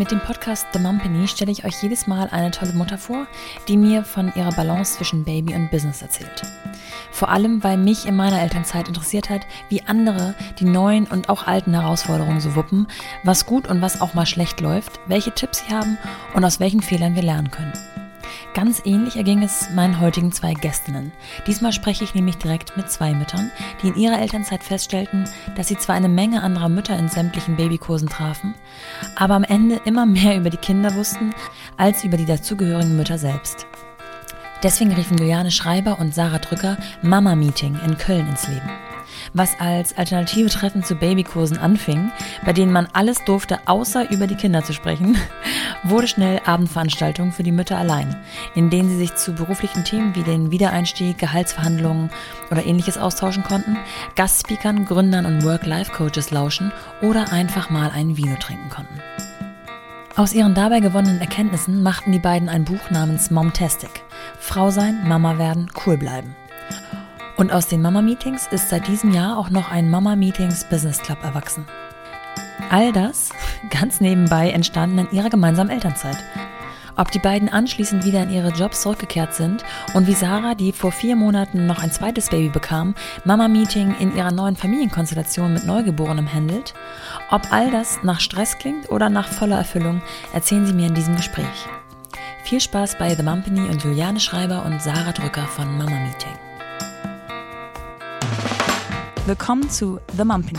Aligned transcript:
Mit 0.00 0.10
dem 0.10 0.20
Podcast 0.20 0.66
The 0.72 0.78
Mumpany 0.78 1.28
stelle 1.28 1.52
ich 1.52 1.66
euch 1.66 1.82
jedes 1.82 2.06
Mal 2.06 2.26
eine 2.30 2.50
tolle 2.50 2.72
Mutter 2.72 2.96
vor, 2.96 3.26
die 3.68 3.76
mir 3.76 4.02
von 4.02 4.32
ihrer 4.34 4.50
Balance 4.52 4.96
zwischen 4.96 5.24
Baby 5.24 5.54
und 5.54 5.70
Business 5.70 6.00
erzählt. 6.00 6.42
Vor 7.10 7.28
allem, 7.28 7.62
weil 7.62 7.76
mich 7.76 8.06
in 8.06 8.16
meiner 8.16 8.40
Elternzeit 8.40 8.88
interessiert 8.88 9.28
hat, 9.28 9.42
wie 9.68 9.82
andere 9.82 10.34
die 10.58 10.64
neuen 10.64 11.04
und 11.04 11.28
auch 11.28 11.46
alten 11.46 11.74
Herausforderungen 11.74 12.40
so 12.40 12.56
wuppen, 12.56 12.86
was 13.24 13.44
gut 13.44 13.68
und 13.68 13.82
was 13.82 14.00
auch 14.00 14.14
mal 14.14 14.24
schlecht 14.24 14.62
läuft, 14.62 15.00
welche 15.06 15.34
Tipps 15.34 15.66
sie 15.66 15.74
haben 15.74 15.98
und 16.32 16.46
aus 16.46 16.60
welchen 16.60 16.80
Fehlern 16.80 17.14
wir 17.14 17.22
lernen 17.22 17.50
können. 17.50 17.74
Ganz 18.52 18.82
ähnlich 18.84 19.16
erging 19.16 19.42
es 19.44 19.70
meinen 19.70 20.00
heutigen 20.00 20.32
zwei 20.32 20.54
Gästinnen. 20.54 21.12
Diesmal 21.46 21.72
spreche 21.72 22.02
ich 22.02 22.14
nämlich 22.14 22.36
direkt 22.36 22.76
mit 22.76 22.90
zwei 22.90 23.14
Müttern, 23.14 23.52
die 23.80 23.88
in 23.88 23.96
ihrer 23.96 24.20
Elternzeit 24.20 24.64
feststellten, 24.64 25.28
dass 25.54 25.68
sie 25.68 25.78
zwar 25.78 25.94
eine 25.94 26.08
Menge 26.08 26.42
anderer 26.42 26.68
Mütter 26.68 26.98
in 26.98 27.08
sämtlichen 27.08 27.56
Babykursen 27.56 28.08
trafen, 28.08 28.54
aber 29.14 29.34
am 29.34 29.44
Ende 29.44 29.80
immer 29.84 30.04
mehr 30.04 30.36
über 30.36 30.50
die 30.50 30.56
Kinder 30.56 30.94
wussten 30.96 31.32
als 31.76 32.02
über 32.02 32.16
die 32.16 32.26
dazugehörigen 32.26 32.96
Mütter 32.96 33.18
selbst. 33.18 33.66
Deswegen 34.64 34.92
riefen 34.92 35.16
Juliane 35.16 35.52
Schreiber 35.52 36.00
und 36.00 36.12
Sarah 36.12 36.38
Drücker 36.38 36.76
Mama 37.02 37.36
Meeting 37.36 37.78
in 37.86 37.96
Köln 37.96 38.28
ins 38.28 38.48
Leben 38.48 38.68
was 39.34 39.58
als 39.58 39.96
alternative 39.96 40.48
Treffen 40.48 40.82
zu 40.82 40.94
Babykursen 40.94 41.58
anfing, 41.58 42.10
bei 42.44 42.52
denen 42.52 42.72
man 42.72 42.88
alles 42.92 43.24
durfte, 43.24 43.58
außer 43.66 44.10
über 44.10 44.26
die 44.26 44.34
Kinder 44.34 44.62
zu 44.64 44.72
sprechen, 44.72 45.16
wurde 45.84 46.08
schnell 46.08 46.40
Abendveranstaltung 46.44 47.32
für 47.32 47.42
die 47.42 47.52
Mütter 47.52 47.78
allein, 47.78 48.16
in 48.54 48.70
denen 48.70 48.88
sie 48.88 48.98
sich 48.98 49.14
zu 49.14 49.32
beruflichen 49.32 49.84
Themen 49.84 50.14
wie 50.14 50.22
den 50.22 50.50
Wiedereinstieg, 50.50 51.18
Gehaltsverhandlungen 51.18 52.10
oder 52.50 52.64
ähnliches 52.64 52.98
austauschen 52.98 53.44
konnten, 53.44 53.76
Gastspeakern, 54.16 54.84
Gründern 54.84 55.26
und 55.26 55.44
Work-Life-Coaches 55.44 56.30
lauschen 56.30 56.72
oder 57.02 57.32
einfach 57.32 57.70
mal 57.70 57.90
ein 57.90 58.16
Vino 58.16 58.36
trinken 58.36 58.68
konnten. 58.70 59.00
Aus 60.16 60.34
ihren 60.34 60.54
dabei 60.54 60.80
gewonnenen 60.80 61.20
Erkenntnissen 61.20 61.82
machten 61.82 62.12
die 62.12 62.18
beiden 62.18 62.48
ein 62.48 62.64
Buch 62.64 62.90
namens 62.90 63.30
Momtastic. 63.30 64.02
Frau 64.38 64.70
sein, 64.70 65.00
Mama 65.06 65.38
werden, 65.38 65.70
cool 65.86 65.96
bleiben. 65.96 66.36
Und 67.40 67.52
aus 67.52 67.68
den 67.68 67.80
Mama-Meetings 67.80 68.48
ist 68.48 68.68
seit 68.68 68.86
diesem 68.86 69.14
Jahr 69.14 69.38
auch 69.38 69.48
noch 69.48 69.70
ein 69.70 69.88
Mama-Meetings 69.88 70.64
Business 70.68 70.98
Club 70.98 71.24
erwachsen. 71.24 71.64
All 72.68 72.92
das 72.92 73.30
ganz 73.70 74.02
nebenbei 74.02 74.50
entstanden 74.50 74.98
in 74.98 75.10
ihrer 75.10 75.30
gemeinsamen 75.30 75.70
Elternzeit. 75.70 76.18
Ob 76.96 77.10
die 77.10 77.18
beiden 77.18 77.48
anschließend 77.48 78.04
wieder 78.04 78.22
in 78.24 78.30
ihre 78.30 78.50
Jobs 78.50 78.82
zurückgekehrt 78.82 79.32
sind 79.32 79.64
und 79.94 80.06
wie 80.06 80.12
Sarah, 80.12 80.54
die 80.54 80.70
vor 80.72 80.92
vier 80.92 81.16
Monaten 81.16 81.64
noch 81.64 81.82
ein 81.82 81.90
zweites 81.90 82.28
Baby 82.28 82.50
bekam, 82.50 82.94
Mama-Meeting 83.24 83.94
in 83.98 84.14
ihrer 84.14 84.32
neuen 84.32 84.56
Familienkonstellation 84.56 85.54
mit 85.54 85.64
Neugeborenem 85.64 86.30
handelt, 86.30 86.74
ob 87.30 87.50
all 87.50 87.70
das 87.70 88.02
nach 88.02 88.20
Stress 88.20 88.58
klingt 88.58 88.90
oder 88.90 89.08
nach 89.08 89.28
voller 89.28 89.56
Erfüllung, 89.56 90.02
erzählen 90.34 90.66
sie 90.66 90.74
mir 90.74 90.88
in 90.88 90.94
diesem 90.94 91.16
Gespräch. 91.16 91.46
Viel 92.44 92.60
Spaß 92.60 92.98
bei 92.98 93.14
The 93.14 93.22
Mumpany 93.22 93.62
und 93.62 93.82
Juliane 93.82 94.20
Schreiber 94.20 94.66
und 94.66 94.82
Sarah 94.82 95.12
Drücker 95.12 95.46
von 95.46 95.78
Mama 95.78 96.00
Meeting. 96.00 96.49
Willkommen 99.30 99.70
zu 99.70 100.00
The 100.16 100.24
Mumpany. 100.24 100.58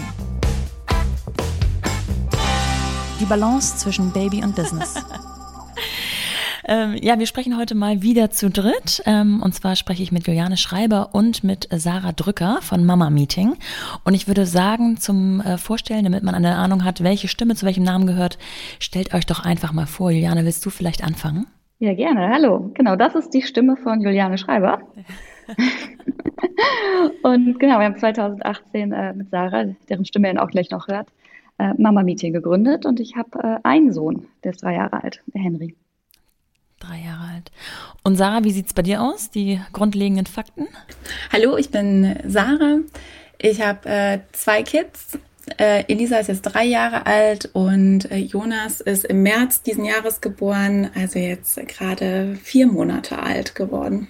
Die 3.19 3.25
Balance 3.25 3.75
zwischen 3.75 4.13
Baby 4.13 4.41
und 4.45 4.55
Business. 4.55 4.95
ähm, 6.69 6.95
ja, 7.01 7.19
wir 7.19 7.25
sprechen 7.25 7.57
heute 7.57 7.75
mal 7.75 8.01
wieder 8.01 8.29
zu 8.29 8.49
dritt. 8.49 9.03
Ähm, 9.05 9.41
und 9.43 9.53
zwar 9.53 9.75
spreche 9.75 10.03
ich 10.03 10.13
mit 10.13 10.25
Juliane 10.25 10.55
Schreiber 10.55 11.09
und 11.11 11.43
mit 11.43 11.67
Sarah 11.69 12.13
Drücker 12.13 12.59
von 12.61 12.85
Mama 12.85 13.09
Meeting. 13.09 13.57
Und 14.05 14.13
ich 14.13 14.27
würde 14.27 14.45
sagen, 14.45 14.95
zum 14.95 15.41
äh, 15.41 15.57
Vorstellen, 15.57 16.05
damit 16.05 16.23
man 16.23 16.33
eine 16.33 16.55
Ahnung 16.55 16.85
hat, 16.85 17.03
welche 17.03 17.27
Stimme 17.27 17.55
zu 17.55 17.65
welchem 17.65 17.83
Namen 17.83 18.07
gehört, 18.07 18.37
stellt 18.79 19.13
euch 19.13 19.25
doch 19.25 19.43
einfach 19.43 19.73
mal 19.73 19.85
vor. 19.85 20.11
Juliane, 20.11 20.45
willst 20.45 20.65
du 20.65 20.69
vielleicht 20.69 21.03
anfangen? 21.03 21.45
Ja, 21.79 21.93
gerne. 21.93 22.29
Hallo. 22.29 22.71
Genau, 22.73 22.95
das 22.95 23.15
ist 23.15 23.31
die 23.31 23.41
Stimme 23.41 23.75
von 23.75 23.99
Juliane 23.99 24.37
Schreiber. 24.37 24.79
und 27.23 27.59
genau, 27.59 27.79
wir 27.79 27.85
haben 27.85 27.97
2018 27.97 28.91
äh, 28.91 29.13
mit 29.13 29.29
Sarah, 29.29 29.65
deren 29.89 30.05
Stimme 30.05 30.31
ihr 30.31 30.41
auch 30.41 30.49
gleich 30.49 30.69
noch 30.71 30.87
hört, 30.87 31.07
äh, 31.57 31.73
Mama 31.77 32.03
Meeting 32.03 32.33
gegründet 32.33 32.85
und 32.85 32.99
ich 32.99 33.15
habe 33.15 33.39
äh, 33.39 33.59
einen 33.63 33.93
Sohn, 33.93 34.27
der 34.43 34.51
ist 34.51 34.63
drei 34.63 34.75
Jahre 34.75 35.03
alt, 35.03 35.21
der 35.27 35.41
Henry. 35.41 35.75
Drei 36.79 36.99
Jahre 37.05 37.35
alt. 37.35 37.51
Und 38.03 38.15
Sarah, 38.15 38.43
wie 38.43 38.51
sieht 38.51 38.65
es 38.67 38.73
bei 38.73 38.81
dir 38.81 39.01
aus, 39.01 39.29
die 39.29 39.61
grundlegenden 39.71 40.25
Fakten? 40.25 40.67
Hallo, 41.31 41.57
ich 41.57 41.69
bin 41.69 42.15
Sarah. 42.25 42.79
Ich 43.37 43.61
habe 43.61 43.87
äh, 43.87 44.19
zwei 44.31 44.63
Kids. 44.63 45.19
Äh, 45.57 45.83
Elisa 45.87 46.17
ist 46.17 46.27
jetzt 46.27 46.41
drei 46.41 46.65
Jahre 46.65 47.05
alt 47.05 47.49
und 47.53 48.09
äh, 48.11 48.17
Jonas 48.17 48.81
ist 48.81 49.05
im 49.05 49.23
März 49.23 49.63
diesen 49.63 49.85
Jahres 49.85 50.21
geboren, 50.21 50.89
also 50.95 51.19
jetzt 51.19 51.55
gerade 51.67 52.35
vier 52.41 52.67
Monate 52.67 53.19
alt 53.19 53.55
geworden. 53.55 54.07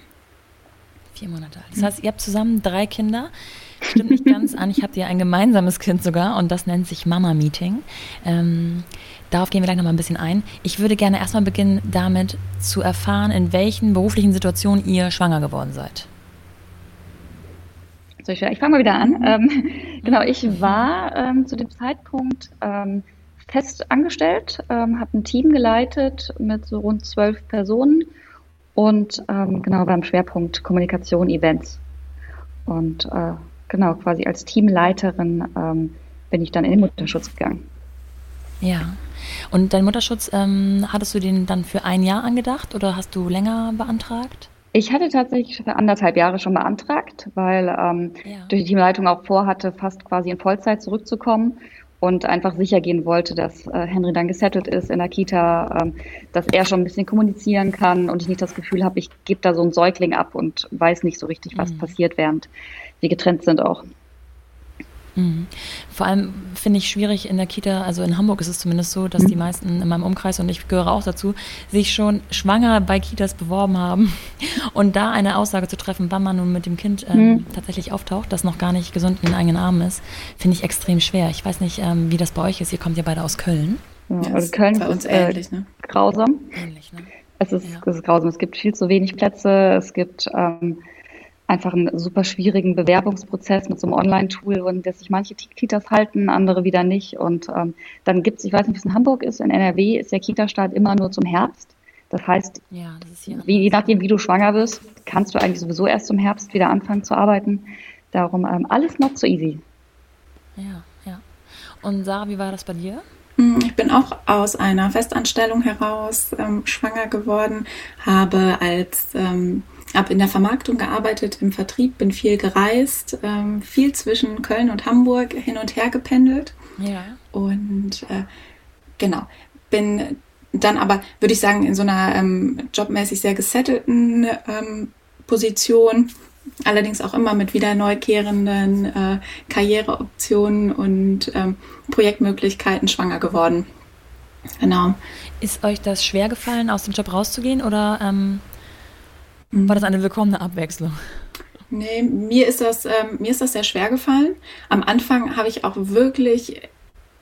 Vier 1.14 1.28
Monate 1.28 1.58
alt. 1.58 1.66
Das 1.74 1.82
heißt, 1.82 2.02
ihr 2.02 2.08
habt 2.08 2.20
zusammen 2.20 2.62
drei 2.62 2.86
Kinder. 2.86 3.30
Stimmt 3.82 4.10
nicht 4.10 4.24
ganz 4.24 4.54
an. 4.54 4.70
Ich 4.70 4.82
habe 4.82 4.92
dir 4.92 5.06
ein 5.06 5.18
gemeinsames 5.18 5.78
Kind 5.78 6.02
sogar 6.02 6.36
und 6.38 6.50
das 6.50 6.66
nennt 6.66 6.86
sich 6.86 7.04
Mama 7.04 7.34
Meeting. 7.34 7.82
Ähm, 8.24 8.84
darauf 9.30 9.50
gehen 9.50 9.62
wir 9.62 9.66
gleich 9.66 9.76
nochmal 9.76 9.92
ein 9.92 9.96
bisschen 9.96 10.16
ein. 10.16 10.42
Ich 10.62 10.78
würde 10.78 10.96
gerne 10.96 11.18
erstmal 11.18 11.42
beginnen, 11.42 11.82
damit 11.90 12.38
zu 12.60 12.80
erfahren, 12.80 13.30
in 13.30 13.52
welchen 13.52 13.92
beruflichen 13.92 14.32
Situationen 14.32 14.86
ihr 14.86 15.10
schwanger 15.10 15.40
geworden 15.40 15.72
seid. 15.72 16.06
ich 18.26 18.40
fange 18.40 18.70
mal 18.70 18.78
wieder 18.78 18.94
an. 18.94 19.22
Ähm, 19.24 19.70
genau, 20.04 20.22
ich 20.22 20.60
war 20.60 21.14
ähm, 21.16 21.46
zu 21.46 21.56
dem 21.56 21.70
Zeitpunkt 21.70 22.50
ähm, 22.62 23.02
fest 23.48 23.90
angestellt, 23.90 24.64
ähm, 24.70 24.98
habe 24.98 25.18
ein 25.18 25.24
Team 25.24 25.52
geleitet 25.52 26.32
mit 26.38 26.64
so 26.66 26.80
rund 26.80 27.04
zwölf 27.04 27.46
Personen 27.48 28.04
und 28.74 29.22
ähm, 29.28 29.62
genau 29.62 29.84
beim 29.84 30.02
Schwerpunkt 30.02 30.62
Kommunikation, 30.62 31.28
Events. 31.28 31.78
Und 32.64 33.06
äh, 33.06 33.32
genau, 33.68 33.94
quasi 33.94 34.24
als 34.24 34.44
Teamleiterin 34.44 35.44
ähm, 35.56 35.94
bin 36.30 36.42
ich 36.42 36.52
dann 36.52 36.64
in 36.64 36.72
den 36.72 36.80
Mutterschutz 36.80 37.34
gegangen. 37.34 37.66
Ja. 38.60 38.80
Und 39.50 39.72
dein 39.72 39.84
Mutterschutz, 39.84 40.30
ähm, 40.32 40.86
hattest 40.88 41.14
du 41.14 41.20
den 41.20 41.46
dann 41.46 41.64
für 41.64 41.84
ein 41.84 42.02
Jahr 42.02 42.24
angedacht 42.24 42.74
oder 42.74 42.96
hast 42.96 43.14
du 43.14 43.28
länger 43.28 43.72
beantragt? 43.76 44.48
Ich 44.72 44.92
hatte 44.92 45.10
tatsächlich 45.10 45.58
für 45.58 45.76
anderthalb 45.76 46.16
Jahre 46.16 46.38
schon 46.38 46.54
beantragt, 46.54 47.28
weil 47.34 47.68
ähm, 47.68 48.12
ja. 48.24 48.46
durch 48.48 48.62
die 48.62 48.68
Teamleitung 48.68 49.06
auch 49.06 49.24
vorhatte, 49.24 49.72
fast 49.72 50.04
quasi 50.04 50.30
in 50.30 50.38
Vollzeit 50.38 50.80
zurückzukommen 50.80 51.58
und 52.02 52.24
einfach 52.24 52.56
sicher 52.56 52.80
gehen 52.80 53.04
wollte, 53.04 53.36
dass 53.36 53.68
äh, 53.68 53.86
Henry 53.86 54.12
dann 54.12 54.26
gesettelt 54.26 54.66
ist 54.66 54.90
in 54.90 54.98
der 54.98 55.08
Kita, 55.08 55.78
ähm, 55.80 55.94
dass 56.32 56.48
er 56.48 56.64
schon 56.64 56.80
ein 56.80 56.84
bisschen 56.84 57.06
kommunizieren 57.06 57.70
kann 57.70 58.10
und 58.10 58.20
ich 58.22 58.28
nicht 58.28 58.42
das 58.42 58.56
Gefühl 58.56 58.82
habe, 58.82 58.98
ich 58.98 59.08
gebe 59.24 59.40
da 59.40 59.54
so 59.54 59.62
einen 59.62 59.72
Säugling 59.72 60.12
ab 60.12 60.34
und 60.34 60.66
weiß 60.72 61.04
nicht 61.04 61.20
so 61.20 61.26
richtig, 61.26 61.56
was 61.56 61.72
mhm. 61.72 61.78
passiert, 61.78 62.18
während 62.18 62.48
wir 62.98 63.08
getrennt 63.08 63.44
sind 63.44 63.62
auch. 63.62 63.84
Mhm. 65.14 65.46
Vor 65.90 66.06
allem 66.06 66.32
finde 66.54 66.78
ich 66.78 66.88
schwierig 66.88 67.28
in 67.28 67.36
der 67.36 67.46
Kita, 67.46 67.82
also 67.82 68.02
in 68.02 68.16
Hamburg 68.16 68.40
ist 68.40 68.48
es 68.48 68.58
zumindest 68.58 68.92
so, 68.92 69.08
dass 69.08 69.22
mhm. 69.22 69.26
die 69.28 69.36
meisten 69.36 69.82
in 69.82 69.88
meinem 69.88 70.02
Umkreis, 70.02 70.40
und 70.40 70.48
ich 70.48 70.68
gehöre 70.68 70.90
auch 70.90 71.02
dazu, 71.02 71.34
sich 71.70 71.92
schon 71.92 72.20
schwanger 72.30 72.80
bei 72.80 73.00
Kitas 73.00 73.34
beworben 73.34 73.76
haben. 73.76 74.12
Und 74.74 74.96
da 74.96 75.10
eine 75.10 75.36
Aussage 75.36 75.68
zu 75.68 75.76
treffen, 75.76 76.10
wann 76.10 76.22
man 76.22 76.36
nun 76.36 76.52
mit 76.52 76.66
dem 76.66 76.76
Kind 76.76 77.06
ähm, 77.08 77.18
mhm. 77.18 77.46
tatsächlich 77.54 77.92
auftaucht, 77.92 78.32
das 78.32 78.44
noch 78.44 78.58
gar 78.58 78.72
nicht 78.72 78.92
gesund 78.92 79.18
in 79.22 79.30
den 79.30 79.34
eigenen 79.34 79.56
Armen 79.56 79.82
ist, 79.82 80.02
finde 80.36 80.56
ich 80.56 80.64
extrem 80.64 81.00
schwer. 81.00 81.30
Ich 81.30 81.44
weiß 81.44 81.60
nicht, 81.60 81.78
ähm, 81.78 82.10
wie 82.10 82.16
das 82.16 82.32
bei 82.32 82.42
euch 82.42 82.60
ist. 82.60 82.72
Ihr 82.72 82.78
kommt 82.78 82.96
ja 82.96 83.02
beide 83.04 83.22
aus 83.22 83.38
Köln. 83.38 83.78
Ja, 84.08 84.34
also 84.34 84.50
Köln 84.50 84.78
bei 84.78 84.88
uns 84.88 85.04
ist 85.04 85.10
äh, 85.10 85.28
ähnlich, 85.28 85.50
ne? 85.50 85.66
grausam. 85.82 86.40
Ähnlich, 86.54 86.92
ne? 86.92 87.00
Es 87.38 87.52
ist, 87.52 87.68
ja. 87.68 87.80
es 87.84 87.96
ist 87.96 88.04
grausam. 88.04 88.28
Es 88.28 88.38
gibt 88.38 88.56
viel 88.56 88.74
zu 88.74 88.88
wenig 88.88 89.16
Plätze. 89.16 89.74
Es 89.76 89.92
gibt 89.92 90.28
ähm, 90.34 90.78
einfach 91.46 91.74
einen 91.74 91.98
super 91.98 92.24
schwierigen 92.24 92.76
Bewerbungsprozess 92.76 93.68
mit 93.68 93.78
so 93.78 93.86
einem 93.86 93.94
Online-Tool, 93.94 94.60
und 94.60 94.86
dass 94.86 95.00
sich 95.00 95.10
manche 95.10 95.34
Kitas 95.34 95.90
halten, 95.90 96.28
andere 96.28 96.64
wieder 96.64 96.84
nicht. 96.84 97.18
Und 97.18 97.48
ähm, 97.54 97.74
dann 98.04 98.22
gibt 98.22 98.38
es, 98.38 98.44
ich 98.44 98.52
weiß 98.52 98.66
nicht, 98.66 98.76
wie 98.76 98.78
es 98.78 98.84
in 98.84 98.94
Hamburg 98.94 99.22
ist, 99.22 99.40
in 99.40 99.50
NRW 99.50 99.98
ist 99.98 100.12
der 100.12 100.20
Kita-Start 100.20 100.72
immer 100.72 100.94
nur 100.94 101.10
zum 101.10 101.24
Herbst. 101.24 101.74
Das 102.08 102.26
heißt, 102.26 102.60
ja, 102.70 102.98
das 103.00 103.46
wie, 103.46 103.62
je 103.62 103.70
nachdem, 103.70 104.00
wie 104.02 104.08
du 104.08 104.18
schwanger 104.18 104.52
wirst, 104.52 104.82
kannst 105.06 105.34
du 105.34 105.40
eigentlich 105.40 105.60
sowieso 105.60 105.86
erst 105.86 106.06
zum 106.06 106.18
Herbst 106.18 106.52
wieder 106.52 106.68
anfangen 106.68 107.04
zu 107.04 107.14
arbeiten. 107.14 107.64
Darum 108.10 108.44
ähm, 108.44 108.66
alles 108.68 108.98
not 108.98 109.18
so 109.18 109.26
easy. 109.26 109.58
Ja, 110.56 110.84
ja. 111.06 111.20
Und 111.80 112.04
Sarah, 112.04 112.28
wie 112.28 112.38
war 112.38 112.52
das 112.52 112.64
bei 112.64 112.74
dir? 112.74 113.00
Hm, 113.36 113.60
ich 113.64 113.74
bin 113.74 113.90
auch 113.90 114.18
aus 114.26 114.56
einer 114.56 114.90
Festanstellung 114.90 115.62
heraus 115.62 116.36
ähm, 116.38 116.66
schwanger 116.66 117.06
geworden, 117.06 117.66
habe 118.04 118.58
als 118.60 119.14
ähm, 119.14 119.62
habe 119.94 120.12
in 120.12 120.18
der 120.18 120.28
Vermarktung 120.28 120.78
gearbeitet, 120.78 121.38
im 121.40 121.52
Vertrieb, 121.52 121.98
bin 121.98 122.12
viel 122.12 122.36
gereist, 122.36 123.18
ähm, 123.22 123.62
viel 123.62 123.92
zwischen 123.92 124.42
Köln 124.42 124.70
und 124.70 124.86
Hamburg 124.86 125.34
hin 125.34 125.58
und 125.58 125.76
her 125.76 125.90
gependelt. 125.90 126.54
Ja. 126.78 127.04
Und 127.32 128.04
äh, 128.08 128.24
genau, 128.98 129.26
bin 129.70 130.16
dann 130.52 130.76
aber, 130.76 131.02
würde 131.20 131.32
ich 131.32 131.40
sagen, 131.40 131.64
in 131.64 131.74
so 131.74 131.82
einer 131.82 132.14
ähm, 132.14 132.68
jobmäßig 132.74 133.20
sehr 133.20 133.34
gesettelten 133.34 134.26
ähm, 134.46 134.92
Position, 135.26 136.10
allerdings 136.64 137.00
auch 137.00 137.14
immer 137.14 137.34
mit 137.34 137.54
wieder 137.54 137.74
neukehrenden 137.74 138.84
äh, 138.84 139.18
Karriereoptionen 139.48 140.72
und 140.72 141.32
ähm, 141.34 141.56
Projektmöglichkeiten 141.90 142.88
schwanger 142.88 143.18
geworden. 143.18 143.66
Genau. 144.60 144.94
Ist 145.40 145.64
euch 145.64 145.80
das 145.80 146.04
schwer 146.04 146.28
gefallen, 146.28 146.68
aus 146.68 146.84
dem 146.84 146.92
Job 146.92 147.12
rauszugehen 147.12 147.62
oder 147.62 147.98
ähm. 148.02 148.40
War 149.52 149.74
das 149.74 149.84
eine 149.84 150.02
willkommene 150.02 150.40
Abwechslung? 150.40 150.92
Nee, 151.70 152.02
mir 152.02 152.46
ist 152.48 152.60
das, 152.60 152.84
ähm, 152.84 153.18
mir 153.18 153.30
ist 153.30 153.40
das 153.40 153.52
sehr 153.52 153.64
schwer 153.64 153.88
gefallen. 153.88 154.34
Am 154.68 154.82
Anfang 154.82 155.36
habe 155.36 155.48
ich 155.48 155.64
auch 155.64 155.74
wirklich 155.76 156.60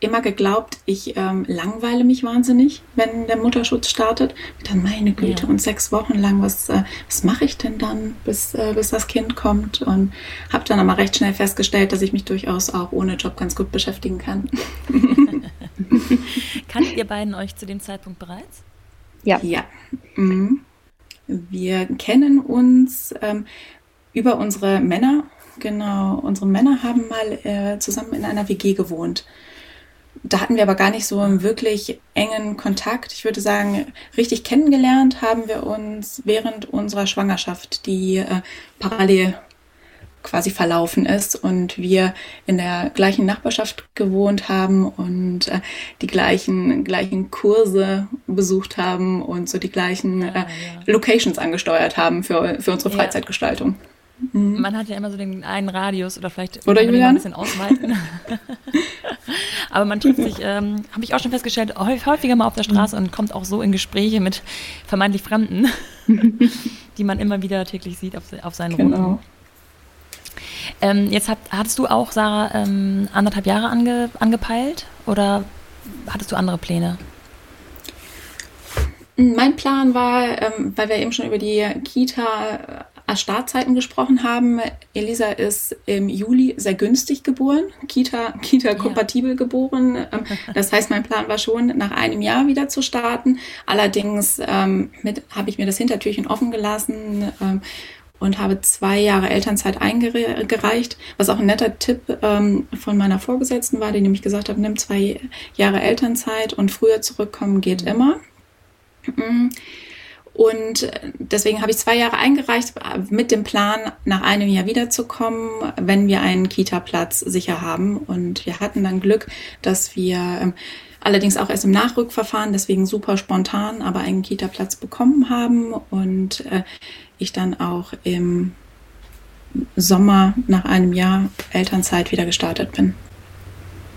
immer 0.01 0.23
geglaubt, 0.23 0.79
ich 0.87 1.17
ähm, 1.17 1.45
langweile 1.47 2.05
mich 2.05 2.25
wahnsinnig, 2.25 2.83
wenn 2.97 3.27
der 3.27 3.37
Mutterschutz 3.37 3.89
startet. 3.89 4.35
Dann 4.69 4.83
meine 4.83 5.13
Güte 5.13 5.43
ja. 5.43 5.49
und 5.49 5.61
sechs 5.61 5.93
Wochen 5.93 6.19
lang, 6.19 6.41
was, 6.43 6.69
äh, 6.71 6.83
was 7.07 7.23
mache 7.23 7.45
ich 7.45 7.59
denn 7.59 7.79
dann, 7.79 8.17
bis, 8.25 8.55
äh, 8.55 8.73
bis 8.75 8.91
das 8.91 9.07
Kind 9.07 9.37
kommt? 9.37 9.83
Und 9.83 10.13
habe 10.53 10.65
dann 10.65 10.81
aber 10.81 10.97
recht 10.97 11.17
schnell 11.17 11.35
festgestellt, 11.35 11.93
dass 11.93 12.03
ich 12.03 12.13
mich 12.13 12.25
durchaus 12.25 12.71
auch 12.71 12.93
ohne 12.93 13.17
Job 13.17 13.37
ganz 13.37 13.55
gut 13.55 13.71
beschäftigen 13.71 14.19
kann. 14.19 14.51
Kanntet 16.69 16.97
ihr 16.97 17.07
beiden 17.07 17.35
euch 17.35 17.55
zu 17.57 17.67
dem 17.67 17.81
Zeitpunkt 17.81 18.19
bereits? 18.19 18.63
Ja. 19.23 19.39
Ja. 19.43 19.65
Mhm. 20.17 20.63
Wir 21.51 21.87
kennen 21.87 22.41
uns 22.41 23.15
ähm, 23.23 23.47
über 24.13 24.39
unsere 24.39 24.81
Männer. 24.81 25.25
Genau, 25.59 26.19
unsere 26.19 26.47
Männer 26.47 26.83
haben 26.83 27.09
mal 27.09 27.39
äh, 27.45 27.79
zusammen 27.79 28.15
in 28.15 28.25
einer 28.25 28.49
WG 28.49 28.75
gewohnt. 28.75 29.25
Da 30.23 30.41
hatten 30.41 30.57
wir 30.57 30.63
aber 30.63 30.75
gar 30.75 30.91
nicht 30.91 31.07
so 31.07 31.21
einen 31.21 31.43
wirklich 31.43 32.01
engen 32.15 32.57
Kontakt. 32.57 33.13
Ich 33.13 33.25
würde 33.25 33.41
sagen, 33.41 33.87
richtig 34.17 34.45
kennengelernt 34.45 35.23
haben 35.23 35.49
wir 35.49 35.67
uns 35.67 36.23
während 36.25 36.67
unserer 36.67 37.07
Schwangerschaft, 37.07 37.87
die 37.87 38.19
äh, 38.19 38.43
parallel 38.79 39.39
quasi 40.23 40.51
verlaufen 40.51 41.07
ist 41.07 41.37
und 41.37 41.79
wir 41.79 42.15
in 42.47 42.57
der 42.59 42.91
gleichen 42.95 43.27
Nachbarschaft 43.27 43.85
gewohnt 43.95 44.49
haben 44.49 44.89
und 44.89 45.49
äh, 45.49 45.61
die 46.03 46.07
gleichen 46.07 46.85
gleichen 46.85 47.31
Kurse 47.31 48.09
besucht 48.27 48.77
haben 48.77 49.23
und 49.23 49.49
so 49.49 49.59
die 49.59 49.71
gleichen 49.71 50.23
äh, 50.23 50.45
Locations 50.87 51.39
angesteuert 51.39 51.97
haben 51.97 52.23
für, 52.23 52.61
für 52.61 52.73
unsere 52.73 52.91
Freizeitgestaltung. 52.91 53.77
Mhm. 54.33 54.61
Man 54.61 54.77
hat 54.77 54.89
ja 54.89 54.97
immer 54.97 55.11
so 55.11 55.17
den 55.17 55.45
einen 55.45 55.69
Radius 55.69 56.19
oder 56.19 56.31
vielleicht 56.31 56.67
oder 56.67 56.81
ein 56.81 57.15
bisschen 57.15 57.35
ausweiten. 57.35 57.97
Aber 59.71 59.85
man 59.85 60.01
trifft 60.01 60.17
sich, 60.17 60.37
ähm, 60.41 60.83
habe 60.93 61.05
ich 61.05 61.15
auch 61.15 61.21
schon 61.21 61.31
festgestellt, 61.31 61.77
häufiger 61.79 62.37
mal 62.37 62.47
auf 62.47 62.55
der 62.55 62.65
Straße 62.65 62.97
mhm. 62.97 63.05
und 63.05 63.13
kommt 63.13 63.35
auch 63.35 63.45
so 63.45 63.63
in 63.63 63.73
Gespräche 63.73 64.21
mit 64.21 64.43
vermeintlich 64.87 65.23
Fremden, 65.23 65.69
die 66.99 67.05
man 67.05 67.19
immer 67.19 67.43
wieder 67.43 67.65
täglich 67.65 67.99
sieht 67.99 68.17
auf, 68.17 68.25
auf 68.43 68.55
seinen 68.55 68.77
genau. 68.77 68.97
Runden. 68.97 69.19
Ähm, 70.81 71.11
jetzt 71.11 71.29
hat, 71.29 71.39
hattest 71.51 71.79
du 71.79 71.87
auch, 71.87 72.13
Sarah, 72.13 72.51
ähm, 72.55 73.09
anderthalb 73.13 73.47
Jahre 73.47 73.69
ange, 73.69 74.11
angepeilt 74.19 74.87
oder 75.07 75.45
hattest 76.09 76.33
du 76.33 76.37
andere 76.37 76.59
Pläne? 76.59 76.99
Mein 79.17 79.57
Plan 79.57 79.93
war, 79.93 80.25
ähm, 80.41 80.73
weil 80.77 80.89
wir 80.89 80.97
eben 80.97 81.13
schon 81.13 81.27
über 81.27 81.39
die 81.39 81.65
Kita 81.85 82.87
Startzeiten 83.17 83.75
gesprochen 83.75 84.23
haben. 84.23 84.61
Elisa 84.95 85.27
ist 85.27 85.77
im 85.87 86.09
Juli 86.09 86.55
sehr 86.57 86.75
günstig 86.75 87.23
geboren, 87.23 87.65
Kita, 87.89 88.33
Kita 88.43 88.75
kompatibel 88.75 89.31
ja. 89.31 89.37
geboren. 89.37 90.07
Ähm, 90.13 90.25
das 90.55 90.73
heißt, 90.73 90.91
mein 90.91 91.03
Plan 91.03 91.29
war 91.29 91.39
schon, 91.39 91.67
nach 91.77 91.91
einem 91.91 92.23
Jahr 92.23 92.47
wieder 92.47 92.69
zu 92.69 92.83
starten. 92.83 93.39
Allerdings 93.67 94.41
ähm, 94.45 94.91
habe 95.31 95.51
ich 95.51 95.59
mir 95.59 95.67
das 95.67 95.79
Hintertürchen 95.79 96.27
offen 96.27 96.51
gelassen 96.51 97.33
ähm, 97.41 97.63
und 98.21 98.39
habe 98.39 98.61
zwei 98.61 99.01
Jahre 99.01 99.31
Elternzeit 99.31 99.81
eingereicht, 99.81 100.97
was 101.17 101.29
auch 101.29 101.39
ein 101.39 101.47
netter 101.47 101.79
Tipp 101.79 102.03
ähm, 102.23 102.69
von 102.79 102.97
meiner 102.97 103.19
Vorgesetzten 103.19 103.81
war, 103.81 103.91
die 103.91 104.01
nämlich 104.01 104.23
gesagt 104.23 104.49
hat, 104.49 104.59
nimm 104.59 104.79
zwei 104.79 105.19
Jahre 105.57 105.81
Elternzeit 105.81 106.53
und 106.53 106.71
früher 106.71 107.01
zurückkommen 107.03 107.61
geht 107.61 107.83
immer. 107.83 108.21
Mhm. 109.17 109.51
Und 110.33 110.91
deswegen 111.19 111.61
habe 111.61 111.73
ich 111.73 111.79
zwei 111.79 111.97
Jahre 111.97 112.17
eingereicht 112.17 112.75
mit 113.11 113.31
dem 113.31 113.43
Plan, 113.43 113.93
nach 114.05 114.23
einem 114.23 114.49
Jahr 114.49 114.67
wiederzukommen, 114.67 115.51
wenn 115.77 116.07
wir 116.07 116.21
einen 116.21 116.49
Kita-Platz 116.49 117.21
sicher 117.21 117.61
haben. 117.61 117.97
Und 117.97 118.47
wir 118.47 118.61
hatten 118.61 118.85
dann 118.85 119.01
Glück, 119.01 119.27
dass 119.61 119.97
wir 119.97 120.17
ähm, 120.17 120.55
allerdings 121.01 121.37
auch 121.37 121.51
erst 121.51 121.65
im 121.65 121.71
Nachrückverfahren, 121.71 122.53
deswegen 122.53 122.87
super 122.87 123.17
spontan, 123.17 123.83
aber 123.83 124.01
einen 124.01 124.23
Kita-Platz 124.23 124.77
bekommen 124.77 125.31
haben 125.31 125.73
und 125.91 126.45
äh, 126.47 126.63
ich 127.19 127.33
dann 127.33 127.59
auch 127.59 127.93
im 128.05 128.53
Sommer 129.77 130.35
nach 130.47 130.65
einem 130.65 130.93
Jahr 130.93 131.29
Elternzeit 131.53 132.13
wieder 132.13 132.25
gestartet 132.25 132.73
bin. 132.73 132.95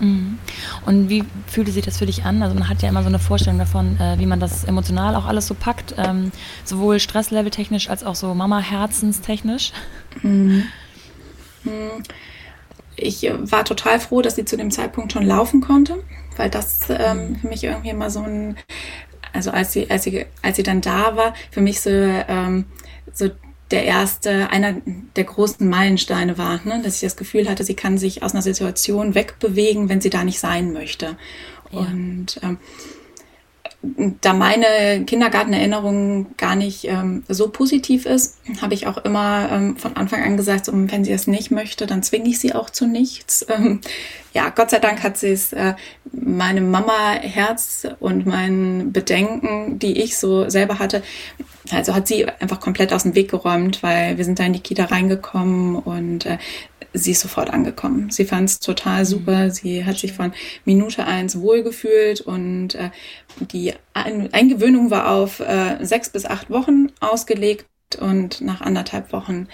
Mhm. 0.00 0.38
Und 0.86 1.08
wie 1.08 1.24
fühlte 1.46 1.70
sich 1.70 1.84
das 1.84 1.98
für 1.98 2.06
dich 2.06 2.24
an? 2.24 2.42
Also 2.42 2.54
man 2.54 2.68
hat 2.68 2.82
ja 2.82 2.88
immer 2.88 3.02
so 3.02 3.08
eine 3.08 3.18
Vorstellung 3.18 3.58
davon, 3.58 3.98
äh, 4.00 4.18
wie 4.18 4.26
man 4.26 4.40
das 4.40 4.64
emotional 4.64 5.14
auch 5.14 5.26
alles 5.26 5.46
so 5.46 5.54
packt, 5.54 5.94
ähm, 5.96 6.32
sowohl 6.64 6.98
Stresslevel-technisch 6.98 7.88
als 7.88 8.02
auch 8.02 8.14
so 8.14 8.34
Mama-Herzenstechnisch. 8.34 9.72
Mhm. 10.22 10.64
mhm. 11.64 12.02
Ich 12.96 13.28
war 13.28 13.64
total 13.64 13.98
froh, 13.98 14.22
dass 14.22 14.36
sie 14.36 14.44
zu 14.44 14.56
dem 14.56 14.70
Zeitpunkt 14.70 15.12
schon 15.12 15.24
laufen 15.24 15.60
konnte, 15.60 16.04
weil 16.36 16.50
das 16.50 16.80
ähm, 16.88 17.30
mhm. 17.30 17.36
für 17.36 17.48
mich 17.48 17.64
irgendwie 17.64 17.90
immer 17.90 18.10
so 18.10 18.20
ein, 18.20 18.56
also 19.32 19.50
als 19.50 19.72
sie, 19.72 19.90
als 19.90 20.04
sie, 20.04 20.26
als 20.42 20.56
sie 20.56 20.62
dann 20.62 20.80
da 20.80 21.16
war, 21.16 21.34
für 21.50 21.60
mich 21.60 21.80
so, 21.80 21.90
ähm, 21.90 22.66
so 23.12 23.30
der 23.70 23.84
erste, 23.84 24.50
einer 24.50 24.76
der 25.16 25.24
großen 25.24 25.68
Meilensteine 25.68 26.38
war, 26.38 26.60
ne? 26.64 26.80
dass 26.84 26.96
ich 26.96 27.00
das 27.00 27.16
Gefühl 27.16 27.48
hatte, 27.48 27.64
sie 27.64 27.74
kann 27.74 27.98
sich 27.98 28.22
aus 28.22 28.32
einer 28.32 28.42
Situation 28.42 29.14
wegbewegen, 29.14 29.88
wenn 29.88 30.00
sie 30.00 30.10
da 30.10 30.22
nicht 30.22 30.38
sein 30.38 30.72
möchte. 30.72 31.16
Ja. 31.70 31.80
Und 31.80 32.38
ähm, 32.42 32.58
da 34.20 34.32
meine 34.32 35.04
Kindergartenerinnerung 35.04 36.36
gar 36.36 36.56
nicht 36.56 36.84
ähm, 36.84 37.24
so 37.28 37.48
positiv 37.48 38.06
ist, 38.06 38.38
habe 38.60 38.74
ich 38.74 38.86
auch 38.86 38.98
immer 38.98 39.48
ähm, 39.50 39.76
von 39.76 39.96
Anfang 39.96 40.22
an 40.22 40.36
gesagt, 40.36 40.66
so, 40.66 40.72
wenn 40.74 41.04
sie 41.04 41.12
es 41.12 41.26
nicht 41.26 41.50
möchte, 41.50 41.86
dann 41.86 42.02
zwinge 42.02 42.28
ich 42.28 42.38
sie 42.38 42.54
auch 42.54 42.70
zu 42.70 42.86
nichts. 42.86 43.46
Ähm, 43.54 43.80
ja, 44.32 44.48
Gott 44.48 44.70
sei 44.70 44.80
Dank 44.80 45.04
hat 45.04 45.16
sie 45.16 45.28
es 45.28 45.52
äh, 45.52 45.74
meinem 46.10 46.70
Mama-Herz 46.72 47.86
und 48.00 48.26
meinen 48.26 48.90
Bedenken, 48.90 49.78
die 49.78 50.02
ich 50.02 50.16
so 50.16 50.50
selber 50.50 50.80
hatte, 50.80 51.04
also 51.70 51.94
hat 51.94 52.08
sie 52.08 52.26
einfach 52.26 52.60
komplett 52.60 52.92
aus 52.92 53.04
dem 53.04 53.14
Weg 53.14 53.30
geräumt, 53.30 53.82
weil 53.82 54.18
wir 54.18 54.24
sind 54.24 54.38
da 54.38 54.44
in 54.44 54.52
die 54.52 54.60
Kita 54.60 54.84
reingekommen 54.86 55.76
und 55.76 56.26
äh, 56.26 56.38
sie 56.94 57.10
ist 57.10 57.20
sofort 57.20 57.50
angekommen. 57.50 58.10
Sie 58.10 58.24
fand 58.24 58.48
es 58.48 58.60
total 58.60 59.00
mhm. 59.00 59.06
super. 59.06 59.50
Sie 59.50 59.84
hat 59.84 59.98
sich 59.98 60.12
von 60.12 60.32
Minute 60.64 61.04
eins 61.04 61.38
wohlgefühlt 61.40 62.20
und 62.22 62.76
äh, 62.76 62.90
die 63.40 63.74
Eingewöhnung 63.92 64.90
war 64.90 65.10
auf 65.10 65.40
äh, 65.40 65.84
sechs 65.84 66.08
bis 66.08 66.24
acht 66.24 66.48
Wochen 66.50 66.92
ausgelegt 67.00 67.66
und 68.00 68.40
nach 68.40 68.60
anderthalb 68.60 69.12
Wochen 69.12 69.48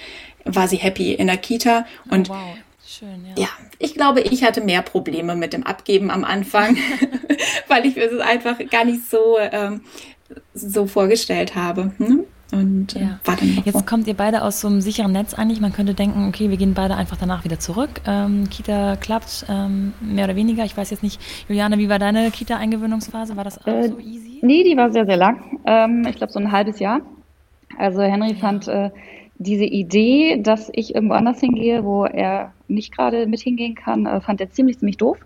war 0.45 0.69
sie 0.69 0.77
happy 0.77 1.15
in 1.15 1.27
der 1.27 1.37
Kita 1.39 1.87
oh, 2.09 2.15
und 2.15 2.31
oh, 2.31 2.35
wow. 2.35 2.57
Schön, 2.87 3.25
ja. 3.25 3.45
ja, 3.45 3.49
ich 3.79 3.95
glaube, 3.95 4.21
ich 4.21 4.43
hatte 4.43 4.61
mehr 4.61 4.83
Probleme 4.83 5.37
mit 5.37 5.53
dem 5.53 5.63
Abgeben 5.63 6.11
am 6.11 6.25
Anfang, 6.25 6.77
weil 7.69 7.87
ich 7.87 7.97
es 7.97 8.19
einfach 8.19 8.59
gar 8.69 8.85
nicht 8.85 9.09
so, 9.09 9.39
ähm, 9.39 9.83
so 10.55 10.89
vorgestellt 10.89 11.55
habe. 11.55 11.93
Hm? 11.99 12.25
Und 12.53 12.97
äh, 12.97 13.01
ja. 13.01 13.21
war 13.25 13.37
dann 13.37 13.63
Jetzt 13.65 13.87
kommt 13.87 14.07
ihr 14.07 14.15
beide 14.15 14.43
aus 14.43 14.61
so 14.61 14.69
einem 14.69 14.81
sicheren 14.81 15.13
Netz 15.13 15.35
eigentlich. 15.35 15.61
Man 15.61 15.73
könnte 15.73 15.95
denken, 15.95 16.29
okay, 16.29 16.51
wir 16.51 16.57
gehen 16.57 16.75
beide 16.75 16.97
einfach 16.97 17.17
danach 17.17 17.45
wieder 17.45 17.59
zurück. 17.59 18.01
Ähm, 18.07 18.49
Kita 18.51 18.97
klappt 18.97 19.47
ähm, 19.49 19.93
mehr 20.01 20.25
oder 20.25 20.37
weniger. 20.37 20.65
Ich 20.65 20.77
weiß 20.77 20.91
jetzt 20.91 21.03
nicht, 21.03 21.21
Juliane, 21.49 21.79
wie 21.79 21.89
war 21.89 21.99
deine 21.99 22.31
Kita-Eingewöhnungsphase? 22.31 23.37
War 23.37 23.45
das 23.45 23.59
auch 23.59 23.67
äh, 23.67 23.89
so 23.89 23.99
easy? 23.99 24.41
Nee, 24.43 24.65
die 24.65 24.77
war 24.77 24.91
sehr, 24.91 25.07
sehr 25.07 25.17
lang. 25.17 25.61
Ähm, 25.67 26.07
ich 26.09 26.17
glaube, 26.17 26.33
so 26.33 26.39
ein 26.39 26.51
halbes 26.51 26.79
Jahr. 26.79 27.01
Also 27.79 28.03
Henry 28.03 28.35
fand 28.35 28.69
äh, 28.69 28.91
diese 29.39 29.65
Idee, 29.65 30.41
dass 30.43 30.71
ich 30.73 30.95
irgendwo 30.95 31.15
anders 31.15 31.41
hingehe, 31.41 31.85
wo 31.85 32.05
er 32.05 32.53
nicht 32.69 32.95
gerade 32.95 33.27
mit 33.27 33.41
hingehen 33.41 33.75
kann, 33.75 34.07
äh, 34.07 34.21
fand 34.21 34.41
er 34.41 34.51
ziemlich, 34.51 34.79
ziemlich 34.79 34.97
doof. 34.97 35.19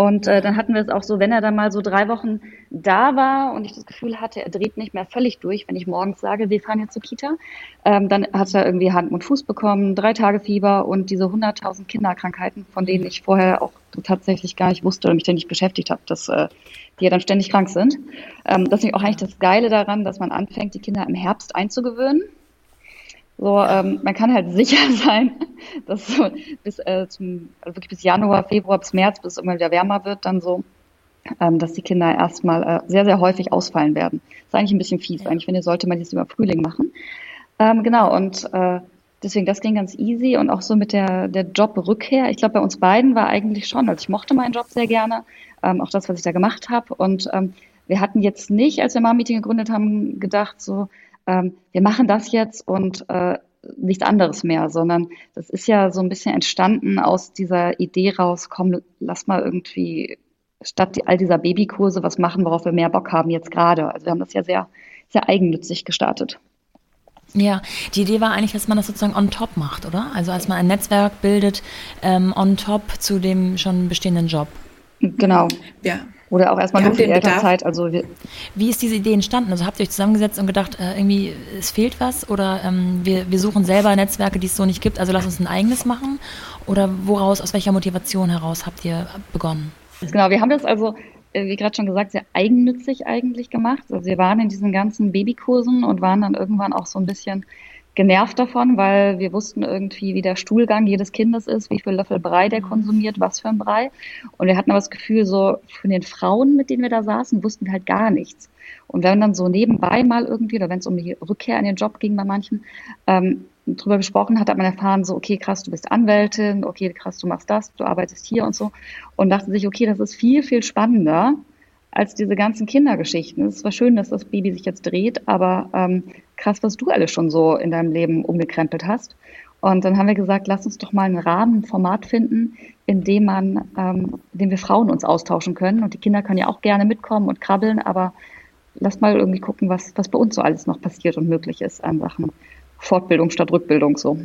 Und 0.00 0.26
äh, 0.26 0.40
dann 0.40 0.56
hatten 0.56 0.72
wir 0.72 0.80
es 0.80 0.88
auch 0.88 1.02
so, 1.02 1.18
wenn 1.18 1.30
er 1.30 1.42
dann 1.42 1.54
mal 1.54 1.70
so 1.70 1.82
drei 1.82 2.08
Wochen 2.08 2.40
da 2.70 3.16
war 3.16 3.52
und 3.52 3.66
ich 3.66 3.74
das 3.74 3.84
Gefühl 3.84 4.18
hatte, 4.18 4.40
er 4.42 4.48
dreht 4.48 4.78
nicht 4.78 4.94
mehr 4.94 5.04
völlig 5.04 5.40
durch, 5.40 5.68
wenn 5.68 5.76
ich 5.76 5.86
morgens 5.86 6.22
sage, 6.22 6.48
wir 6.48 6.62
fahren 6.62 6.80
jetzt 6.80 6.94
zur 6.94 7.02
Kita, 7.02 7.36
ähm, 7.84 8.08
dann 8.08 8.26
hat 8.32 8.54
er 8.54 8.64
irgendwie 8.64 8.92
Hand 8.92 9.12
und 9.12 9.24
Fuß 9.24 9.42
bekommen, 9.42 9.94
drei 9.94 10.14
Tage 10.14 10.40
Fieber 10.40 10.88
und 10.88 11.10
diese 11.10 11.24
100.000 11.24 11.84
Kinderkrankheiten, 11.84 12.64
von 12.72 12.86
denen 12.86 13.04
ich 13.04 13.20
vorher 13.20 13.60
auch 13.60 13.72
tatsächlich 14.02 14.56
gar 14.56 14.70
nicht 14.70 14.84
wusste 14.84 15.06
oder 15.06 15.14
mich 15.16 15.24
ständig 15.24 15.48
beschäftigt 15.48 15.90
habe, 15.90 16.00
dass 16.06 16.30
äh, 16.30 16.48
die 16.98 17.04
ja 17.04 17.10
dann 17.10 17.20
ständig 17.20 17.50
krank 17.50 17.68
sind. 17.68 17.98
Ähm, 18.46 18.70
das 18.70 18.82
ist 18.82 18.94
auch 18.94 19.02
eigentlich 19.02 19.16
das 19.16 19.38
Geile 19.38 19.68
daran, 19.68 20.02
dass 20.02 20.18
man 20.18 20.32
anfängt, 20.32 20.72
die 20.72 20.80
Kinder 20.80 21.04
im 21.06 21.14
Herbst 21.14 21.54
einzugewöhnen. 21.54 22.22
So, 23.40 23.58
ähm, 23.58 24.00
man 24.02 24.12
kann 24.12 24.34
halt 24.34 24.52
sicher 24.52 24.92
sein, 24.92 25.32
dass 25.86 26.06
so 26.06 26.30
bis 26.62 26.78
äh, 26.78 27.06
zum, 27.08 27.48
also 27.62 27.74
wirklich 27.76 27.88
bis 27.88 28.02
Januar, 28.02 28.44
Februar, 28.44 28.78
bis 28.78 28.92
März, 28.92 29.20
bis 29.20 29.32
es 29.38 29.42
immer 29.42 29.54
wieder 29.54 29.70
wärmer 29.70 30.04
wird, 30.04 30.26
dann 30.26 30.42
so, 30.42 30.62
ähm, 31.40 31.58
dass 31.58 31.72
die 31.72 31.80
Kinder 31.80 32.14
erstmal 32.14 32.62
äh, 32.62 32.80
sehr, 32.86 33.06
sehr 33.06 33.18
häufig 33.18 33.50
ausfallen 33.50 33.94
werden. 33.94 34.20
Das 34.28 34.48
ist 34.48 34.54
eigentlich 34.54 34.72
ein 34.72 34.78
bisschen 34.78 35.00
fies. 35.00 35.26
Eigentlich 35.26 35.46
finde, 35.46 35.62
sollte 35.62 35.88
man 35.88 35.98
das 35.98 36.12
über 36.12 36.26
Frühling 36.26 36.60
machen. 36.60 36.92
Ähm, 37.58 37.82
genau, 37.82 38.14
und 38.14 38.46
äh, 38.52 38.80
deswegen, 39.22 39.46
das 39.46 39.62
ging 39.62 39.74
ganz 39.74 39.94
easy 39.94 40.36
und 40.36 40.50
auch 40.50 40.60
so 40.60 40.76
mit 40.76 40.92
der, 40.92 41.28
der 41.28 41.46
Jobrückkehr. 41.46 42.28
Ich 42.28 42.36
glaube, 42.36 42.54
bei 42.54 42.60
uns 42.60 42.76
beiden 42.76 43.14
war 43.14 43.28
eigentlich 43.28 43.68
schon, 43.68 43.88
also 43.88 44.02
ich 44.02 44.10
mochte 44.10 44.34
meinen 44.34 44.52
Job 44.52 44.66
sehr 44.68 44.86
gerne, 44.86 45.24
ähm, 45.62 45.80
auch 45.80 45.88
das, 45.88 46.10
was 46.10 46.18
ich 46.18 46.24
da 46.24 46.32
gemacht 46.32 46.68
habe. 46.68 46.94
Und 46.94 47.26
ähm, 47.32 47.54
wir 47.86 48.00
hatten 48.00 48.20
jetzt 48.20 48.50
nicht, 48.50 48.80
als 48.80 48.94
wir 48.94 49.02
ein 49.02 49.16
Meeting 49.16 49.36
gegründet 49.36 49.70
haben, 49.70 50.20
gedacht, 50.20 50.60
so, 50.60 50.88
ähm, 51.30 51.54
wir 51.72 51.82
machen 51.82 52.08
das 52.08 52.32
jetzt 52.32 52.66
und 52.66 53.04
äh, 53.08 53.38
nichts 53.76 54.02
anderes 54.02 54.42
mehr, 54.42 54.68
sondern 54.68 55.08
das 55.34 55.50
ist 55.50 55.68
ja 55.68 55.90
so 55.90 56.00
ein 56.00 56.08
bisschen 56.08 56.34
entstanden 56.34 56.98
aus 56.98 57.32
dieser 57.32 57.78
Idee 57.78 58.14
raus, 58.18 58.48
komm, 58.48 58.80
lass 58.98 59.26
mal 59.26 59.42
irgendwie 59.42 60.18
statt 60.62 60.98
all 61.06 61.16
dieser 61.16 61.38
Babykurse 61.38 62.02
was 62.02 62.18
machen, 62.18 62.44
worauf 62.44 62.64
wir 62.64 62.72
mehr 62.72 62.90
Bock 62.90 63.12
haben 63.12 63.30
jetzt 63.30 63.50
gerade. 63.50 63.92
Also 63.92 64.06
wir 64.06 64.10
haben 64.10 64.18
das 64.18 64.32
ja 64.32 64.42
sehr, 64.42 64.68
sehr 65.08 65.28
eigennützig 65.28 65.84
gestartet. 65.84 66.38
Ja, 67.32 67.62
die 67.94 68.02
Idee 68.02 68.20
war 68.20 68.32
eigentlich, 68.32 68.52
dass 68.52 68.66
man 68.66 68.76
das 68.76 68.88
sozusagen 68.88 69.14
on 69.14 69.30
top 69.30 69.56
macht, 69.56 69.86
oder? 69.86 70.10
Also 70.14 70.32
als 70.32 70.48
man 70.48 70.58
ein 70.58 70.66
Netzwerk 70.66 71.22
bildet, 71.22 71.62
ähm, 72.02 72.34
on 72.36 72.56
top 72.56 72.82
zu 72.98 73.20
dem 73.20 73.56
schon 73.56 73.88
bestehenden 73.88 74.26
Job. 74.26 74.48
Genau. 75.00 75.46
Ja. 75.82 76.00
Oder 76.30 76.52
auch 76.52 76.60
erstmal 76.60 76.84
nur 76.84 76.92
für 76.94 77.02
die 77.02 77.10
Elternzeit. 77.10 77.66
Also 77.66 77.90
Wie 78.54 78.70
ist 78.70 78.80
diese 78.80 78.94
Idee 78.94 79.12
entstanden? 79.12 79.50
Also 79.50 79.66
habt 79.66 79.80
ihr 79.80 79.82
euch 79.82 79.90
zusammengesetzt 79.90 80.38
und 80.38 80.46
gedacht, 80.46 80.78
äh, 80.78 80.96
irgendwie 80.96 81.32
es 81.58 81.72
fehlt 81.72 82.00
was? 82.00 82.30
Oder 82.30 82.60
ähm, 82.64 83.00
wir, 83.02 83.30
wir 83.30 83.40
suchen 83.40 83.64
selber 83.64 83.94
Netzwerke, 83.96 84.38
die 84.38 84.46
es 84.46 84.56
so 84.56 84.64
nicht 84.64 84.80
gibt, 84.80 85.00
also 85.00 85.12
lass 85.12 85.26
uns 85.26 85.40
ein 85.40 85.48
eigenes 85.48 85.84
machen? 85.84 86.20
Oder 86.66 86.88
woraus, 87.04 87.40
aus 87.40 87.52
welcher 87.52 87.72
Motivation 87.72 88.30
heraus 88.30 88.64
habt 88.64 88.84
ihr 88.84 89.08
begonnen? 89.32 89.72
Genau, 90.00 90.30
wir 90.30 90.40
haben 90.40 90.50
das 90.50 90.64
also, 90.64 90.94
äh, 91.32 91.46
wie 91.46 91.56
gerade 91.56 91.74
schon 91.74 91.86
gesagt, 91.86 92.12
sehr 92.12 92.24
eigennützig 92.32 93.08
eigentlich 93.08 93.50
gemacht. 93.50 93.82
Also 93.90 94.06
wir 94.06 94.16
waren 94.16 94.38
in 94.38 94.48
diesen 94.48 94.70
ganzen 94.70 95.10
Babykursen 95.10 95.82
und 95.82 96.00
waren 96.00 96.20
dann 96.20 96.34
irgendwann 96.34 96.72
auch 96.72 96.86
so 96.86 97.00
ein 97.00 97.06
bisschen 97.06 97.44
genervt 98.00 98.38
davon, 98.38 98.78
weil 98.78 99.18
wir 99.18 99.30
wussten 99.34 99.62
irgendwie, 99.62 100.14
wie 100.14 100.22
der 100.22 100.34
Stuhlgang 100.34 100.86
jedes 100.86 101.12
Kindes 101.12 101.46
ist, 101.46 101.68
wie 101.68 101.80
viel 101.80 101.92
Löffel 101.92 102.18
Brei 102.18 102.48
der 102.48 102.62
mhm. 102.62 102.68
konsumiert, 102.70 103.20
was 103.20 103.40
für 103.40 103.50
ein 103.50 103.58
Brei. 103.58 103.90
Und 104.38 104.46
wir 104.46 104.56
hatten 104.56 104.70
aber 104.70 104.78
das 104.78 104.88
Gefühl, 104.88 105.26
so 105.26 105.58
von 105.68 105.90
den 105.90 106.00
Frauen, 106.00 106.56
mit 106.56 106.70
denen 106.70 106.82
wir 106.82 106.88
da 106.88 107.02
saßen, 107.02 107.44
wussten 107.44 107.66
wir 107.66 107.72
halt 107.72 107.84
gar 107.84 108.10
nichts. 108.10 108.48
Und 108.86 109.04
wenn 109.04 109.20
dann 109.20 109.34
so 109.34 109.48
nebenbei 109.48 110.02
mal 110.02 110.24
irgendwie, 110.24 110.56
oder 110.56 110.70
wenn 110.70 110.78
es 110.78 110.86
um 110.86 110.96
die 110.96 111.12
Rückkehr 111.12 111.58
in 111.58 111.66
den 111.66 111.74
Job 111.74 112.00
ging 112.00 112.16
bei 112.16 112.24
manchen, 112.24 112.64
ähm, 113.06 113.44
drüber 113.66 113.98
gesprochen 113.98 114.40
hat, 114.40 114.48
hat 114.48 114.56
man 114.56 114.64
erfahren, 114.64 115.04
so, 115.04 115.14
okay, 115.14 115.36
krass, 115.36 115.62
du 115.62 115.70
bist 115.70 115.92
Anwältin, 115.92 116.64
okay, 116.64 116.88
krass, 116.94 117.18
du 117.18 117.26
machst 117.26 117.50
das, 117.50 117.70
du 117.74 117.84
arbeitest 117.84 118.24
hier 118.24 118.46
und 118.46 118.54
so. 118.54 118.72
Und 119.14 119.28
dachte 119.28 119.50
sich, 119.50 119.66
okay, 119.66 119.84
das 119.84 120.00
ist 120.00 120.14
viel, 120.14 120.42
viel 120.42 120.62
spannender 120.62 121.34
als 121.92 122.14
diese 122.14 122.36
ganzen 122.36 122.66
Kindergeschichten. 122.66 123.46
Es 123.46 123.64
war 123.64 123.72
schön, 123.72 123.96
dass 123.96 124.10
das 124.10 124.24
Baby 124.24 124.52
sich 124.52 124.64
jetzt 124.64 124.82
dreht, 124.82 125.26
aber 125.26 125.68
ähm, 125.72 126.04
krass, 126.36 126.62
was 126.62 126.76
du 126.76 126.88
alles 126.90 127.10
schon 127.10 127.30
so 127.30 127.56
in 127.56 127.70
deinem 127.70 127.92
Leben 127.92 128.24
umgekrempelt 128.24 128.86
hast. 128.86 129.16
Und 129.60 129.84
dann 129.84 129.98
haben 129.98 130.06
wir 130.06 130.14
gesagt, 130.14 130.46
lass 130.46 130.64
uns 130.64 130.78
doch 130.78 130.92
mal 130.92 131.02
einen 131.02 131.18
Rahmen, 131.18 131.58
ein 131.58 131.64
Format 131.64 132.06
finden, 132.06 132.56
in 132.86 133.04
dem 133.04 133.26
man, 133.26 133.68
ähm, 133.76 134.20
in 134.32 134.38
dem 134.38 134.50
wir 134.50 134.58
Frauen 134.58 134.90
uns 134.90 135.04
austauschen 135.04 135.54
können. 135.54 135.82
Und 135.82 135.92
die 135.92 135.98
Kinder 135.98 136.22
können 136.22 136.38
ja 136.38 136.48
auch 136.48 136.62
gerne 136.62 136.86
mitkommen 136.86 137.28
und 137.28 137.40
krabbeln, 137.40 137.78
aber 137.78 138.14
lass 138.76 139.00
mal 139.00 139.16
irgendwie 139.16 139.40
gucken, 139.40 139.68
was, 139.68 139.92
was 139.96 140.08
bei 140.08 140.18
uns 140.18 140.34
so 140.34 140.42
alles 140.42 140.66
noch 140.66 140.80
passiert 140.80 141.16
und 141.16 141.28
möglich 141.28 141.60
ist 141.60 141.84
an 141.84 141.98
Sachen 141.98 142.32
Fortbildung 142.78 143.28
statt 143.30 143.52
Rückbildung 143.52 143.98
so. 143.98 144.18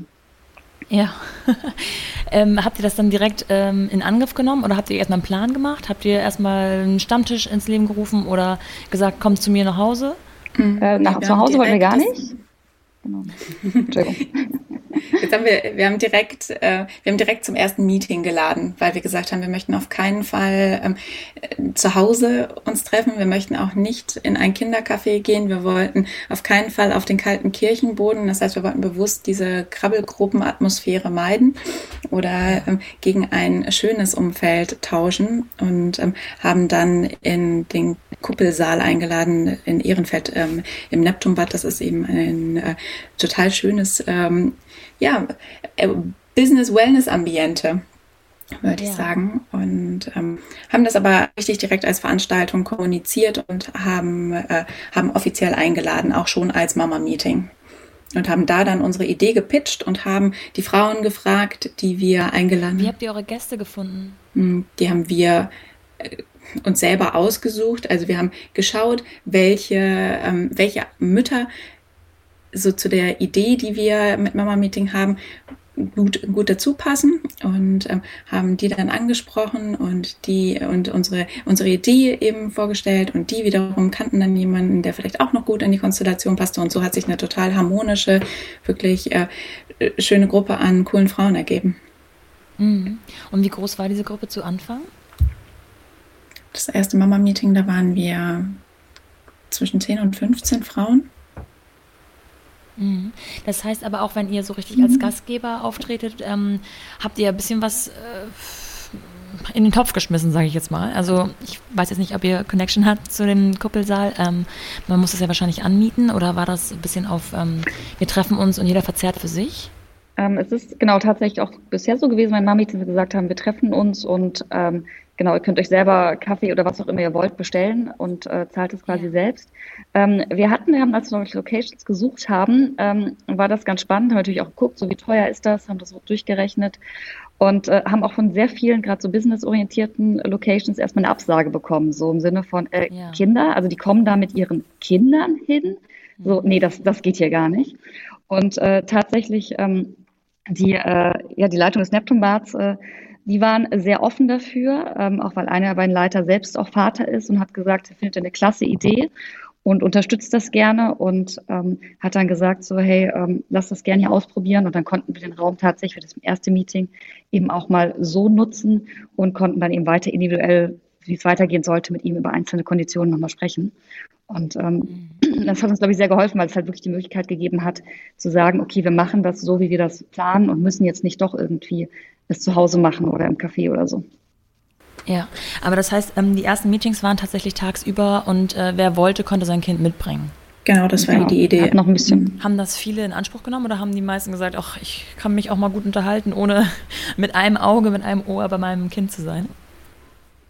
Ja. 0.90 1.14
ähm, 2.32 2.64
habt 2.64 2.78
ihr 2.80 2.84
das 2.84 2.96
dann 2.96 3.10
direkt 3.10 3.46
ähm, 3.50 3.90
in 3.92 4.02
Angriff 4.02 4.34
genommen 4.34 4.64
oder 4.64 4.78
habt 4.78 4.90
ihr 4.90 4.98
erstmal 4.98 5.18
einen 5.18 5.26
Plan 5.26 5.54
gemacht? 5.54 5.90
Habt 5.90 6.06
ihr 6.06 6.20
erstmal 6.20 6.84
einen 6.84 7.00
Stammtisch 7.00 7.48
ins 7.48 7.68
Leben 7.68 7.88
gerufen 7.88 8.26
oder 8.28 8.60
gesagt, 8.92 9.18
komm 9.20 9.36
zu 9.36 9.52
mir 9.52 9.66
nach 9.66 9.78
Hause? 9.78 10.16
Mhm. 10.58 10.82
Äh, 10.82 11.00
nach, 11.00 11.20
zu 11.20 11.38
Hause 11.38 11.58
wollten 11.58 11.74
wir 11.74 11.80
gar 11.80 11.98
nicht. 11.98 12.36
Genau. 13.04 13.24
Entschuldigung. 13.74 14.16
Jetzt 15.22 15.34
haben 15.34 15.46
wir, 15.46 15.74
wir 15.76 15.86
haben 15.86 16.00
direkt, 16.00 16.50
äh, 16.50 16.86
wir 17.04 17.12
haben 17.12 17.18
direkt 17.18 17.46
zum 17.46 17.56
ersten 17.56 17.86
Meeting 17.86 18.24
geladen, 18.24 18.76
weil 18.80 18.94
wir 18.96 19.02
gesagt 19.02 19.32
haben, 19.32 19.42
wir 19.42 19.50
möchten 19.50 19.74
auf 19.76 19.90
keinen 19.90 20.24
Fall 20.24 20.82
ähm, 20.84 20.96
äh, 21.42 21.74
zu 21.74 21.96
Hause 21.96 22.50
uns 22.66 22.84
treffen. 22.84 23.14
Wir 23.18 23.26
möchten 23.26 23.56
auch 23.56 23.74
nicht 23.74 24.18
in 24.18 24.38
ein 24.38 24.54
Kindercafé 24.54 25.22
gehen. 25.22 25.50
Wir 25.50 25.64
wollten 25.64 26.08
auf 26.30 26.44
keinen 26.44 26.70
Fall 26.70 26.94
auf 26.94 27.06
den 27.06 27.18
kalten 27.18 27.52
Kirchenboden. 27.52 28.28
Das 28.28 28.42
heißt, 28.42 28.56
wir 28.56 28.64
wollten 28.64 28.82
bewusst 28.82 29.28
diese 29.28 29.66
Krabbelgruppenatmosphäre 29.70 31.10
meiden 31.10 31.56
oder 32.12 32.64
ähm, 32.68 32.80
gegen 33.02 33.32
ein 33.32 33.72
schönes 33.72 34.14
Umfeld 34.14 34.82
tauschen 34.82 35.50
und 35.60 36.00
ähm, 36.00 36.14
haben 36.40 36.68
dann 36.68 37.10
in 37.22 37.68
den 37.70 37.98
Kuppelsaal 38.22 38.82
eingeladen 38.82 39.58
in 39.66 39.80
Ehrenfeld 39.80 40.32
ähm, 40.36 40.64
im 40.90 41.02
Neptunbad. 41.02 41.54
Das 41.54 41.64
ist 41.64 41.82
eben 41.82 42.06
ein 42.06 42.58
äh, 42.58 42.76
total 43.18 43.52
schönes 43.52 44.04
ähm, 44.08 44.54
ja, 45.00 45.28
äh, 45.76 45.90
Business-Wellness-Ambiente 46.36 47.82
würde 48.62 48.84
ja. 48.84 48.90
ich 48.90 48.96
sagen. 48.96 49.42
Und 49.52 50.12
ähm, 50.16 50.40
haben 50.70 50.84
das 50.84 50.96
aber 50.96 51.30
richtig 51.38 51.58
direkt 51.58 51.86
als 51.86 52.00
Veranstaltung 52.00 52.64
kommuniziert 52.64 53.44
und 53.48 53.74
haben, 53.74 54.34
äh, 54.34 54.66
haben 54.94 55.12
offiziell 55.12 55.54
eingeladen, 55.54 56.14
auch 56.14 56.28
schon 56.28 56.52
als 56.52 56.76
Mama-Meeting. 56.76 57.50
Und 58.14 58.30
haben 58.30 58.46
da 58.46 58.64
dann 58.64 58.82
unsere 58.82 59.06
Idee 59.06 59.34
gepitcht 59.34 59.84
und 59.84 60.06
haben 60.06 60.34
die 60.56 60.62
Frauen 60.62 61.02
gefragt, 61.02 61.72
die 61.82 62.00
wir 62.00 62.32
eingeladen 62.32 62.78
haben. 62.78 62.80
Wie 62.80 62.88
habt 62.88 63.02
ihr 63.02 63.10
eure 63.10 63.24
Gäste 63.24 63.58
gefunden? 63.58 64.16
Hm, 64.34 64.66
die 64.80 64.90
haben 64.90 65.10
wir 65.10 65.50
äh, 65.98 66.18
uns 66.64 66.80
selber 66.80 67.16
ausgesucht. 67.16 67.90
Also 67.90 68.08
wir 68.08 68.18
haben 68.18 68.32
geschaut, 68.54 69.04
welche, 69.26 69.76
ähm, 69.76 70.50
welche 70.54 70.86
Mütter 71.00 71.50
so 72.56 72.72
zu 72.72 72.90
der 72.90 73.22
Idee, 73.22 73.58
die 73.58 73.76
wir 73.76 74.18
mit 74.18 74.34
Mama 74.34 74.56
Meeting 74.56 74.94
haben, 74.94 75.18
gut, 75.96 76.22
gut 76.32 76.50
dazu 76.50 76.74
passen 76.74 77.22
und 77.44 77.90
ähm, 77.90 78.02
haben 78.28 78.58
die 78.58 78.70
dann 78.70 78.90
angesprochen 78.90 79.76
und 79.76 80.26
die 80.26 80.60
und 80.60 80.88
unsere, 80.90 81.28
unsere 81.46 81.70
Idee 81.70 82.18
eben 82.20 82.52
vorgestellt 82.52 83.14
und 83.14 83.32
die 83.32 83.44
wiederum 83.44 83.92
kannten 83.92 84.20
dann 84.20 84.36
jemanden, 84.36 84.82
der 84.82 84.94
vielleicht 84.94 85.20
auch 85.20 85.34
noch 85.34 85.46
gut 85.46 85.62
in 85.62 85.72
die 85.72 85.78
Konstellation 85.78 86.36
passte 86.36 86.62
und 86.62 86.72
so 86.72 86.82
hat 86.82 86.94
sich 86.94 87.06
eine 87.06 87.18
total 87.18 87.56
harmonische, 87.56 88.22
wirklich 88.66 89.12
äh, 89.12 89.28
schöne 89.98 90.28
Gruppe 90.28 90.58
an 90.58 90.86
coolen 90.86 91.10
Frauen 91.10 91.36
ergeben. 91.36 91.76
Mhm. 92.58 93.00
Und 93.32 93.44
wie 93.44 93.50
groß 93.50 93.78
war 93.78 93.90
diese 93.90 94.04
Gruppe 94.04 94.28
zu 94.28 94.44
Anfang? 94.44 94.82
Das 96.54 96.70
erste 96.70 96.96
Mama-Meeting, 96.96 97.54
da 97.54 97.68
waren 97.68 97.96
wir 97.96 98.46
zwischen 99.50 99.82
10 99.82 100.00
und 100.00 100.16
15 100.16 100.64
Frauen. 100.64 101.10
Mhm. 102.78 103.12
Das 103.46 103.64
heißt 103.64 103.84
aber 103.84 104.02
auch, 104.02 104.16
wenn 104.16 104.32
ihr 104.32 104.44
so 104.44 104.54
richtig 104.54 104.82
als 104.82 104.94
mhm. 104.94 105.00
Gastgeber 105.00 105.64
auftretet, 105.64 106.16
ähm, 106.22 106.60
habt 107.04 107.18
ihr 107.18 107.30
ein 107.30 107.36
bisschen 107.36 107.62
was 107.62 107.88
äh, 107.88 107.92
in 109.54 109.64
den 109.64 109.72
Topf 109.72 109.94
geschmissen, 109.94 110.32
sage 110.32 110.48
ich 110.48 110.54
jetzt 110.54 110.72
mal. 110.72 110.94
Also 110.94 111.30
ich 111.44 111.60
weiß 111.74 111.90
jetzt 111.90 112.00
nicht, 112.00 112.16
ob 112.16 112.24
ihr 112.24 112.44
Connection 112.44 112.86
habt 112.86 113.12
zu 113.12 113.26
dem 113.26 113.58
Kuppelsaal. 113.60 114.14
Ähm, 114.18 114.46
man 114.88 115.00
muss 115.00 115.14
es 115.14 115.20
ja 115.20 115.28
wahrscheinlich 115.28 115.64
anmieten 115.64 116.10
oder 116.10 116.36
war 116.36 116.46
das 116.46 116.72
ein 116.72 116.80
bisschen 116.80 117.06
auf, 117.06 117.34
ähm, 117.34 117.62
wir 117.98 118.08
treffen 118.08 118.38
uns 118.38 118.60
und 118.60 118.68
jeder 118.68 118.82
verzehrt 118.82 119.18
für 119.18 119.28
sich? 119.28 119.70
Ähm, 120.18 120.38
es 120.38 120.52
ist 120.52 120.80
genau 120.80 121.00
tatsächlich 121.00 121.42
auch 121.42 121.52
bisher 121.70 121.98
so 121.98 122.08
gewesen, 122.08 122.34
wenn 122.34 122.46
Mami 122.46 122.66
gesagt 122.66 123.16
haben, 123.16 123.28
wir 123.28 123.36
treffen 123.36 123.74
uns 123.74 124.06
und 124.06 124.46
ähm, 124.52 124.86
genau, 125.18 125.34
ihr 125.34 125.40
könnt 125.40 125.60
euch 125.60 125.70
selber 125.70 126.16
Kaffee 126.16 126.52
oder 126.52 126.66
was 126.66 126.82
auch 126.82 126.88
immer 126.88 127.02
ihr 127.02 127.14
wollt 127.14 127.38
bestellen 127.38 127.92
und 127.98 128.26
äh, 128.28 128.48
zahlt 128.50 128.74
es 128.74 128.84
quasi 128.84 129.06
ja. 129.06 129.12
selbst. 129.12 129.52
Ähm, 129.94 130.24
wir 130.30 130.50
hatten, 130.50 130.74
wir 130.74 130.82
haben, 130.82 130.94
als 130.94 131.12
wir 131.12 131.26
Locations 131.34 131.86
gesucht 131.86 132.30
haben, 132.30 132.76
ähm, 132.78 133.18
war 133.28 133.48
das 133.48 133.66
ganz 133.66 133.82
spannend, 133.82 134.12
haben 134.12 134.18
natürlich 134.18 134.42
auch 134.42 134.50
geguckt, 134.50 134.78
so 134.78 134.90
wie 134.90 134.96
teuer 134.96 135.28
ist 135.28 135.46
das, 135.46 135.70
haben 135.70 135.78
das 135.78 135.90
so 135.90 136.02
durchgerechnet 136.06 136.80
und 137.38 137.68
äh, 137.68 137.82
haben 137.86 138.04
auch 138.04 138.14
von 138.14 138.34
sehr 138.34 138.50
vielen, 138.50 138.82
gerade 138.82 139.02
so 139.02 139.10
businessorientierten 139.10 140.20
Locations 140.20 140.78
erstmal 140.78 141.06
eine 141.06 141.12
Absage 141.12 141.50
bekommen, 141.50 141.92
so 141.92 142.12
im 142.12 142.20
Sinne 142.20 142.44
von 142.44 142.72
äh, 142.72 142.94
ja. 142.94 143.12
Kinder, 143.12 143.56
also 143.56 143.68
die 143.68 143.76
kommen 143.76 144.06
da 144.06 144.16
mit 144.16 144.36
ihren 144.36 144.64
Kindern 144.80 145.36
hin. 145.46 145.78
So, 146.24 146.42
mhm. 146.42 146.48
nee, 146.48 146.60
das, 146.60 146.82
das 146.82 147.02
geht 147.02 147.18
hier 147.18 147.30
gar 147.30 147.50
nicht. 147.50 147.76
Und 148.28 148.58
äh, 148.58 148.84
tatsächlich, 148.84 149.56
ähm, 149.58 149.96
die, 150.50 150.74
äh, 150.74 151.14
ja, 151.36 151.48
die 151.48 151.58
Leitung 151.58 151.82
des 151.82 151.92
Neptunbads, 151.92 152.54
äh, 152.54 152.76
die 153.26 153.42
waren 153.42 153.68
sehr 153.76 154.04
offen 154.04 154.28
dafür, 154.28 154.96
ähm, 154.98 155.20
auch 155.20 155.36
weil 155.36 155.48
einer 155.48 155.70
der 155.70 155.76
beiden 155.76 155.94
Leiter 155.94 156.24
selbst 156.24 156.58
auch 156.58 156.70
Vater 156.70 157.08
ist 157.08 157.30
und 157.30 157.40
hat 157.40 157.54
gesagt, 157.54 157.90
er 157.90 157.96
findet 157.96 158.18
eine 158.18 158.32
klasse 158.32 158.66
Idee 158.66 159.10
und 159.64 159.82
unterstützt 159.82 160.32
das 160.32 160.52
gerne 160.52 160.94
und 160.94 161.42
ähm, 161.50 161.80
hat 162.00 162.14
dann 162.14 162.28
gesagt, 162.28 162.64
so 162.64 162.78
hey, 162.78 163.12
ähm, 163.16 163.44
lass 163.50 163.70
das 163.70 163.84
gerne 163.84 164.02
hier 164.02 164.12
ausprobieren. 164.12 164.68
Und 164.68 164.76
dann 164.76 164.84
konnten 164.84 165.16
wir 165.16 165.22
den 165.22 165.34
Raum 165.34 165.58
tatsächlich 165.58 165.96
für 165.96 166.02
das 166.02 166.16
erste 166.22 166.52
Meeting 166.52 166.88
eben 167.32 167.50
auch 167.50 167.68
mal 167.68 167.96
so 168.00 168.30
nutzen 168.30 168.88
und 169.16 169.34
konnten 169.34 169.60
dann 169.60 169.74
eben 169.74 169.88
weiter 169.88 170.14
individuell, 170.14 170.80
wie 171.02 171.16
es 171.16 171.26
weitergehen 171.26 171.64
sollte, 171.64 171.94
mit 171.94 172.06
ihm 172.06 172.16
über 172.16 172.30
einzelne 172.30 172.64
Konditionen 172.64 173.10
nochmal 173.10 173.32
sprechen. 173.32 173.72
Und 174.28 174.56
ähm, 174.56 175.10
mhm. 175.24 175.46
das 175.48 175.64
hat 175.64 175.72
uns, 175.72 175.80
glaube 175.80 175.92
ich, 175.92 175.98
sehr 175.98 176.10
geholfen, 176.10 176.40
weil 176.40 176.48
es 176.48 176.56
halt 176.56 176.68
wirklich 176.68 176.82
die 176.82 176.90
Möglichkeit 176.90 177.28
gegeben 177.28 177.64
hat, 177.64 177.82
zu 178.18 178.30
sagen, 178.30 178.62
okay, 178.62 178.84
wir 178.84 178.92
machen 178.92 179.24
das 179.24 179.42
so, 179.42 179.60
wie 179.60 179.72
wir 179.72 179.80
das 179.80 180.04
planen 180.04 180.52
und 180.52 180.62
müssen 180.62 180.86
jetzt 180.86 181.04
nicht 181.04 181.22
doch 181.22 181.34
irgendwie 181.34 181.90
es 182.28 182.40
zu 182.40 182.56
Hause 182.56 182.80
machen 182.80 183.08
oder 183.08 183.26
im 183.26 183.38
Café 183.38 183.72
oder 183.72 183.88
so. 183.88 184.04
Ja, 185.06 185.28
aber 185.62 185.76
das 185.76 185.92
heißt, 185.92 186.14
ähm, 186.18 186.36
die 186.36 186.44
ersten 186.44 186.70
Meetings 186.70 187.04
waren 187.04 187.18
tatsächlich 187.18 187.54
tagsüber 187.54 188.24
und 188.26 188.56
äh, 188.56 188.74
wer 188.76 188.98
wollte, 188.98 189.24
konnte 189.24 189.46
sein 189.46 189.62
Kind 189.62 189.80
mitbringen. 189.80 190.32
Genau, 190.64 190.88
das 190.88 191.08
war 191.08 191.16
genau. 191.16 191.28
die 191.28 191.44
Idee. 191.44 191.62
Hat 191.62 191.76
noch 191.76 191.86
ein 191.86 191.94
bisschen. 191.94 192.40
Haben 192.44 192.58
das 192.58 192.76
viele 192.76 193.06
in 193.06 193.14
Anspruch 193.14 193.44
genommen 193.44 193.66
oder 193.66 193.80
haben 193.80 193.94
die 193.94 194.02
meisten 194.02 194.32
gesagt, 194.32 194.56
ach, 194.58 194.78
ich 194.82 195.06
kann 195.16 195.36
mich 195.36 195.52
auch 195.52 195.58
mal 195.58 195.70
gut 195.70 195.86
unterhalten, 195.86 196.34
ohne 196.34 196.66
mit 197.18 197.36
einem 197.36 197.58
Auge, 197.58 197.92
mit 197.92 198.04
einem 198.04 198.24
Ohr 198.26 198.48
bei 198.50 198.58
meinem 198.58 198.90
Kind 198.90 199.12
zu 199.12 199.22
sein? 199.22 199.48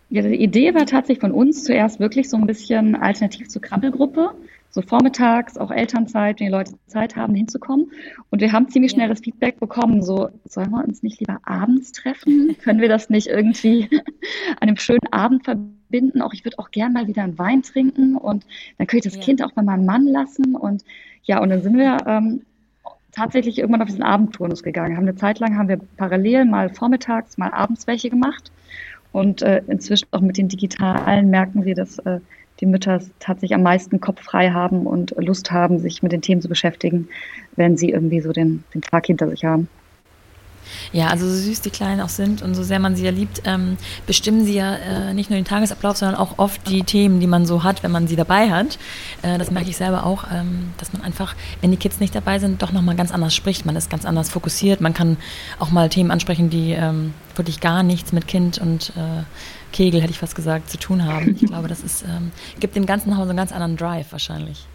Ja, 0.10 0.22
die 0.22 0.36
Idee 0.36 0.74
war 0.74 0.86
tatsächlich 0.86 1.20
von 1.20 1.32
uns 1.32 1.66
zuerst 1.66 2.00
wirklich 2.00 2.30
so 2.30 2.38
ein 2.38 2.46
bisschen 2.46 2.96
alternativ 2.96 3.50
zur 3.50 3.62
Krabbelgruppe. 3.62 4.32
So 4.76 4.82
vormittags, 4.82 5.58
auch 5.58 5.72
Elternzeit, 5.72 6.42
wenn 6.42 6.48
die 6.48 6.52
Leute 6.52 6.74
Zeit 6.88 7.16
haben, 7.16 7.34
hinzukommen. 7.34 7.92
Und 8.30 8.42
wir 8.42 8.52
haben 8.52 8.68
ziemlich 8.68 8.92
schnell 8.92 9.08
das 9.08 9.22
Feedback 9.22 9.58
bekommen, 9.58 10.04
so, 10.04 10.28
sollen 10.44 10.70
wir 10.72 10.84
uns 10.84 11.02
nicht 11.02 11.22
lieber 11.22 11.40
abends 11.46 11.94
treffen? 11.94 12.58
Können 12.62 12.82
wir 12.82 12.90
das 12.90 13.10
nicht 13.10 13.28
irgendwie 13.28 13.88
an 14.60 14.68
einem 14.68 14.76
schönen 14.76 15.08
Abend 15.12 15.46
verbinden? 15.46 16.22
Auch 16.22 16.34
ich 16.34 16.44
würde 16.44 16.60
auch 16.60 16.72
gern 16.72 16.92
mal 16.92 17.08
wieder 17.08 17.24
einen 17.24 17.40
Wein 17.40 17.64
trinken 17.64 18.18
und 18.18 18.46
dann 18.78 18.88
könnte 18.88 19.08
ich 19.08 19.14
das 19.14 19.16
ja. 19.16 19.22
Kind 19.22 19.42
auch 19.46 19.54
bei 19.54 19.62
meinem 19.62 19.86
Mann 19.86 20.08
lassen. 20.08 20.58
Und 20.58 20.84
ja, 21.24 21.42
und 21.42 21.52
dann 21.52 21.62
sind 21.62 21.78
wir 21.78 21.96
ähm, 22.06 22.42
tatsächlich 23.14 23.60
irgendwann 23.60 23.82
auf 23.82 23.88
diesen 23.88 24.04
Abendturnus 24.04 24.62
gegangen. 24.62 24.98
Haben 24.98 25.08
eine 25.08 25.16
Zeit 25.16 25.40
lang 25.40 25.56
haben 25.58 25.70
wir 25.70 25.80
parallel 25.96 26.44
mal 26.44 26.70
vormittags, 26.70 27.38
mal 27.38 27.52
abends 27.54 27.88
welche 27.88 28.10
gemacht. 28.10 28.52
Und 29.14 29.42
äh, 29.42 29.62
inzwischen 29.70 30.10
auch 30.12 30.20
mit 30.20 30.38
den 30.38 30.50
digitalen 30.50 31.30
merken 31.30 31.64
wir, 31.64 31.76
dass 31.76 31.98
äh, 32.00 32.20
die 32.60 32.66
Mütter 32.66 33.02
tatsächlich 33.20 33.56
am 33.56 33.64
meisten 33.64 34.00
Kopf 34.00 34.22
frei 34.22 34.52
haben 34.52 34.88
und 34.88 35.14
Lust 35.18 35.52
haben, 35.52 35.80
sich 35.80 36.04
mit 36.04 36.12
den 36.12 36.22
Themen 36.22 36.42
zu 36.42 36.48
beschäftigen, 36.48 37.10
wenn 37.56 37.78
sie 37.78 37.90
irgendwie 37.90 38.22
so 38.22 38.32
den, 38.32 38.64
den 38.74 38.82
Tag 38.82 39.06
hinter 39.08 39.30
sich 39.30 39.44
haben. 39.44 39.68
Ja, 40.92 41.08
also 41.08 41.28
so 41.28 41.36
süß 41.36 41.62
die 41.62 41.70
Kleinen 41.70 42.02
auch 42.02 42.10
sind 42.10 42.42
und 42.42 42.56
so 42.56 42.64
sehr 42.64 42.80
man 42.80 42.96
sie 42.96 43.06
ja 43.06 43.12
liebt, 43.12 43.42
ähm, 43.46 43.78
bestimmen 44.08 44.46
sie 44.46 44.56
ja 44.56 44.76
äh, 44.76 45.14
nicht 45.14 45.30
nur 45.30 45.38
den 45.38 45.46
Tagesablauf, 45.46 45.98
sondern 45.98 46.18
auch 46.18 46.38
oft 46.38 46.68
die 46.70 46.84
Themen, 46.84 47.20
die 47.20 47.28
man 47.28 47.46
so 47.46 47.64
hat, 47.64 47.84
wenn 47.84 47.92
man 47.92 48.08
sie 48.08 48.16
dabei 48.16 48.50
hat. 48.50 48.78
Äh, 49.22 49.38
das 49.38 49.52
merke 49.52 49.70
ich 49.70 49.78
selber 49.78 50.06
auch, 50.06 50.26
ähm, 50.34 50.74
dass 50.78 50.94
man 50.94 51.02
einfach, 51.02 51.36
wenn 51.62 51.72
die 51.72 51.78
Kids 51.78 52.00
nicht 52.00 52.16
dabei 52.16 52.40
sind, 52.40 52.62
doch 52.62 52.72
nochmal 52.72 52.96
ganz 52.96 53.12
anders 53.12 53.36
spricht. 53.36 53.66
Man 53.66 53.76
ist 53.76 53.90
ganz 53.90 54.06
anders 54.06 54.30
fokussiert. 54.30 54.82
Man 54.82 54.94
kann 54.94 55.18
auch 55.60 55.72
mal 55.72 55.90
Themen 55.90 56.12
ansprechen, 56.12 56.50
die 56.50 56.72
ähm, 56.72 57.14
wirklich 57.36 57.60
gar 57.60 57.84
nichts 57.84 58.12
mit 58.12 58.28
Kind 58.28 58.58
und 58.58 58.94
äh, 58.96 59.24
Kegel, 59.72 60.02
hätte 60.02 60.12
ich 60.12 60.20
fast 60.20 60.36
gesagt, 60.36 60.70
zu 60.70 60.78
tun 60.78 61.06
haben. 61.06 61.36
Ich 61.36 61.46
glaube, 61.48 61.68
das 61.68 61.82
ist, 61.82 62.04
ähm, 62.04 62.32
gibt 62.60 62.76
dem 62.76 62.86
ganzen 62.86 63.18
Haus 63.18 63.28
einen 63.28 63.38
ganz 63.38 63.52
anderen 63.52 63.78
Drive 63.78 64.12
wahrscheinlich. 64.12 64.66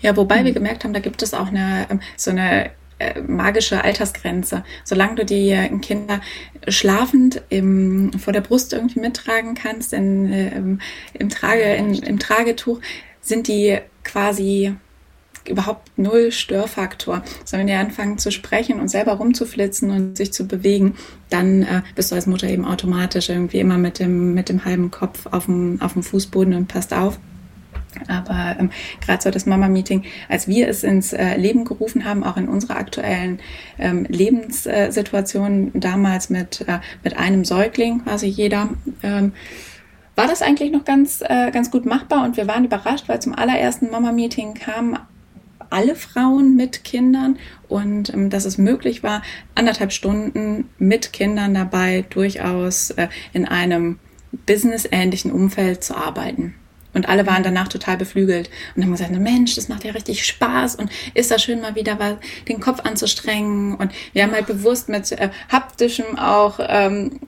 Ja, 0.00 0.16
wobei 0.16 0.44
wir 0.44 0.52
gemerkt 0.52 0.84
haben, 0.84 0.92
da 0.92 1.00
gibt 1.00 1.22
es 1.22 1.34
auch 1.34 1.48
eine, 1.48 1.86
ähm, 1.90 2.00
so 2.16 2.30
eine 2.30 2.70
äh, 2.98 3.20
magische 3.20 3.82
Altersgrenze. 3.82 4.64
Solange 4.84 5.16
du 5.16 5.24
die 5.24 5.56
Kinder 5.80 6.20
schlafend 6.68 7.42
im, 7.48 8.12
vor 8.12 8.32
der 8.32 8.40
Brust 8.40 8.72
irgendwie 8.72 9.00
mittragen 9.00 9.54
kannst, 9.54 9.92
in, 9.92 10.32
im, 10.32 10.78
äh, 11.14 11.18
im, 11.18 11.28
Trage, 11.28 11.62
in, 11.62 11.94
im 11.94 12.18
Tragetuch, 12.18 12.80
sind 13.20 13.48
die 13.48 13.78
quasi 14.04 14.74
überhaupt 15.48 15.96
null 15.96 16.32
Störfaktor. 16.32 17.22
Sondern 17.44 17.66
wenn 17.66 17.74
die 17.74 17.80
anfangen 17.80 18.18
zu 18.18 18.30
sprechen 18.30 18.80
und 18.80 18.88
selber 18.88 19.12
rumzuflitzen 19.12 19.90
und 19.90 20.16
sich 20.16 20.32
zu 20.32 20.46
bewegen, 20.46 20.94
dann 21.30 21.62
äh, 21.62 21.82
bist 21.94 22.10
du 22.10 22.14
als 22.14 22.26
Mutter 22.26 22.48
eben 22.48 22.64
automatisch 22.64 23.28
irgendwie 23.28 23.60
immer 23.60 23.78
mit 23.78 23.98
dem, 23.98 24.34
mit 24.34 24.48
dem 24.48 24.64
halben 24.64 24.90
Kopf 24.90 25.26
auf 25.30 25.46
dem, 25.46 25.80
auf 25.80 25.94
dem 25.94 26.02
Fußboden 26.02 26.54
und 26.54 26.68
passt 26.68 26.92
auf. 26.92 27.18
Aber 28.08 28.56
ähm, 28.58 28.70
gerade 29.04 29.22
so 29.22 29.30
das 29.30 29.46
Mama-Meeting, 29.46 30.04
als 30.28 30.48
wir 30.48 30.68
es 30.68 30.82
ins 30.82 31.12
äh, 31.12 31.36
Leben 31.36 31.64
gerufen 31.64 32.04
haben, 32.04 32.24
auch 32.24 32.36
in 32.36 32.48
unserer 32.48 32.76
aktuellen 32.76 33.40
ähm, 33.78 34.06
Lebenssituation 34.08 35.72
damals 35.74 36.30
mit, 36.30 36.62
äh, 36.62 36.78
mit 37.04 37.16
einem 37.16 37.44
Säugling, 37.44 38.04
quasi 38.04 38.26
jeder, 38.26 38.70
ähm, 39.02 39.32
war 40.14 40.26
das 40.26 40.42
eigentlich 40.42 40.72
noch 40.72 40.84
ganz, 40.84 41.22
äh, 41.22 41.50
ganz 41.50 41.70
gut 41.70 41.86
machbar 41.86 42.24
und 42.24 42.36
wir 42.36 42.46
waren 42.46 42.64
überrascht, 42.64 43.08
weil 43.08 43.20
zum 43.20 43.34
allerersten 43.34 43.90
Mama-Meeting 43.90 44.54
kamen 44.54 44.98
alle 45.72 45.96
Frauen 45.96 46.56
mit 46.56 46.84
Kindern 46.84 47.38
und 47.68 48.12
ähm, 48.12 48.30
dass 48.30 48.44
es 48.44 48.58
möglich 48.58 49.02
war, 49.02 49.22
anderthalb 49.54 49.92
Stunden 49.92 50.68
mit 50.78 51.12
Kindern 51.12 51.54
dabei 51.54 52.04
durchaus 52.10 52.90
äh, 52.90 53.08
in 53.32 53.46
einem 53.46 53.98
businessähnlichen 54.46 55.30
Umfeld 55.30 55.82
zu 55.84 55.96
arbeiten. 55.96 56.54
Und 56.94 57.08
alle 57.08 57.26
waren 57.26 57.42
danach 57.42 57.68
total 57.68 57.96
beflügelt 57.96 58.50
und 58.76 58.82
haben 58.82 58.92
gesagt, 58.92 59.12
Mensch, 59.12 59.54
das 59.54 59.68
macht 59.68 59.84
ja 59.84 59.92
richtig 59.92 60.26
Spaß 60.26 60.76
und 60.76 60.90
ist 61.14 61.30
das 61.30 61.42
schön 61.42 61.60
mal 61.60 61.74
wieder 61.74 61.98
was, 61.98 62.16
den 62.48 62.60
Kopf 62.60 62.80
anzustrengen. 62.80 63.74
Und 63.74 63.92
wir 64.12 64.22
haben 64.22 64.32
halt 64.32 64.46
bewusst 64.46 64.88
mit 64.88 65.10
äh, 65.12 65.30
haptischem 65.50 66.18
auch 66.18 66.58
ähm, 66.60 67.18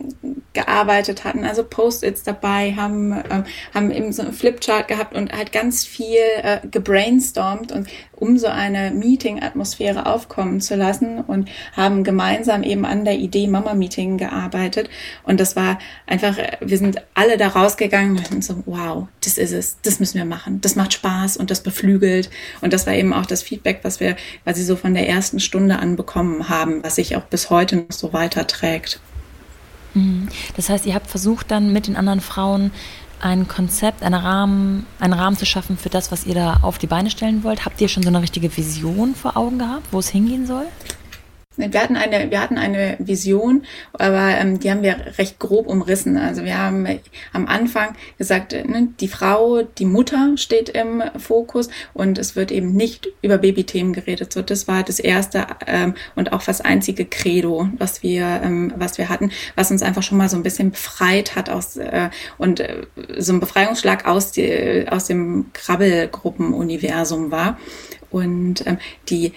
gearbeitet 0.55 1.25
hatten, 1.25 1.45
also 1.45 1.65
Post-its 1.65 2.23
dabei, 2.23 2.75
haben, 2.75 3.13
ähm, 3.31 3.45
haben 3.75 3.91
eben 3.91 4.13
so 4.13 4.23
einen 4.23 4.33
Flipchart 4.33 4.89
gehabt 4.89 5.15
und 5.15 5.33
halt 5.33 5.53
ganz 5.53 5.85
viel 5.85 6.17
äh, 6.43 6.61
gebrainstormt 6.71 7.73
und 7.73 7.89
um 8.13 8.39
so 8.39 8.47
eine 8.47 8.91
Meeting-Atmosphäre 8.93 10.07
aufkommen 10.07 10.61
zu 10.61 10.77
lassen 10.77 11.21
und 11.21 11.51
haben 11.77 12.05
gemeinsam 12.05 12.63
eben 12.63 12.85
an 12.85 13.05
der 13.05 13.17
Idee 13.17 13.49
Mama-Meeting 13.49 14.17
gearbeitet. 14.17 14.89
Und 15.25 15.41
das 15.41 15.57
war 15.57 15.79
einfach, 16.07 16.39
wir 16.61 16.79
sind 16.79 17.03
alle 17.15 17.37
da 17.37 17.49
rausgegangen 17.49 18.23
und 18.33 18.45
so, 18.45 18.63
wow, 18.67 19.09
das 19.23 19.37
ist 19.37 19.53
es, 19.53 19.79
das 19.83 20.01
müssen 20.01 20.19
wir 20.19 20.25
machen. 20.25 20.61
Das 20.61 20.77
macht 20.77 20.93
Spaß 20.93 21.37
und 21.37 21.51
das 21.51 21.63
beflügelt. 21.63 22.31
Und 22.61 22.73
das 22.73 22.87
war 22.87 22.95
eben 22.95 23.13
auch 23.13 23.27
das 23.27 23.43
Feedback, 23.43 23.81
was 23.83 24.01
wir 24.01 24.17
quasi 24.45 24.63
so 24.63 24.77
von 24.77 24.95
der 24.95 25.09
ersten 25.09 25.41
Stunde 25.41 25.79
an 25.79 25.97
bekommen 25.97 26.49
haben, 26.49 26.83
was 26.85 26.95
sich 26.95 27.17
auch 27.17 27.25
bis 27.25 27.51
heute 27.51 27.77
noch 27.77 27.91
so 27.91 28.13
weiterträgt. 28.13 29.01
Mhm. 29.95 30.29
Das 30.57 30.69
heißt, 30.69 30.87
ihr 30.87 30.95
habt 30.95 31.09
versucht 31.09 31.51
dann 31.51 31.73
mit 31.73 31.87
den 31.87 31.97
anderen 31.97 32.21
Frauen 32.21 32.71
ein 33.21 33.49
Konzept, 33.49 34.03
einen 34.03 34.15
Rahmen, 34.15 34.87
einen 35.01 35.15
Rahmen 35.15 35.37
zu 35.37 35.47
schaffen 35.47 35.79
für 35.79 35.89
das, 35.89 36.13
was 36.13 36.27
ihr 36.27 36.35
da 36.35 36.59
auf 36.63 36.79
die 36.79 36.87
Beine 36.87 37.11
stellen 37.11 37.43
wollt. 37.43 37.65
Habt 37.65 37.81
ihr 37.81 37.89
schon 37.89 38.03
so 38.03 38.11
eine 38.11 38.21
richtige 38.21 38.55
Vision 38.55 39.15
vor 39.15 39.37
Augen 39.37 39.59
gehabt, 39.59 39.87
wo 39.93 39.99
es 39.99 40.09
hingehen 40.09 40.47
soll? 40.47 40.67
Wir 41.57 41.81
hatten 41.81 41.97
eine, 41.97 42.31
wir 42.31 42.41
hatten 42.41 42.59
eine 42.59 42.97
Vision, 42.99 43.65
aber 43.93 44.29
ähm, 44.37 44.59
die 44.59 44.71
haben 44.71 44.83
wir 44.83 44.97
recht 45.19 45.39
grob 45.39 45.69
umrissen. 45.69 46.17
Also 46.17 46.45
wir 46.45 46.59
haben 46.59 46.87
am 47.33 47.47
Anfang 47.47 47.95
gesagt, 48.19 48.53
äh, 48.53 48.65
ne, 48.65 48.89
die 48.99 49.09
Frau, 49.09 49.63
die 49.63 49.85
Mutter 49.85 50.33
steht 50.37 50.69
im 50.69 51.03
Fokus 51.17 51.69
und 51.93 52.19
es 52.19 52.35
wird 52.35 52.51
eben 52.51 52.73
nicht 52.73 53.09
über 53.23 53.39
Babythemen 53.39 53.93
geredet. 53.93 54.33
So, 54.33 54.43
das 54.43 54.67
war 54.67 54.83
das 54.83 54.99
erste 54.99 55.47
ähm, 55.67 55.95
und 56.17 56.33
auch 56.33 56.43
das 56.43 56.61
einzige 56.61 57.05
Credo, 57.05 57.69
was 57.79 58.03
wir, 58.03 58.41
ähm, 58.43 58.73
was 58.77 58.99
wir 58.99 59.09
hatten, 59.09 59.31
was 59.55 59.71
uns 59.71 59.83
einfach 59.83 60.03
schon 60.03 60.19
mal 60.19 60.29
so 60.29 60.37
ein 60.37 60.43
bisschen 60.43 60.73
befreit 60.73 61.37
hat 61.37 61.51
aus 61.51 61.77
äh, 61.77 62.11
und 62.37 62.61
äh, 62.61 62.83
so 63.19 63.33
ein 63.33 63.41
Befreiungsschlag 63.41 64.07
aus, 64.07 64.33
die, 64.33 64.87
aus 64.91 65.07
dem 65.07 65.47
Krabbelgruppenuniversum 65.53 67.31
war. 67.31 67.59
Und 68.11 68.65
ähm, 68.67 68.79
die 69.09 69.33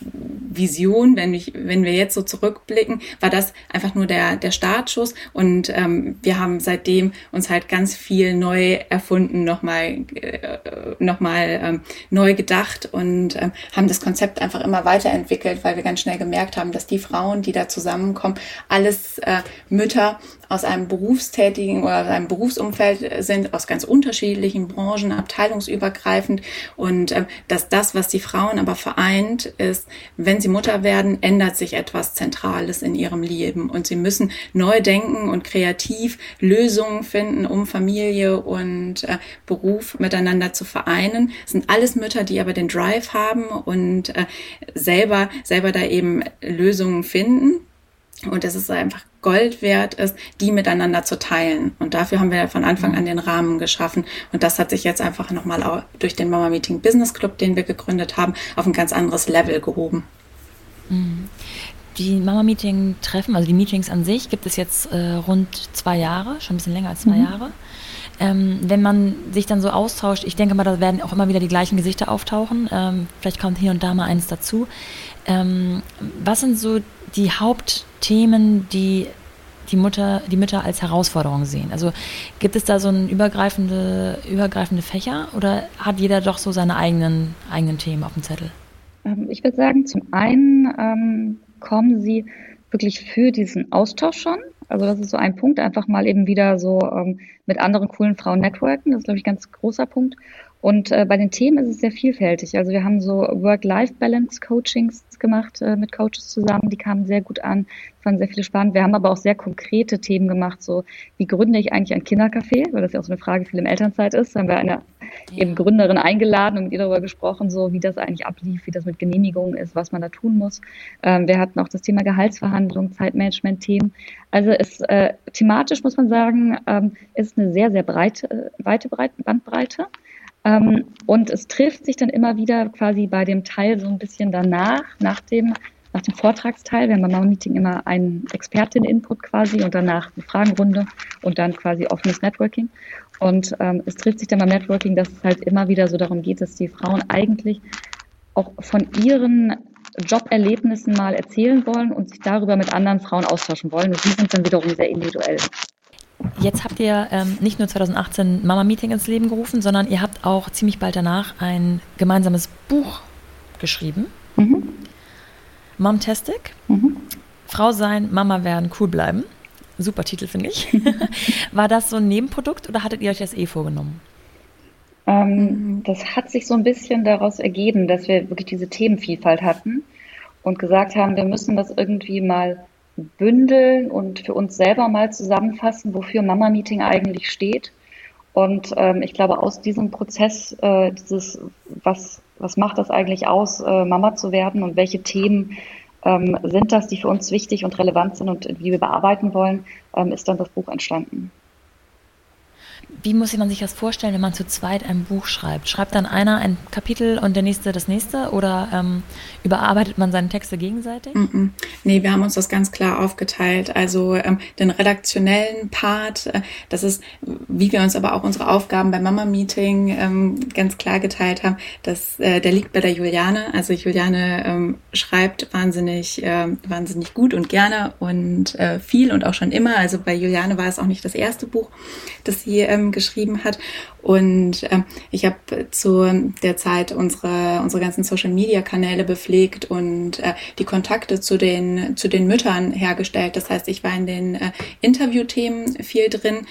Vision, 0.00 1.16
wenn, 1.16 1.34
ich, 1.34 1.52
wenn 1.54 1.84
wir 1.84 1.92
jetzt 1.92 2.14
so 2.14 2.22
zurückblicken, 2.22 3.00
war 3.20 3.30
das 3.30 3.52
einfach 3.72 3.94
nur 3.94 4.06
der, 4.06 4.36
der 4.36 4.50
Startschuss. 4.50 5.14
Und 5.32 5.70
ähm, 5.74 6.18
wir 6.22 6.38
haben 6.38 6.60
seitdem 6.60 7.12
uns 7.30 7.50
halt 7.50 7.68
ganz 7.68 7.94
viel 7.94 8.34
neu 8.34 8.78
erfunden, 8.88 9.44
nochmal 9.44 10.04
äh, 10.14 10.58
noch 10.98 11.18
ähm, 11.22 11.80
neu 12.10 12.34
gedacht 12.34 12.88
und 12.92 13.40
ähm, 13.40 13.52
haben 13.74 13.88
das 13.88 14.00
Konzept 14.00 14.40
einfach 14.40 14.60
immer 14.60 14.84
weiterentwickelt, 14.84 15.64
weil 15.64 15.76
wir 15.76 15.82
ganz 15.82 16.00
schnell 16.00 16.18
gemerkt 16.18 16.56
haben, 16.56 16.72
dass 16.72 16.86
die 16.86 16.98
Frauen, 16.98 17.42
die 17.42 17.52
da 17.52 17.68
zusammenkommen, 17.68 18.34
alles 18.68 19.18
äh, 19.18 19.42
Mütter 19.68 20.18
aus 20.52 20.64
einem 20.64 20.86
berufstätigen 20.86 21.82
oder 21.82 22.06
einem 22.06 22.28
Berufsumfeld 22.28 23.24
sind, 23.24 23.54
aus 23.54 23.66
ganz 23.66 23.84
unterschiedlichen 23.84 24.68
Branchen, 24.68 25.10
abteilungsübergreifend 25.10 26.42
und 26.76 27.12
äh, 27.12 27.24
dass 27.48 27.70
das, 27.70 27.94
was 27.94 28.08
die 28.08 28.20
Frauen 28.20 28.58
aber 28.58 28.74
vereint, 28.74 29.46
ist, 29.46 29.86
wenn 30.18 30.42
sie 30.42 30.48
Mutter 30.48 30.82
werden, 30.82 31.22
ändert 31.22 31.56
sich 31.56 31.72
etwas 31.72 32.12
Zentrales 32.12 32.82
in 32.82 32.94
ihrem 32.94 33.22
Leben 33.22 33.70
und 33.70 33.86
sie 33.86 33.96
müssen 33.96 34.30
neu 34.52 34.82
denken 34.82 35.30
und 35.30 35.42
kreativ 35.42 36.18
Lösungen 36.38 37.02
finden, 37.02 37.46
um 37.46 37.66
Familie 37.66 38.38
und 38.38 39.04
äh, 39.04 39.16
Beruf 39.46 39.98
miteinander 39.98 40.52
zu 40.52 40.66
vereinen. 40.66 41.32
Es 41.46 41.52
sind 41.52 41.70
alles 41.70 41.96
Mütter, 41.96 42.24
die 42.24 42.40
aber 42.40 42.52
den 42.52 42.68
Drive 42.68 43.14
haben 43.14 43.46
und 43.46 44.14
äh, 44.14 44.26
selber, 44.74 45.30
selber 45.44 45.72
da 45.72 45.82
eben 45.82 46.22
Lösungen 46.42 47.04
finden. 47.04 47.66
Und 48.30 48.44
dass 48.44 48.54
es 48.54 48.70
einfach 48.70 49.04
Gold 49.22 49.62
wert 49.62 49.94
ist, 49.94 50.16
die 50.40 50.52
miteinander 50.52 51.04
zu 51.04 51.18
teilen. 51.18 51.72
Und 51.78 51.94
dafür 51.94 52.20
haben 52.20 52.30
wir 52.30 52.48
von 52.48 52.64
Anfang 52.64 52.96
an 52.96 53.06
den 53.06 53.18
Rahmen 53.18 53.58
geschaffen. 53.58 54.04
Und 54.32 54.42
das 54.42 54.58
hat 54.58 54.70
sich 54.70 54.84
jetzt 54.84 55.00
einfach 55.00 55.30
nochmal 55.30 55.84
durch 55.98 56.16
den 56.16 56.28
Mama 56.28 56.50
Meeting 56.50 56.80
Business 56.80 57.14
Club, 57.14 57.38
den 57.38 57.56
wir 57.56 57.62
gegründet 57.62 58.16
haben, 58.16 58.34
auf 58.56 58.66
ein 58.66 58.72
ganz 58.72 58.92
anderes 58.92 59.28
Level 59.28 59.60
gehoben. 59.60 60.04
Mhm. 60.90 61.28
Die 61.98 62.20
Mama 62.20 62.42
Meeting 62.42 62.96
Treffen, 63.02 63.36
also 63.36 63.46
die 63.46 63.52
Meetings 63.52 63.90
an 63.90 64.04
sich, 64.04 64.30
gibt 64.30 64.46
es 64.46 64.56
jetzt 64.56 64.90
äh, 64.92 65.12
rund 65.12 65.48
zwei 65.74 65.98
Jahre, 65.98 66.40
schon 66.40 66.54
ein 66.54 66.58
bisschen 66.58 66.72
länger 66.72 66.88
als 66.88 67.02
zwei 67.02 67.16
mhm. 67.16 67.24
Jahre. 67.24 67.50
Ähm, 68.18 68.60
wenn 68.62 68.82
man 68.82 69.14
sich 69.32 69.46
dann 69.46 69.60
so 69.60 69.70
austauscht, 69.70 70.24
ich 70.24 70.36
denke 70.36 70.54
mal, 70.54 70.64
da 70.64 70.80
werden 70.80 71.02
auch 71.02 71.12
immer 71.12 71.28
wieder 71.28 71.40
die 71.40 71.48
gleichen 71.48 71.76
Gesichter 71.76 72.10
auftauchen. 72.10 72.68
Ähm, 72.72 73.08
vielleicht 73.20 73.40
kommt 73.40 73.58
hier 73.58 73.70
und 73.70 73.82
da 73.82 73.94
mal 73.94 74.04
eins 74.04 74.26
dazu. 74.26 74.66
Ähm, 75.26 75.82
was 76.22 76.40
sind 76.40 76.58
so 76.58 76.80
die 77.16 77.30
Hauptthemen, 77.30 78.68
die 78.70 79.06
die 79.70 79.76
Mutter, 79.76 80.22
die 80.30 80.36
Mütter 80.36 80.64
als 80.64 80.82
Herausforderung 80.82 81.44
sehen? 81.44 81.68
Also 81.72 81.92
gibt 82.38 82.56
es 82.56 82.64
da 82.64 82.78
so 82.78 82.88
ein 82.88 83.08
übergreifende, 83.08 84.18
übergreifende 84.30 84.82
Fächer 84.82 85.28
oder 85.36 85.64
hat 85.78 86.00
jeder 86.00 86.20
doch 86.20 86.38
so 86.38 86.52
seine 86.52 86.76
eigenen, 86.76 87.34
eigenen 87.50 87.78
Themen 87.78 88.04
auf 88.04 88.14
dem 88.14 88.22
Zettel? 88.22 88.50
Ähm, 89.04 89.28
ich 89.30 89.42
würde 89.44 89.56
sagen, 89.56 89.86
zum 89.86 90.02
einen 90.12 90.72
ähm, 90.78 91.40
kommen 91.60 92.00
sie 92.00 92.26
wirklich 92.70 93.00
für 93.00 93.32
diesen 93.32 93.70
Austausch 93.72 94.18
schon. 94.18 94.38
Also 94.68 94.86
das 94.86 95.00
ist 95.00 95.10
so 95.10 95.16
ein 95.16 95.36
Punkt, 95.36 95.60
einfach 95.60 95.86
mal 95.86 96.06
eben 96.06 96.26
wieder 96.26 96.58
so 96.58 96.80
ähm, 96.80 97.20
mit 97.46 97.60
anderen 97.60 97.88
coolen 97.88 98.16
Frauen 98.16 98.40
networken. 98.40 98.92
Das 98.92 99.00
ist, 99.00 99.04
glaube 99.04 99.18
ich, 99.18 99.24
ein 99.24 99.34
ganz 99.34 99.50
großer 99.52 99.86
Punkt. 99.86 100.16
Und 100.62 100.92
äh, 100.92 101.04
bei 101.06 101.16
den 101.16 101.32
Themen 101.32 101.58
ist 101.58 101.68
es 101.68 101.80
sehr 101.80 101.90
vielfältig. 101.90 102.56
Also 102.56 102.70
wir 102.70 102.84
haben 102.84 103.00
so 103.00 103.16
Work-Life-Balance-Coachings 103.16 105.18
gemacht 105.18 105.60
äh, 105.60 105.74
mit 105.74 105.90
Coaches 105.90 106.28
zusammen, 106.28 106.70
die 106.70 106.76
kamen 106.76 107.04
sehr 107.04 107.20
gut 107.20 107.42
an, 107.42 107.66
fanden 108.00 108.18
sehr 108.18 108.28
viele 108.28 108.44
spannend. 108.44 108.72
Wir 108.72 108.84
haben 108.84 108.94
aber 108.94 109.10
auch 109.10 109.16
sehr 109.16 109.34
konkrete 109.34 109.98
Themen 109.98 110.28
gemacht, 110.28 110.62
so 110.62 110.84
wie 111.16 111.26
gründe 111.26 111.58
ich 111.58 111.72
eigentlich 111.72 111.94
ein 111.94 112.04
Kindercafé, 112.04 112.72
weil 112.72 112.80
das 112.80 112.92
ja 112.92 113.00
auch 113.00 113.04
so 113.04 113.12
eine 113.12 113.20
Frage 113.20 113.44
viel 113.44 113.58
im 113.58 113.66
Elternzeit 113.66 114.14
ist. 114.14 114.36
Da 114.36 114.40
haben 114.40 114.48
wir 114.48 114.56
eine 114.56 114.82
ja. 115.32 115.42
eben 115.42 115.56
Gründerin 115.56 115.98
eingeladen 115.98 116.58
und 116.58 116.64
mit 116.64 116.74
ihr 116.74 116.78
darüber 116.78 117.00
gesprochen, 117.00 117.50
so 117.50 117.72
wie 117.72 117.80
das 117.80 117.98
eigentlich 117.98 118.24
ablief, 118.24 118.64
wie 118.64 118.70
das 118.70 118.84
mit 118.84 119.00
Genehmigungen 119.00 119.56
ist, 119.56 119.74
was 119.74 119.90
man 119.90 120.00
da 120.00 120.10
tun 120.10 120.38
muss. 120.38 120.60
Ähm, 121.02 121.26
wir 121.26 121.40
hatten 121.40 121.58
auch 121.58 121.68
das 121.68 121.82
Thema 121.82 122.04
Gehaltsverhandlung, 122.04 122.92
Zeitmanagement-Themen. 122.92 123.92
Also 124.30 124.50
es 124.50 124.80
äh, 124.82 125.14
thematisch 125.32 125.82
muss 125.82 125.96
man 125.96 126.08
sagen, 126.08 126.56
ähm, 126.68 126.92
ist 127.14 127.36
eine 127.36 127.52
sehr, 127.52 127.72
sehr 127.72 127.82
breite, 127.82 128.30
äh, 128.30 128.64
weite 128.64 128.88
Bandbreite. 128.88 129.88
Ähm, 130.44 130.84
und 131.06 131.30
es 131.30 131.46
trifft 131.46 131.84
sich 131.84 131.96
dann 131.96 132.08
immer 132.08 132.36
wieder 132.36 132.68
quasi 132.68 133.06
bei 133.06 133.24
dem 133.24 133.44
Teil 133.44 133.78
so 133.78 133.86
ein 133.86 133.98
bisschen 133.98 134.32
danach, 134.32 134.82
nach 134.98 135.20
dem, 135.20 135.54
nach 135.92 136.02
dem 136.02 136.14
Vortragsteil. 136.14 136.88
Wir 136.88 136.96
haben 136.96 137.02
beim 137.02 137.28
Meeting 137.28 137.54
immer 137.54 137.86
einen 137.86 138.26
Expertin-Input 138.32 139.22
quasi 139.22 139.62
und 139.62 139.74
danach 139.74 140.10
eine 140.16 140.24
Fragenrunde 140.24 140.86
und 141.22 141.38
dann 141.38 141.54
quasi 141.54 141.86
offenes 141.86 142.22
Networking. 142.22 142.68
Und 143.20 143.54
ähm, 143.60 143.82
es 143.86 143.94
trifft 143.94 144.18
sich 144.18 144.28
dann 144.28 144.40
beim 144.40 144.48
Networking, 144.48 144.96
dass 144.96 145.08
es 145.08 145.22
halt 145.22 145.42
immer 145.42 145.68
wieder 145.68 145.86
so 145.86 145.96
darum 145.96 146.22
geht, 146.22 146.40
dass 146.40 146.56
die 146.56 146.68
Frauen 146.68 147.02
eigentlich 147.08 147.60
auch 148.34 148.52
von 148.60 148.88
ihren 149.04 149.54
Joberlebnissen 150.06 150.94
mal 150.94 151.14
erzählen 151.14 151.64
wollen 151.66 151.92
und 151.92 152.10
sich 152.10 152.20
darüber 152.20 152.56
mit 152.56 152.72
anderen 152.72 152.98
Frauen 152.98 153.24
austauschen 153.24 153.70
wollen. 153.70 153.92
Und 153.92 154.04
die 154.04 154.08
sind 154.08 154.34
dann 154.34 154.44
wiederum 154.44 154.70
sehr 154.70 154.88
individuell. 154.88 155.36
Jetzt 156.40 156.64
habt 156.64 156.78
ihr 156.80 157.08
ähm, 157.10 157.38
nicht 157.40 157.58
nur 157.58 157.68
2018 157.68 158.46
Mama 158.46 158.64
Meeting 158.64 158.90
ins 158.90 159.06
Leben 159.06 159.28
gerufen, 159.28 159.62
sondern 159.62 159.88
ihr 159.88 160.00
habt 160.00 160.24
auch 160.24 160.50
ziemlich 160.50 160.78
bald 160.78 160.96
danach 160.96 161.34
ein 161.40 161.80
gemeinsames 161.98 162.48
Buch 162.68 163.00
geschrieben. 163.58 164.06
Mhm. 164.36 164.68
Momtastic. 165.78 166.54
Mhm. 166.68 166.96
Frau 167.46 167.72
sein, 167.72 168.08
Mama 168.12 168.44
werden, 168.44 168.70
cool 168.80 168.88
bleiben. 168.88 169.24
Super 169.78 170.04
Titel, 170.04 170.26
finde 170.26 170.48
ich. 170.48 170.68
War 171.52 171.68
das 171.68 171.90
so 171.90 171.96
ein 171.96 172.08
Nebenprodukt 172.08 172.68
oder 172.68 172.84
hattet 172.84 173.02
ihr 173.02 173.10
euch 173.10 173.18
das 173.18 173.34
eh 173.34 173.46
vorgenommen? 173.46 174.00
Ähm, 175.06 175.82
das 175.84 176.16
hat 176.16 176.30
sich 176.30 176.46
so 176.46 176.54
ein 176.54 176.62
bisschen 176.62 177.04
daraus 177.04 177.38
ergeben, 177.38 177.88
dass 177.88 178.06
wir 178.06 178.28
wirklich 178.30 178.46
diese 178.46 178.68
Themenvielfalt 178.68 179.42
hatten 179.42 179.82
und 180.42 180.58
gesagt 180.58 180.94
haben, 180.94 181.16
wir 181.16 181.24
müssen 181.24 181.56
das 181.56 181.70
irgendwie 181.70 182.20
mal 182.20 182.64
bündeln 182.96 183.90
und 183.90 184.20
für 184.20 184.34
uns 184.34 184.56
selber 184.56 184.88
mal 184.88 185.12
zusammenfassen, 185.12 185.94
wofür 185.94 186.22
Mama 186.22 186.50
Meeting 186.50 186.82
eigentlich 186.82 187.30
steht. 187.30 187.72
Und 188.32 188.72
ähm, 188.76 189.02
ich 189.02 189.12
glaube, 189.12 189.42
aus 189.42 189.60
diesem 189.60 189.90
Prozess, 189.90 190.56
äh, 190.62 190.92
dieses, 190.92 191.38
was, 191.82 192.22
was 192.38 192.56
macht 192.56 192.78
das 192.78 192.90
eigentlich 192.90 193.26
aus, 193.26 193.60
äh, 193.60 193.84
Mama 193.84 194.14
zu 194.14 194.32
werden 194.32 194.62
und 194.62 194.76
welche 194.76 195.02
Themen 195.02 195.58
ähm, 196.04 196.38
sind 196.42 196.72
das, 196.72 196.88
die 196.88 196.96
für 196.96 197.08
uns 197.08 197.30
wichtig 197.30 197.64
und 197.64 197.78
relevant 197.78 198.16
sind 198.16 198.28
und 198.28 198.48
wie 198.58 198.72
wir 198.72 198.80
bearbeiten 198.80 199.34
wollen, 199.34 199.64
ähm, 199.94 200.12
ist 200.12 200.28
dann 200.28 200.38
das 200.38 200.48
Buch 200.48 200.68
entstanden. 200.68 201.30
Wie 203.02 203.14
muss 203.14 203.36
man 203.36 203.48
sich 203.48 203.58
das 203.58 203.72
vorstellen, 203.72 204.14
wenn 204.14 204.20
man 204.20 204.32
zu 204.32 204.46
zweit 204.46 204.88
ein 204.88 205.04
Buch 205.04 205.26
schreibt? 205.26 205.68
Schreibt 205.68 205.94
dann 205.96 206.06
einer 206.06 206.36
ein 206.36 206.56
Kapitel 206.70 207.18
und 207.18 207.34
der 207.34 207.42
nächste 207.42 207.72
das 207.72 207.88
nächste 207.88 208.30
oder 208.30 208.68
ähm, 208.72 209.02
überarbeitet 209.42 209.98
man 209.98 210.12
seine 210.12 210.28
Texte 210.28 210.56
gegenseitig? 210.56 211.14
Mm 211.14 211.24
-mm. 211.24 211.48
Nee, 211.82 212.02
wir 212.04 212.12
haben 212.12 212.22
uns 212.22 212.34
das 212.34 212.48
ganz 212.48 212.70
klar 212.70 213.00
aufgeteilt. 213.00 213.74
Also 213.74 214.14
ähm, 214.14 214.38
den 214.60 214.70
redaktionellen 214.70 215.68
Part, 215.70 216.26
äh, 216.26 216.42
das 216.68 216.84
ist, 216.84 217.02
wie 217.48 217.72
wir 217.72 217.80
uns 217.80 217.96
aber 217.96 218.14
auch 218.14 218.22
unsere 218.22 218.48
Aufgaben 218.48 218.92
beim 218.92 219.02
Mama 219.02 219.24
Meeting 219.24 219.88
ähm, 219.88 220.48
ganz 220.54 220.78
klar 220.78 221.00
geteilt 221.00 221.42
haben, 221.42 221.56
dass 221.82 222.20
äh, 222.20 222.40
der 222.40 222.52
liegt 222.52 222.72
bei 222.72 222.80
der 222.80 222.92
Juliane. 222.92 223.52
Also 223.52 223.72
Juliane 223.72 224.44
ähm, 224.46 224.76
schreibt 224.92 225.52
wahnsinnig, 225.52 226.22
äh, 226.22 226.46
wahnsinnig 226.68 227.14
gut 227.14 227.34
und 227.34 227.48
gerne 227.48 227.94
und 227.98 228.54
äh, 228.60 228.78
viel 228.78 229.12
und 229.12 229.26
auch 229.26 229.34
schon 229.34 229.50
immer. 229.50 229.76
Also 229.76 229.98
bei 229.98 230.14
Juliane 230.14 230.56
war 230.56 230.66
es 230.66 230.78
auch 230.78 230.86
nicht 230.86 231.04
das 231.04 231.16
erste 231.16 231.48
Buch, 231.48 231.68
das 232.22 232.42
sie 232.42 232.60
ähm, 232.72 232.92
geschrieben 232.92 233.44
hat. 233.44 233.58
Und 234.02 234.64
ähm, 234.70 234.84
ich 235.10 235.24
habe 235.24 235.68
zu 235.70 236.32
der 236.42 236.56
Zeit 236.56 236.92
unsere, 236.92 237.60
unsere 237.62 237.82
ganzen 237.82 238.02
Social-Media-Kanäle 238.02 239.04
bepflegt 239.04 239.66
und 239.66 240.18
äh, 240.18 240.34
die 240.58 240.64
Kontakte 240.64 241.20
zu 241.20 241.36
den, 241.36 241.96
zu 241.96 242.08
den 242.08 242.26
Müttern 242.26 242.72
hergestellt. 242.72 243.36
Das 243.36 243.50
heißt, 243.50 243.68
ich 243.68 243.84
war 243.84 243.94
in 243.94 244.06
den 244.06 244.34
äh, 244.34 244.50
Interviewthemen 244.80 245.82
viel 245.82 246.08
drin 246.08 246.46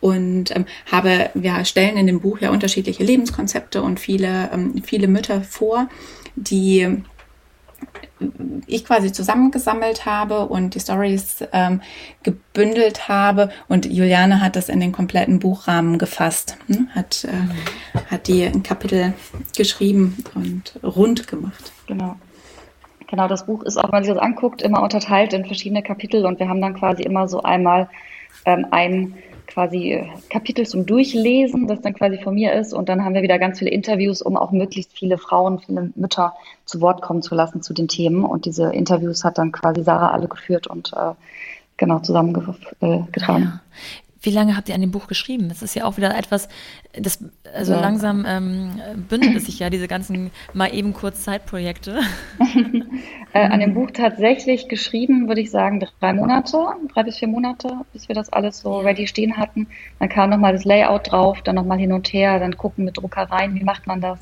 und 0.00 0.54
ähm, 0.54 0.66
habe, 0.90 1.30
wir 1.34 1.64
stellen 1.64 1.96
in 1.96 2.06
dem 2.06 2.20
Buch 2.20 2.40
ja 2.40 2.50
unterschiedliche 2.50 3.04
Lebenskonzepte 3.04 3.82
und 3.82 4.00
viele, 4.00 4.50
ähm, 4.52 4.82
viele 4.84 5.08
Mütter 5.08 5.42
vor, 5.42 5.88
die 6.34 7.02
ich 8.66 8.84
quasi 8.84 9.12
zusammengesammelt 9.12 10.06
habe 10.06 10.46
und 10.46 10.74
die 10.74 10.80
Stories 10.80 11.44
ähm, 11.52 11.82
gebündelt 12.22 13.08
habe 13.08 13.50
und 13.68 13.86
Juliane 13.86 14.40
hat 14.40 14.56
das 14.56 14.68
in 14.68 14.80
den 14.80 14.92
kompletten 14.92 15.38
Buchrahmen 15.38 15.98
gefasst, 15.98 16.56
hm? 16.66 16.88
hat, 16.94 17.24
äh, 17.24 17.32
mhm. 17.32 18.10
hat 18.10 18.26
die 18.28 18.44
ein 18.44 18.62
Kapitel 18.62 19.12
geschrieben 19.56 20.24
und 20.34 20.78
rund 20.82 21.26
gemacht. 21.28 21.72
Genau. 21.86 22.16
Genau, 23.08 23.28
das 23.28 23.46
Buch 23.46 23.62
ist 23.62 23.76
auch, 23.76 23.84
wenn 23.84 23.90
man 23.98 24.04
sich 24.04 24.12
das 24.12 24.22
anguckt, 24.22 24.62
immer 24.62 24.82
unterteilt 24.82 25.32
in 25.32 25.44
verschiedene 25.44 25.82
Kapitel 25.82 26.26
und 26.26 26.40
wir 26.40 26.48
haben 26.48 26.60
dann 26.60 26.74
quasi 26.74 27.02
immer 27.02 27.28
so 27.28 27.40
einmal 27.42 27.88
ähm, 28.44 28.66
ein 28.70 29.14
quasi 29.46 29.92
äh, 29.92 30.06
Kapitel 30.30 30.66
zum 30.66 30.86
Durchlesen, 30.86 31.66
das 31.66 31.80
dann 31.80 31.94
quasi 31.94 32.18
von 32.18 32.34
mir 32.34 32.52
ist. 32.52 32.72
Und 32.72 32.88
dann 32.88 33.04
haben 33.04 33.14
wir 33.14 33.22
wieder 33.22 33.38
ganz 33.38 33.58
viele 33.58 33.70
Interviews, 33.70 34.22
um 34.22 34.36
auch 34.36 34.52
möglichst 34.52 34.92
viele 34.92 35.18
Frauen, 35.18 35.58
viele 35.58 35.92
Mütter 35.94 36.34
zu 36.64 36.80
Wort 36.80 37.02
kommen 37.02 37.22
zu 37.22 37.34
lassen 37.34 37.62
zu 37.62 37.74
den 37.74 37.88
Themen. 37.88 38.24
Und 38.24 38.44
diese 38.44 38.72
Interviews 38.72 39.24
hat 39.24 39.38
dann 39.38 39.52
quasi 39.52 39.82
Sarah 39.82 40.10
alle 40.10 40.28
geführt 40.28 40.66
und 40.66 40.92
äh, 40.94 41.12
genau 41.76 41.98
zusammengetragen. 42.00 42.64
Äh, 42.80 43.04
ja. 43.18 43.60
Wie 44.26 44.32
lange 44.32 44.56
habt 44.56 44.68
ihr 44.68 44.74
an 44.74 44.80
dem 44.80 44.90
Buch 44.90 45.06
geschrieben? 45.06 45.48
Das 45.48 45.62
ist 45.62 45.76
ja 45.76 45.84
auch 45.84 45.98
wieder 45.98 46.18
etwas, 46.18 46.48
das, 46.92 47.22
also 47.54 47.74
ja. 47.74 47.80
langsam 47.80 48.26
ähm, 48.28 48.72
bündelt 49.08 49.36
es 49.36 49.46
sich 49.46 49.60
ja, 49.60 49.70
diese 49.70 49.86
ganzen 49.86 50.32
mal 50.52 50.74
eben 50.74 50.94
kurz 50.94 51.22
Zeitprojekte. 51.22 52.00
äh, 53.32 53.38
an 53.38 53.60
dem 53.60 53.74
Buch 53.74 53.92
tatsächlich 53.92 54.66
geschrieben, 54.66 55.28
würde 55.28 55.42
ich 55.42 55.52
sagen, 55.52 55.78
drei 56.00 56.12
Monate, 56.12 56.58
drei 56.92 57.04
bis 57.04 57.18
vier 57.18 57.28
Monate, 57.28 57.68
bis 57.92 58.08
wir 58.08 58.16
das 58.16 58.32
alles 58.32 58.58
so 58.58 58.80
ready 58.80 59.06
stehen 59.06 59.36
hatten. 59.36 59.68
Dann 60.00 60.08
kam 60.08 60.30
nochmal 60.30 60.54
das 60.54 60.64
Layout 60.64 61.12
drauf, 61.12 61.40
dann 61.42 61.54
nochmal 61.54 61.78
hin 61.78 61.92
und 61.92 62.12
her, 62.12 62.40
dann 62.40 62.56
gucken 62.56 62.84
mit 62.84 62.96
Druckereien, 62.96 63.54
wie 63.54 63.62
macht 63.62 63.86
man 63.86 64.00
das? 64.00 64.18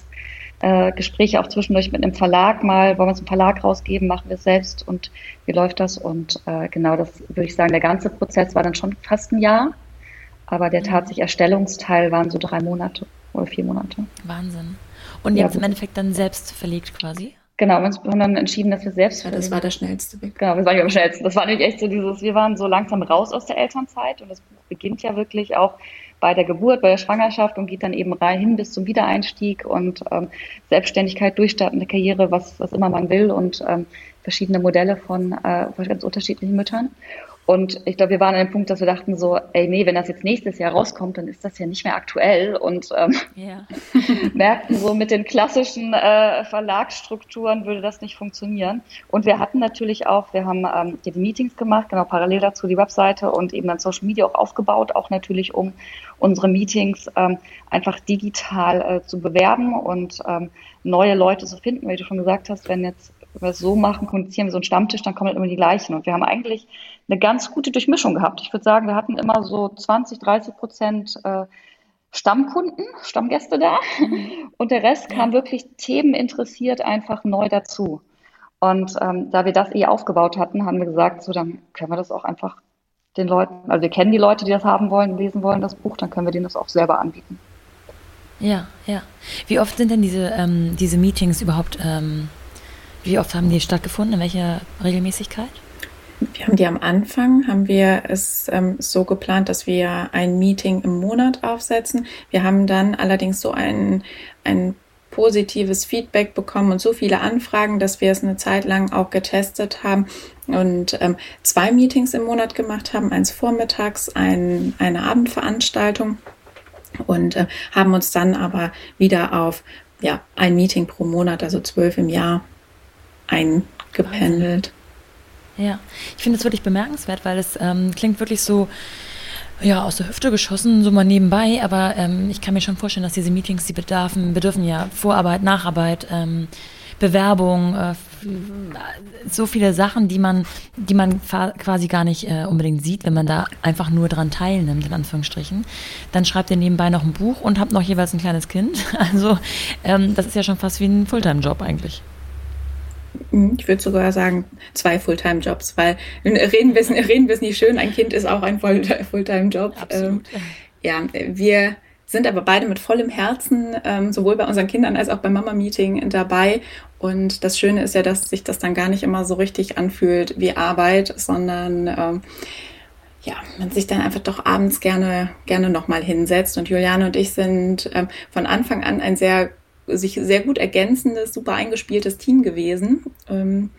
Äh, 0.61 0.93
Gespräche 0.93 1.41
auch 1.41 1.49
zwischendurch 1.49 1.93
mit 1.93 2.05
einem 2.05 2.13
Verlag 2.13 2.63
mal, 2.63 2.99
wollen 2.99 3.09
wir 3.09 3.13
es 3.15 3.21
im 3.21 3.27
Verlag 3.27 3.65
rausgeben, 3.65 4.07
machen 4.07 4.29
wir 4.29 4.35
es 4.35 4.45
selbst 4.45 4.87
und 4.87 5.11
wie 5.47 5.53
läuft 5.53 5.81
das? 5.81 5.97
Und 5.97 6.43
äh, 6.45 6.69
genau 6.69 6.95
das 6.95 7.23
würde 7.29 7.45
ich 7.45 7.55
sagen, 7.55 7.73
der 7.73 7.81
ganze 7.81 8.11
Prozess 8.11 8.55
war 8.55 8.63
dann 8.63 8.75
schon 8.75 8.97
fast 9.01 9.33
ein 9.33 9.39
Jahr 9.39 9.73
aber 10.55 10.71
der 10.71 10.83
tatsächlich 10.83 11.23
Erstellungsteil 11.23 12.11
waren 12.11 12.31
so 12.31 12.39
drei 12.39 12.61
Monate 12.61 13.07
oder 13.33 13.47
vier 13.47 13.65
Monate. 13.65 14.05
Wahnsinn. 14.25 14.77
Und 15.23 15.37
jetzt 15.37 15.55
ja, 15.55 15.59
im 15.59 15.65
Endeffekt 15.65 15.97
dann 15.97 16.13
selbst 16.13 16.53
verlegt 16.53 16.95
quasi? 16.95 17.35
Genau, 17.57 17.81
wir 17.81 17.91
haben 17.91 18.19
dann 18.19 18.37
entschieden, 18.37 18.73
dass 18.73 18.85
wir 18.85 18.91
selbst 18.91 19.25
ja, 19.25 19.31
das 19.31 19.51
war 19.51 19.61
der 19.61 19.71
schnellste 19.71 20.21
Weg. 20.21 20.37
Genau, 20.39 20.57
wir 20.57 20.65
waren 20.65 20.81
am 20.81 20.91
schnellsten. 20.91 21.23
Das 21.23 21.37
war 21.37 21.47
nämlich 21.47 21.65
echt 21.65 21.79
so 21.79 21.87
dieses, 21.87 22.21
wir 22.21 22.35
waren 22.35 22.57
so 22.57 22.67
langsam 22.67 23.01
raus 23.03 23.33
aus 23.33 23.47
der 23.47 23.57
Elternzeit 23.59 24.21
und 24.21 24.29
das 24.29 24.41
Buch 24.41 24.59
beginnt 24.69 25.03
ja 25.03 25.15
wirklich 25.15 25.57
auch 25.57 25.75
bei 26.19 26.35
der 26.35 26.45
Geburt, 26.45 26.83
bei 26.83 26.89
der 26.89 26.97
Schwangerschaft 26.97 27.57
und 27.57 27.67
geht 27.67 27.83
dann 27.85 27.93
eben 27.93 28.13
rein 28.13 28.41
hin 28.41 28.57
bis 28.57 28.73
zum 28.73 28.87
Wiedereinstieg 28.87 29.65
und 29.65 30.03
ähm, 30.11 30.29
Selbstständigkeit, 30.69 31.39
durchstartende 31.39 31.87
Karriere, 31.87 32.31
was, 32.31 32.59
was 32.59 32.73
immer 32.73 32.89
man 32.89 33.09
will 33.09 33.31
und 33.31 33.63
ähm, 33.69 33.87
verschiedene 34.23 34.59
Modelle 34.59 34.97
von 34.97 35.33
äh, 35.33 35.67
ganz 35.87 36.03
unterschiedlichen 36.03 36.57
Müttern. 36.57 36.91
Und 37.47 37.81
ich 37.85 37.97
glaube, 37.97 38.11
wir 38.11 38.21
waren 38.21 38.35
an 38.35 38.47
dem 38.47 38.53
Punkt, 38.53 38.71
dass 38.71 38.81
wir 38.81 38.87
dachten 38.87 39.17
so, 39.17 39.39
ey, 39.53 39.69
nee, 39.69 39.85
wenn 39.85 39.95
das 39.95 40.09
jetzt 40.09 40.25
nächstes 40.25 40.59
Jahr 40.59 40.73
rauskommt, 40.73 41.19
dann 41.19 41.29
ist 41.29 41.45
das 41.45 41.59
ja 41.59 41.67
nicht 41.67 41.85
mehr 41.85 41.95
aktuell. 41.95 42.57
Und 42.57 42.89
ähm, 42.97 43.15
yeah. 43.37 43.67
merkten 44.35 44.77
so, 44.77 44.95
mit 44.95 45.11
den 45.11 45.25
klassischen 45.25 45.93
äh, 45.93 46.45
Verlagsstrukturen 46.45 47.67
würde 47.67 47.83
das 47.83 48.01
nicht 48.01 48.17
funktionieren. 48.17 48.83
Und 49.09 49.27
wir 49.27 49.39
hatten 49.39 49.59
natürlich 49.59 50.07
auch, 50.07 50.33
wir 50.33 50.47
haben 50.47 50.65
ähm, 50.75 50.99
die 51.05 51.13
Meetings 51.13 51.57
gemacht, 51.57 51.91
genau 51.91 52.05
parallel 52.05 52.41
dazu 52.41 52.67
die 52.67 52.79
Webseite 52.79 53.31
und 53.31 53.53
eben 53.53 53.69
dann 53.69 53.79
Social 53.79 54.07
Media 54.07 54.25
auch 54.25 54.35
aufgebaut, 54.35 54.95
auch 54.95 55.11
natürlich, 55.11 55.55
um 55.55 55.75
unsere 56.19 56.49
Meetings 56.49 57.11
ähm, 57.17 57.39
einfach 57.69 58.01
digital 58.01 58.81
äh, 58.81 59.07
zu 59.07 59.21
bewerben 59.21 59.79
und 59.79 60.21
ähm, 60.27 60.51
neue 60.83 61.15
Leute 61.15 61.45
zu 61.45 61.59
finden, 61.59 61.89
wie 61.89 61.97
du 61.97 62.05
schon 62.05 62.19
gesagt 62.19 62.49
hast, 62.49 62.69
wenn 62.69 62.85
jetzt 62.85 63.13
wir 63.41 63.51
es 63.51 63.59
so 63.59 63.75
machen, 63.77 64.07
kommunizieren 64.07 64.47
wir 64.47 64.53
so 64.53 64.59
einen 64.59 64.65
Stammtisch, 64.65 65.03
dann 65.03 65.15
kommen 65.15 65.29
halt 65.29 65.37
immer 65.37 65.49
die 65.49 65.57
gleichen. 65.57 65.95
Und 65.95 66.07
wir 66.07 66.13
haben 66.13 66.23
eigentlich 66.23 66.67
eine 67.09 67.19
ganz 67.19 67.51
gute 67.51 67.71
Durchmischung 67.71 68.15
gehabt. 68.15 68.41
Ich 68.43 68.53
würde 68.53 68.65
sagen, 68.65 68.87
wir 68.87 68.95
hatten 68.95 69.19
immer 69.19 69.43
so 69.43 69.69
20, 69.69 70.19
30 70.19 70.57
Prozent 70.57 71.19
äh, 71.25 71.45
Stammkunden, 72.13 72.87
Stammgäste 73.03 73.59
da. 73.59 73.79
Mhm. 73.99 74.53
Und 74.57 74.71
der 74.71 74.83
Rest 74.83 75.09
kam 75.11 75.33
wirklich 75.33 75.67
themeninteressiert 75.77 76.81
einfach 76.81 77.25
neu 77.25 77.49
dazu. 77.49 78.01
Und 78.61 78.95
ähm, 79.01 79.31
da 79.31 79.45
wir 79.45 79.53
das 79.53 79.75
eh 79.75 79.85
aufgebaut 79.85 80.39
hatten, 80.39 80.65
haben 80.65 80.79
wir 80.79 80.87
gesagt, 80.87 81.23
so 81.23 81.33
dann 81.33 81.59
können 81.73 81.91
wir 81.91 81.97
das 81.97 82.11
auch 82.11 82.25
einfach 82.25 82.57
den 83.17 83.29
Leuten, 83.29 83.71
also 83.71 83.83
wir 83.83 83.91
kennen 83.91 84.11
die 84.11 84.19
Leute, 84.19 84.45
die 84.45 84.51
das 84.51 84.65
haben 84.65 84.91
wollen, 84.91 85.17
lesen 85.19 85.43
wollen, 85.43 85.61
das 85.61 85.75
Buch, 85.75 85.97
dann 85.97 86.11
können 86.11 86.27
wir 86.27 86.33
denen 86.33 86.45
das 86.45 86.57
auch 86.57 86.69
selber 86.69 86.99
anbieten. 86.99 87.39
Ja, 88.41 88.67
ja. 88.87 89.03
Wie 89.47 89.61
oft 89.61 89.77
sind 89.77 89.91
denn 89.91 90.03
diese, 90.03 90.31
ähm, 90.37 90.77
diese 90.77 90.99
Meetings 90.99 91.41
überhaupt, 91.41 91.79
ähm, 91.85 92.29
wie 93.05 93.19
oft 93.19 93.35
haben 93.35 93.51
die 93.51 93.61
stattgefunden? 93.61 94.15
In 94.15 94.21
welcher 94.21 94.61
Regelmäßigkeit? 94.83 95.51
Wir 96.33 96.47
haben 96.47 96.57
die 96.57 96.67
am 96.67 96.79
Anfang, 96.79 97.47
haben 97.47 97.69
wir 97.69 98.05
es 98.09 98.49
ähm, 98.51 98.77
so 98.79 99.05
geplant, 99.05 99.49
dass 99.49 99.67
wir 99.67 100.11
ein 100.13 100.39
Meeting 100.39 100.83
im 100.83 100.99
Monat 100.99 101.43
aufsetzen. 101.43 102.07
Wir 102.31 102.43
haben 102.43 102.67
dann 102.67 102.95
allerdings 102.95 103.41
so 103.41 103.51
ein, 103.53 104.03
ein 104.45 104.75
positives 105.11 105.85
Feedback 105.85 106.35
bekommen 106.35 106.73
und 106.73 106.81
so 106.81 106.93
viele 106.93 107.21
Anfragen, 107.21 107.79
dass 107.79 108.01
wir 108.01 108.11
es 108.11 108.23
eine 108.23 108.37
Zeit 108.37 108.65
lang 108.65 108.93
auch 108.93 109.11
getestet 109.11 109.85
haben 109.85 110.07
und 110.49 110.99
ähm, 111.01 111.17
zwei 111.43 111.71
Meetings 111.71 112.15
im 112.15 112.25
Monat 112.25 112.55
gemacht 112.55 112.93
haben, 112.93 113.13
eins 113.13 113.31
vormittags, 113.31 114.09
ein, 114.09 114.75
eine 114.79 115.05
Abendveranstaltung 115.05 116.19
und 117.07 117.37
äh, 117.37 117.47
haben 117.73 117.95
uns 117.95 118.11
dann 118.11 118.35
aber 118.35 118.73
wieder 118.99 119.41
auf 119.41 119.63
ja, 120.01 120.21
ein 120.37 120.57
Meeting 120.57 120.87
pro 120.87 121.05
Monat, 121.05 121.43
also 121.43 121.61
zwölf 121.61 121.97
im 121.97 122.09
Jahr, 122.09 122.45
eingependelt. 123.29 124.73
Ja, 125.57 125.79
ich 126.17 126.23
finde 126.23 126.39
es 126.39 126.45
wirklich 126.45 126.63
bemerkenswert, 126.63 127.25
weil 127.25 127.39
es 127.39 127.59
ähm, 127.61 127.95
klingt 127.95 128.19
wirklich 128.21 128.41
so 128.43 128.69
ja, 129.61 129.85
aus 129.85 129.97
der 129.97 130.09
Hüfte 130.09 130.31
geschossen, 130.31 130.83
so 130.83 130.91
mal 130.91 131.05
nebenbei, 131.05 131.61
aber 131.63 131.95
ähm, 131.97 132.29
ich 132.29 132.41
kann 132.41 132.55
mir 132.55 132.61
schon 132.61 132.77
vorstellen, 132.77 133.05
dass 133.05 133.13
diese 133.13 133.31
Meetings, 133.31 133.67
die 133.67 133.73
bedarfen, 133.73 134.35
bedürfen 134.35 134.65
ja 134.65 134.89
Vorarbeit, 134.93 135.43
Nacharbeit, 135.43 136.09
ähm, 136.11 136.49
Bewerbung, 136.99 137.75
äh, 137.75 137.95
so 139.31 139.47
viele 139.47 139.75
Sachen, 139.75 140.09
die 140.09 140.19
man, 140.19 140.47
die 140.77 140.95
man 140.95 141.21
quasi 141.23 141.89
gar 141.89 142.05
nicht 142.05 142.29
äh, 142.29 142.45
unbedingt 142.45 142.83
sieht, 142.83 143.05
wenn 143.05 143.15
man 143.15 143.27
da 143.27 143.47
einfach 143.63 143.91
nur 143.91 144.09
dran 144.09 144.31
teilnimmt, 144.31 144.87
in 144.87 144.93
Anführungsstrichen. 144.93 145.65
Dann 146.13 146.25
schreibt 146.25 146.51
ihr 146.51 146.57
nebenbei 146.57 146.91
noch 146.91 147.03
ein 147.03 147.13
Buch 147.13 147.41
und 147.41 147.59
habt 147.59 147.73
noch 147.73 147.83
jeweils 147.83 148.13
ein 148.15 148.21
kleines 148.21 148.49
Kind. 148.49 148.79
Also 148.99 149.39
ähm, 149.85 150.15
das 150.15 150.27
ist 150.27 150.35
ja 150.35 150.43
schon 150.43 150.57
fast 150.57 150.81
wie 150.81 150.87
ein 150.87 151.07
Fulltime-Job 151.07 151.63
eigentlich. 151.63 152.03
Mhm, 153.31 153.57
ich 153.59 153.69
würde 153.69 153.83
sogar 153.83 154.13
sagen, 154.13 154.45
zwei 154.75 154.99
Fulltime-Jobs, 154.99 155.77
weil 155.77 155.97
reden 156.25 156.75
wir 156.75 156.81
es 156.81 156.91
reden 157.09 157.27
nicht 157.27 157.59
schön, 157.59 157.79
ein 157.79 157.93
Kind 157.93 158.13
ist 158.13 158.27
auch 158.27 158.43
ein 158.43 158.61
Fulltime-Job. 159.11 159.75
Ähm, 159.91 160.23
ja, 160.83 161.03
wir 161.13 161.77
sind 162.07 162.27
aber 162.27 162.43
beide 162.43 162.69
mit 162.69 162.79
vollem 162.79 163.09
Herzen, 163.09 163.77
ähm, 163.85 164.13
sowohl 164.13 164.37
bei 164.37 164.47
unseren 164.47 164.67
Kindern 164.67 164.97
als 164.97 165.09
auch 165.09 165.19
beim 165.19 165.33
Mama-Meeting 165.33 166.09
dabei. 166.11 166.61
Und 166.99 167.45
das 167.45 167.59
Schöne 167.59 167.83
ist 167.83 167.95
ja, 167.95 168.03
dass 168.03 168.29
sich 168.29 168.45
das 168.45 168.59
dann 168.59 168.75
gar 168.75 168.89
nicht 168.89 169.03
immer 169.03 169.25
so 169.25 169.35
richtig 169.35 169.79
anfühlt 169.79 170.39
wie 170.39 170.57
Arbeit, 170.57 171.15
sondern 171.17 171.87
ähm, 171.89 172.23
ja, 173.23 173.35
man 173.59 173.71
sich 173.71 173.87
dann 173.87 174.01
einfach 174.01 174.21
doch 174.21 174.45
abends 174.45 174.81
gerne, 174.81 175.31
gerne 175.47 175.71
nochmal 175.71 176.03
hinsetzt. 176.03 176.59
Und 176.59 176.69
Juliane 176.69 177.07
und 177.07 177.17
ich 177.17 177.33
sind 177.33 177.91
ähm, 177.95 178.09
von 178.31 178.47
Anfang 178.47 178.85
an 178.85 179.01
ein 179.01 179.17
sehr 179.17 179.51
sich 179.87 180.15
sehr 180.15 180.41
gut 180.41 180.59
ergänzendes, 180.59 181.35
super 181.35 181.55
eingespieltes 181.55 182.19
Team 182.19 182.43
gewesen 182.43 183.05
ähm, 183.29 183.71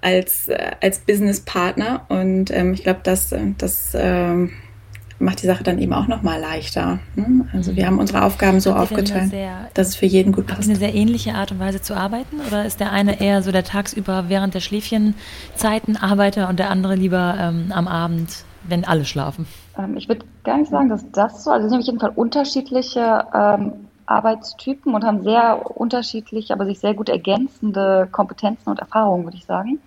als, 0.00 0.48
äh, 0.48 0.72
als 0.80 0.98
Businesspartner. 1.00 2.06
Und 2.08 2.50
ähm, 2.50 2.74
ich 2.74 2.82
glaube, 2.82 3.00
das, 3.02 3.32
äh, 3.32 3.40
das 3.58 3.92
ähm, 3.94 4.50
macht 5.18 5.42
die 5.42 5.46
Sache 5.46 5.64
dann 5.64 5.78
eben 5.78 5.92
auch 5.92 6.06
nochmal 6.06 6.40
leichter. 6.40 6.98
Ne? 7.16 7.48
Also 7.52 7.76
wir 7.76 7.86
haben 7.86 7.98
unsere 7.98 8.22
Aufgaben 8.22 8.60
so 8.60 8.74
aufgeteilt, 8.74 9.30
sehr, 9.30 9.68
dass 9.74 9.88
es 9.88 9.96
für 9.96 10.06
jeden 10.06 10.32
gut 10.32 10.46
passt. 10.46 10.68
eine 10.68 10.76
sehr 10.76 10.94
ähnliche 10.94 11.34
Art 11.34 11.52
und 11.52 11.58
Weise 11.58 11.80
zu 11.80 11.96
arbeiten? 11.96 12.40
Oder 12.46 12.64
ist 12.64 12.80
der 12.80 12.92
eine 12.92 13.20
eher 13.20 13.42
so 13.42 13.52
der 13.52 13.64
tagsüber 13.64 14.26
während 14.28 14.54
der 14.54 14.60
Schläfchenzeiten 14.60 15.96
Arbeiter 15.96 16.48
und 16.48 16.58
der 16.58 16.70
andere 16.70 16.94
lieber 16.94 17.36
ähm, 17.38 17.72
am 17.72 17.88
Abend, 17.88 18.44
wenn 18.68 18.84
alle 18.84 19.04
schlafen? 19.04 19.46
Ähm, 19.78 19.96
ich 19.96 20.08
würde 20.08 20.24
gar 20.42 20.58
nicht 20.58 20.70
sagen, 20.70 20.88
dass 20.88 21.10
das 21.12 21.44
so, 21.44 21.50
also 21.50 21.66
es 21.66 21.70
sind 21.70 21.80
auf 21.80 21.86
jeden 21.86 22.00
Fall 22.00 22.12
unterschiedliche 22.14 23.24
ähm, 23.34 23.72
Arbeitstypen 24.06 24.94
und 24.94 25.04
haben 25.04 25.22
sehr 25.22 25.76
unterschiedliche, 25.76 26.52
aber 26.52 26.66
sich 26.66 26.80
sehr 26.80 26.94
gut 26.94 27.08
ergänzende 27.08 28.08
Kompetenzen 28.10 28.70
und 28.70 28.78
Erfahrungen, 28.78 29.24
würde 29.24 29.36
ich 29.36 29.44
sagen. 29.44 29.78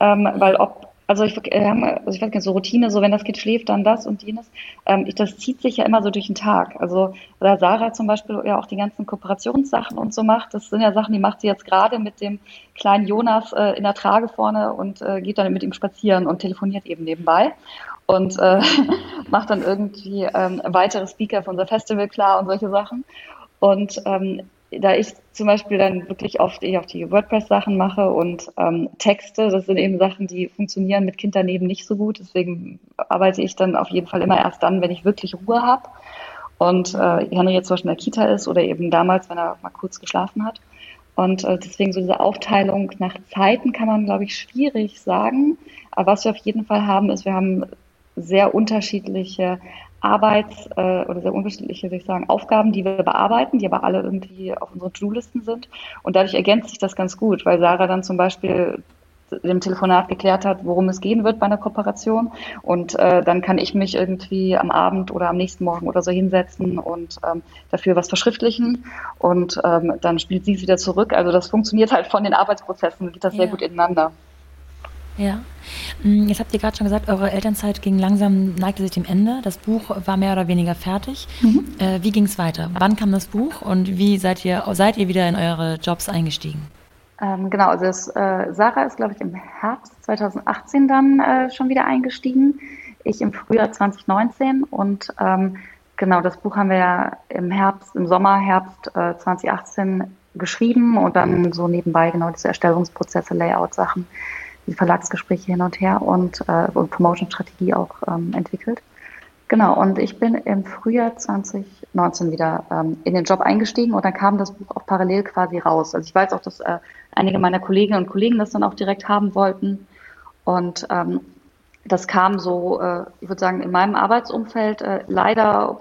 Ähm, 0.00 0.28
weil 0.36 0.56
ob, 0.56 0.88
also 1.06 1.24
ich, 1.24 1.36
äh, 1.52 1.64
also 1.64 2.10
ich 2.10 2.20
weiß 2.20 2.30
nicht, 2.30 2.42
so 2.42 2.52
Routine, 2.52 2.90
so 2.90 3.00
wenn 3.00 3.12
das 3.12 3.24
Kind 3.24 3.38
schläft, 3.38 3.68
dann 3.68 3.84
das 3.84 4.06
und 4.06 4.22
jenes, 4.22 4.50
ähm, 4.84 5.04
ich, 5.06 5.14
das 5.14 5.38
zieht 5.38 5.62
sich 5.62 5.78
ja 5.78 5.84
immer 5.84 6.02
so 6.02 6.10
durch 6.10 6.26
den 6.26 6.34
Tag. 6.34 6.76
Also 6.80 7.14
da 7.40 7.56
Sarah 7.56 7.92
zum 7.92 8.06
Beispiel 8.06 8.42
ja 8.44 8.58
auch 8.58 8.66
die 8.66 8.76
ganzen 8.76 9.06
Kooperationssachen 9.06 9.96
und 9.96 10.12
so 10.12 10.22
macht, 10.22 10.52
das 10.52 10.68
sind 10.68 10.80
ja 10.80 10.92
Sachen, 10.92 11.12
die 11.12 11.18
macht 11.18 11.40
sie 11.40 11.46
jetzt 11.46 11.64
gerade 11.64 11.98
mit 11.98 12.20
dem 12.20 12.40
kleinen 12.74 13.06
Jonas 13.06 13.52
äh, 13.52 13.76
in 13.76 13.84
der 13.84 13.94
Trage 13.94 14.28
vorne 14.28 14.72
und 14.72 15.00
äh, 15.00 15.20
geht 15.20 15.38
dann 15.38 15.52
mit 15.52 15.62
ihm 15.62 15.72
spazieren 15.72 16.26
und 16.26 16.40
telefoniert 16.40 16.86
eben 16.86 17.04
nebenbei 17.04 17.54
und 18.06 18.38
äh, 18.38 18.60
macht 19.30 19.50
dann 19.50 19.62
irgendwie 19.62 20.28
ähm, 20.34 20.62
weitere 20.64 21.06
Speaker 21.06 21.42
für 21.42 21.50
unser 21.50 21.66
Festival 21.66 22.08
klar 22.08 22.38
und 22.38 22.46
solche 22.46 22.70
Sachen. 22.70 23.04
Und 23.60 24.00
ähm, 24.04 24.42
da 24.70 24.94
ich 24.94 25.14
zum 25.32 25.46
Beispiel 25.46 25.78
dann 25.78 26.08
wirklich 26.08 26.40
oft 26.40 26.62
eher 26.62 26.80
auf 26.80 26.86
die 26.86 27.10
WordPress-Sachen 27.10 27.76
mache 27.76 28.10
und 28.10 28.50
ähm, 28.56 28.88
Texte, 28.98 29.48
das 29.48 29.66
sind 29.66 29.76
eben 29.76 29.98
Sachen, 29.98 30.26
die 30.26 30.48
funktionieren 30.48 31.04
mit 31.04 31.18
Kind 31.18 31.36
daneben 31.36 31.66
nicht 31.66 31.86
so 31.86 31.96
gut. 31.96 32.18
Deswegen 32.18 32.80
arbeite 32.96 33.42
ich 33.42 33.54
dann 33.56 33.76
auf 33.76 33.88
jeden 33.88 34.06
Fall 34.06 34.22
immer 34.22 34.38
erst 34.38 34.62
dann, 34.62 34.80
wenn 34.80 34.90
ich 34.90 35.04
wirklich 35.04 35.34
Ruhe 35.34 35.62
habe. 35.62 35.88
Und 36.58 36.94
äh, 36.94 37.26
Henry 37.30 37.54
jetzt 37.54 37.68
zum 37.68 37.74
Beispiel 37.74 37.90
in 37.90 37.96
der 37.96 38.04
Kita 38.04 38.24
ist 38.26 38.48
oder 38.48 38.62
eben 38.62 38.90
damals, 38.90 39.28
wenn 39.30 39.38
er 39.38 39.56
mal 39.62 39.70
kurz 39.70 40.00
geschlafen 40.00 40.44
hat. 40.44 40.60
Und 41.14 41.44
äh, 41.44 41.58
deswegen 41.58 41.92
so 41.92 42.00
diese 42.00 42.20
Aufteilung 42.20 42.90
nach 42.98 43.14
Zeiten 43.32 43.72
kann 43.72 43.86
man, 43.86 44.04
glaube 44.04 44.24
ich, 44.24 44.36
schwierig 44.36 45.00
sagen. 45.00 45.58
Aber 45.90 46.12
was 46.12 46.24
wir 46.24 46.32
auf 46.32 46.36
jeden 46.38 46.64
Fall 46.64 46.86
haben, 46.86 47.10
ist, 47.10 47.24
wir 47.24 47.34
haben 47.34 47.64
sehr 48.16 48.54
unterschiedliche 48.54 49.58
Arbeits- 50.00 50.68
äh, 50.76 51.04
oder 51.04 51.20
sehr 51.20 51.34
unterschiedliche, 51.34 51.88
würde 51.88 51.96
ich 51.96 52.04
sagen, 52.04 52.28
Aufgaben, 52.28 52.72
die 52.72 52.84
wir 52.84 53.02
bearbeiten, 53.02 53.58
die 53.58 53.66
aber 53.66 53.84
alle 53.84 54.02
irgendwie 54.02 54.56
auf 54.56 54.72
unseren 54.72 54.92
To-Do-Listen 54.92 55.42
sind. 55.42 55.68
Und 56.02 56.16
dadurch 56.16 56.34
ergänzt 56.34 56.70
sich 56.70 56.78
das 56.78 56.96
ganz 56.96 57.16
gut, 57.16 57.44
weil 57.46 57.58
Sarah 57.58 57.86
dann 57.86 58.02
zum 58.02 58.16
Beispiel 58.16 58.82
dem 59.30 59.60
Telefonat 59.60 60.08
geklärt 60.08 60.44
hat, 60.44 60.64
worum 60.64 60.88
es 60.88 61.00
gehen 61.00 61.24
wird 61.24 61.38
bei 61.40 61.46
einer 61.46 61.56
Kooperation. 61.56 62.30
Und 62.62 62.98
äh, 62.98 63.22
dann 63.22 63.42
kann 63.42 63.58
ich 63.58 63.74
mich 63.74 63.94
irgendwie 63.94 64.56
am 64.56 64.70
Abend 64.70 65.10
oder 65.10 65.28
am 65.30 65.36
nächsten 65.36 65.64
Morgen 65.64 65.88
oder 65.88 66.02
so 66.02 66.10
hinsetzen 66.10 66.78
und 66.78 67.16
ähm, 67.28 67.42
dafür 67.70 67.96
was 67.96 68.08
verschriftlichen. 68.08 68.84
Und 69.18 69.60
ähm, 69.64 69.94
dann 70.00 70.18
spielt 70.18 70.44
sie 70.44 70.54
es 70.54 70.62
wieder 70.62 70.76
zurück. 70.76 71.12
Also 71.12 71.32
das 71.32 71.48
funktioniert 71.48 71.92
halt 71.92 72.06
von 72.06 72.24
den 72.24 72.34
Arbeitsprozessen, 72.34 73.12
geht 73.12 73.24
das 73.24 73.34
ja. 73.34 73.42
sehr 73.42 73.48
gut 73.48 73.62
ineinander. 73.62 74.12
Ja. 75.16 75.40
Mm, 76.02 76.28
jetzt 76.28 76.40
habt 76.40 76.52
ihr 76.52 76.60
gerade 76.60 76.76
schon 76.76 76.84
gesagt, 76.84 77.08
eure 77.08 77.30
Elternzeit 77.30 77.82
ging 77.82 77.98
langsam, 77.98 78.54
neigte 78.54 78.82
sich 78.82 78.92
dem 78.92 79.04
Ende. 79.04 79.40
Das 79.42 79.58
Buch 79.58 79.82
war 80.04 80.16
mehr 80.16 80.32
oder 80.32 80.48
weniger 80.48 80.74
fertig. 80.74 81.26
Mhm. 81.40 81.64
Äh, 81.78 82.02
wie 82.02 82.10
ging 82.10 82.24
es 82.24 82.38
weiter? 82.38 82.70
Wann 82.78 82.96
kam 82.96 83.12
das 83.12 83.26
Buch 83.26 83.62
und 83.62 83.98
wie 83.98 84.18
seid 84.18 84.44
ihr, 84.44 84.62
seid 84.72 84.96
ihr 84.96 85.08
wieder 85.08 85.28
in 85.28 85.36
eure 85.36 85.76
Jobs 85.76 86.08
eingestiegen? 86.08 86.60
Ähm, 87.20 87.48
genau, 87.48 87.68
also 87.68 87.86
das, 87.86 88.08
äh, 88.08 88.52
Sarah 88.52 88.84
ist, 88.84 88.96
glaube 88.96 89.14
ich, 89.14 89.20
im 89.20 89.34
Herbst 89.34 90.04
2018 90.04 90.86
dann 90.86 91.20
äh, 91.20 91.50
schon 91.50 91.68
wieder 91.68 91.86
eingestiegen. 91.86 92.60
Ich 93.04 93.22
im 93.22 93.32
Frühjahr 93.32 93.72
2019 93.72 94.64
und 94.64 95.14
ähm, 95.18 95.56
genau, 95.96 96.20
das 96.20 96.36
Buch 96.36 96.56
haben 96.56 96.68
wir 96.68 96.76
ja 96.76 97.12
im 97.28 97.50
Herbst, 97.50 97.94
im 97.94 98.06
Sommer, 98.06 98.38
Herbst 98.38 98.90
2018 98.92 100.00
äh, 100.00 100.04
geschrieben 100.34 100.98
und 100.98 101.16
dann 101.16 101.52
so 101.52 101.68
nebenbei 101.68 102.10
genau 102.10 102.30
diese 102.30 102.48
Erstellungsprozesse, 102.48 103.32
Layout-Sachen 103.32 104.06
die 104.66 104.74
Verlagsgespräche 104.74 105.52
hin 105.52 105.62
und 105.62 105.80
her 105.80 106.02
und, 106.02 106.40
äh, 106.48 106.68
und 106.74 106.90
Promotion-Strategie 106.90 107.74
auch 107.74 107.90
ähm, 108.08 108.32
entwickelt. 108.34 108.82
Genau, 109.48 109.80
und 109.80 109.98
ich 109.98 110.18
bin 110.18 110.34
im 110.34 110.64
Frühjahr 110.64 111.16
2019 111.16 112.32
wieder 112.32 112.64
ähm, 112.70 112.98
in 113.04 113.14
den 113.14 113.24
Job 113.24 113.40
eingestiegen 113.40 113.94
und 113.94 114.04
dann 114.04 114.12
kam 114.12 114.38
das 114.38 114.52
Buch 114.52 114.74
auch 114.74 114.86
parallel 114.86 115.22
quasi 115.22 115.58
raus. 115.58 115.94
Also 115.94 116.04
ich 116.04 116.14
weiß 116.14 116.32
auch, 116.32 116.40
dass 116.40 116.58
äh, 116.60 116.78
einige 117.12 117.38
meiner 117.38 117.60
Kolleginnen 117.60 118.02
und 118.02 118.10
Kollegen 118.10 118.38
das 118.38 118.50
dann 118.50 118.64
auch 118.64 118.74
direkt 118.74 119.08
haben 119.08 119.36
wollten. 119.36 119.86
Und 120.44 120.86
ähm, 120.90 121.20
das 121.84 122.08
kam 122.08 122.40
so, 122.40 122.80
äh, 122.80 123.04
ich 123.20 123.28
würde 123.28 123.38
sagen, 123.38 123.62
in 123.62 123.70
meinem 123.70 123.94
Arbeitsumfeld 123.94 124.82
äh, 124.82 125.04
leider 125.06 125.80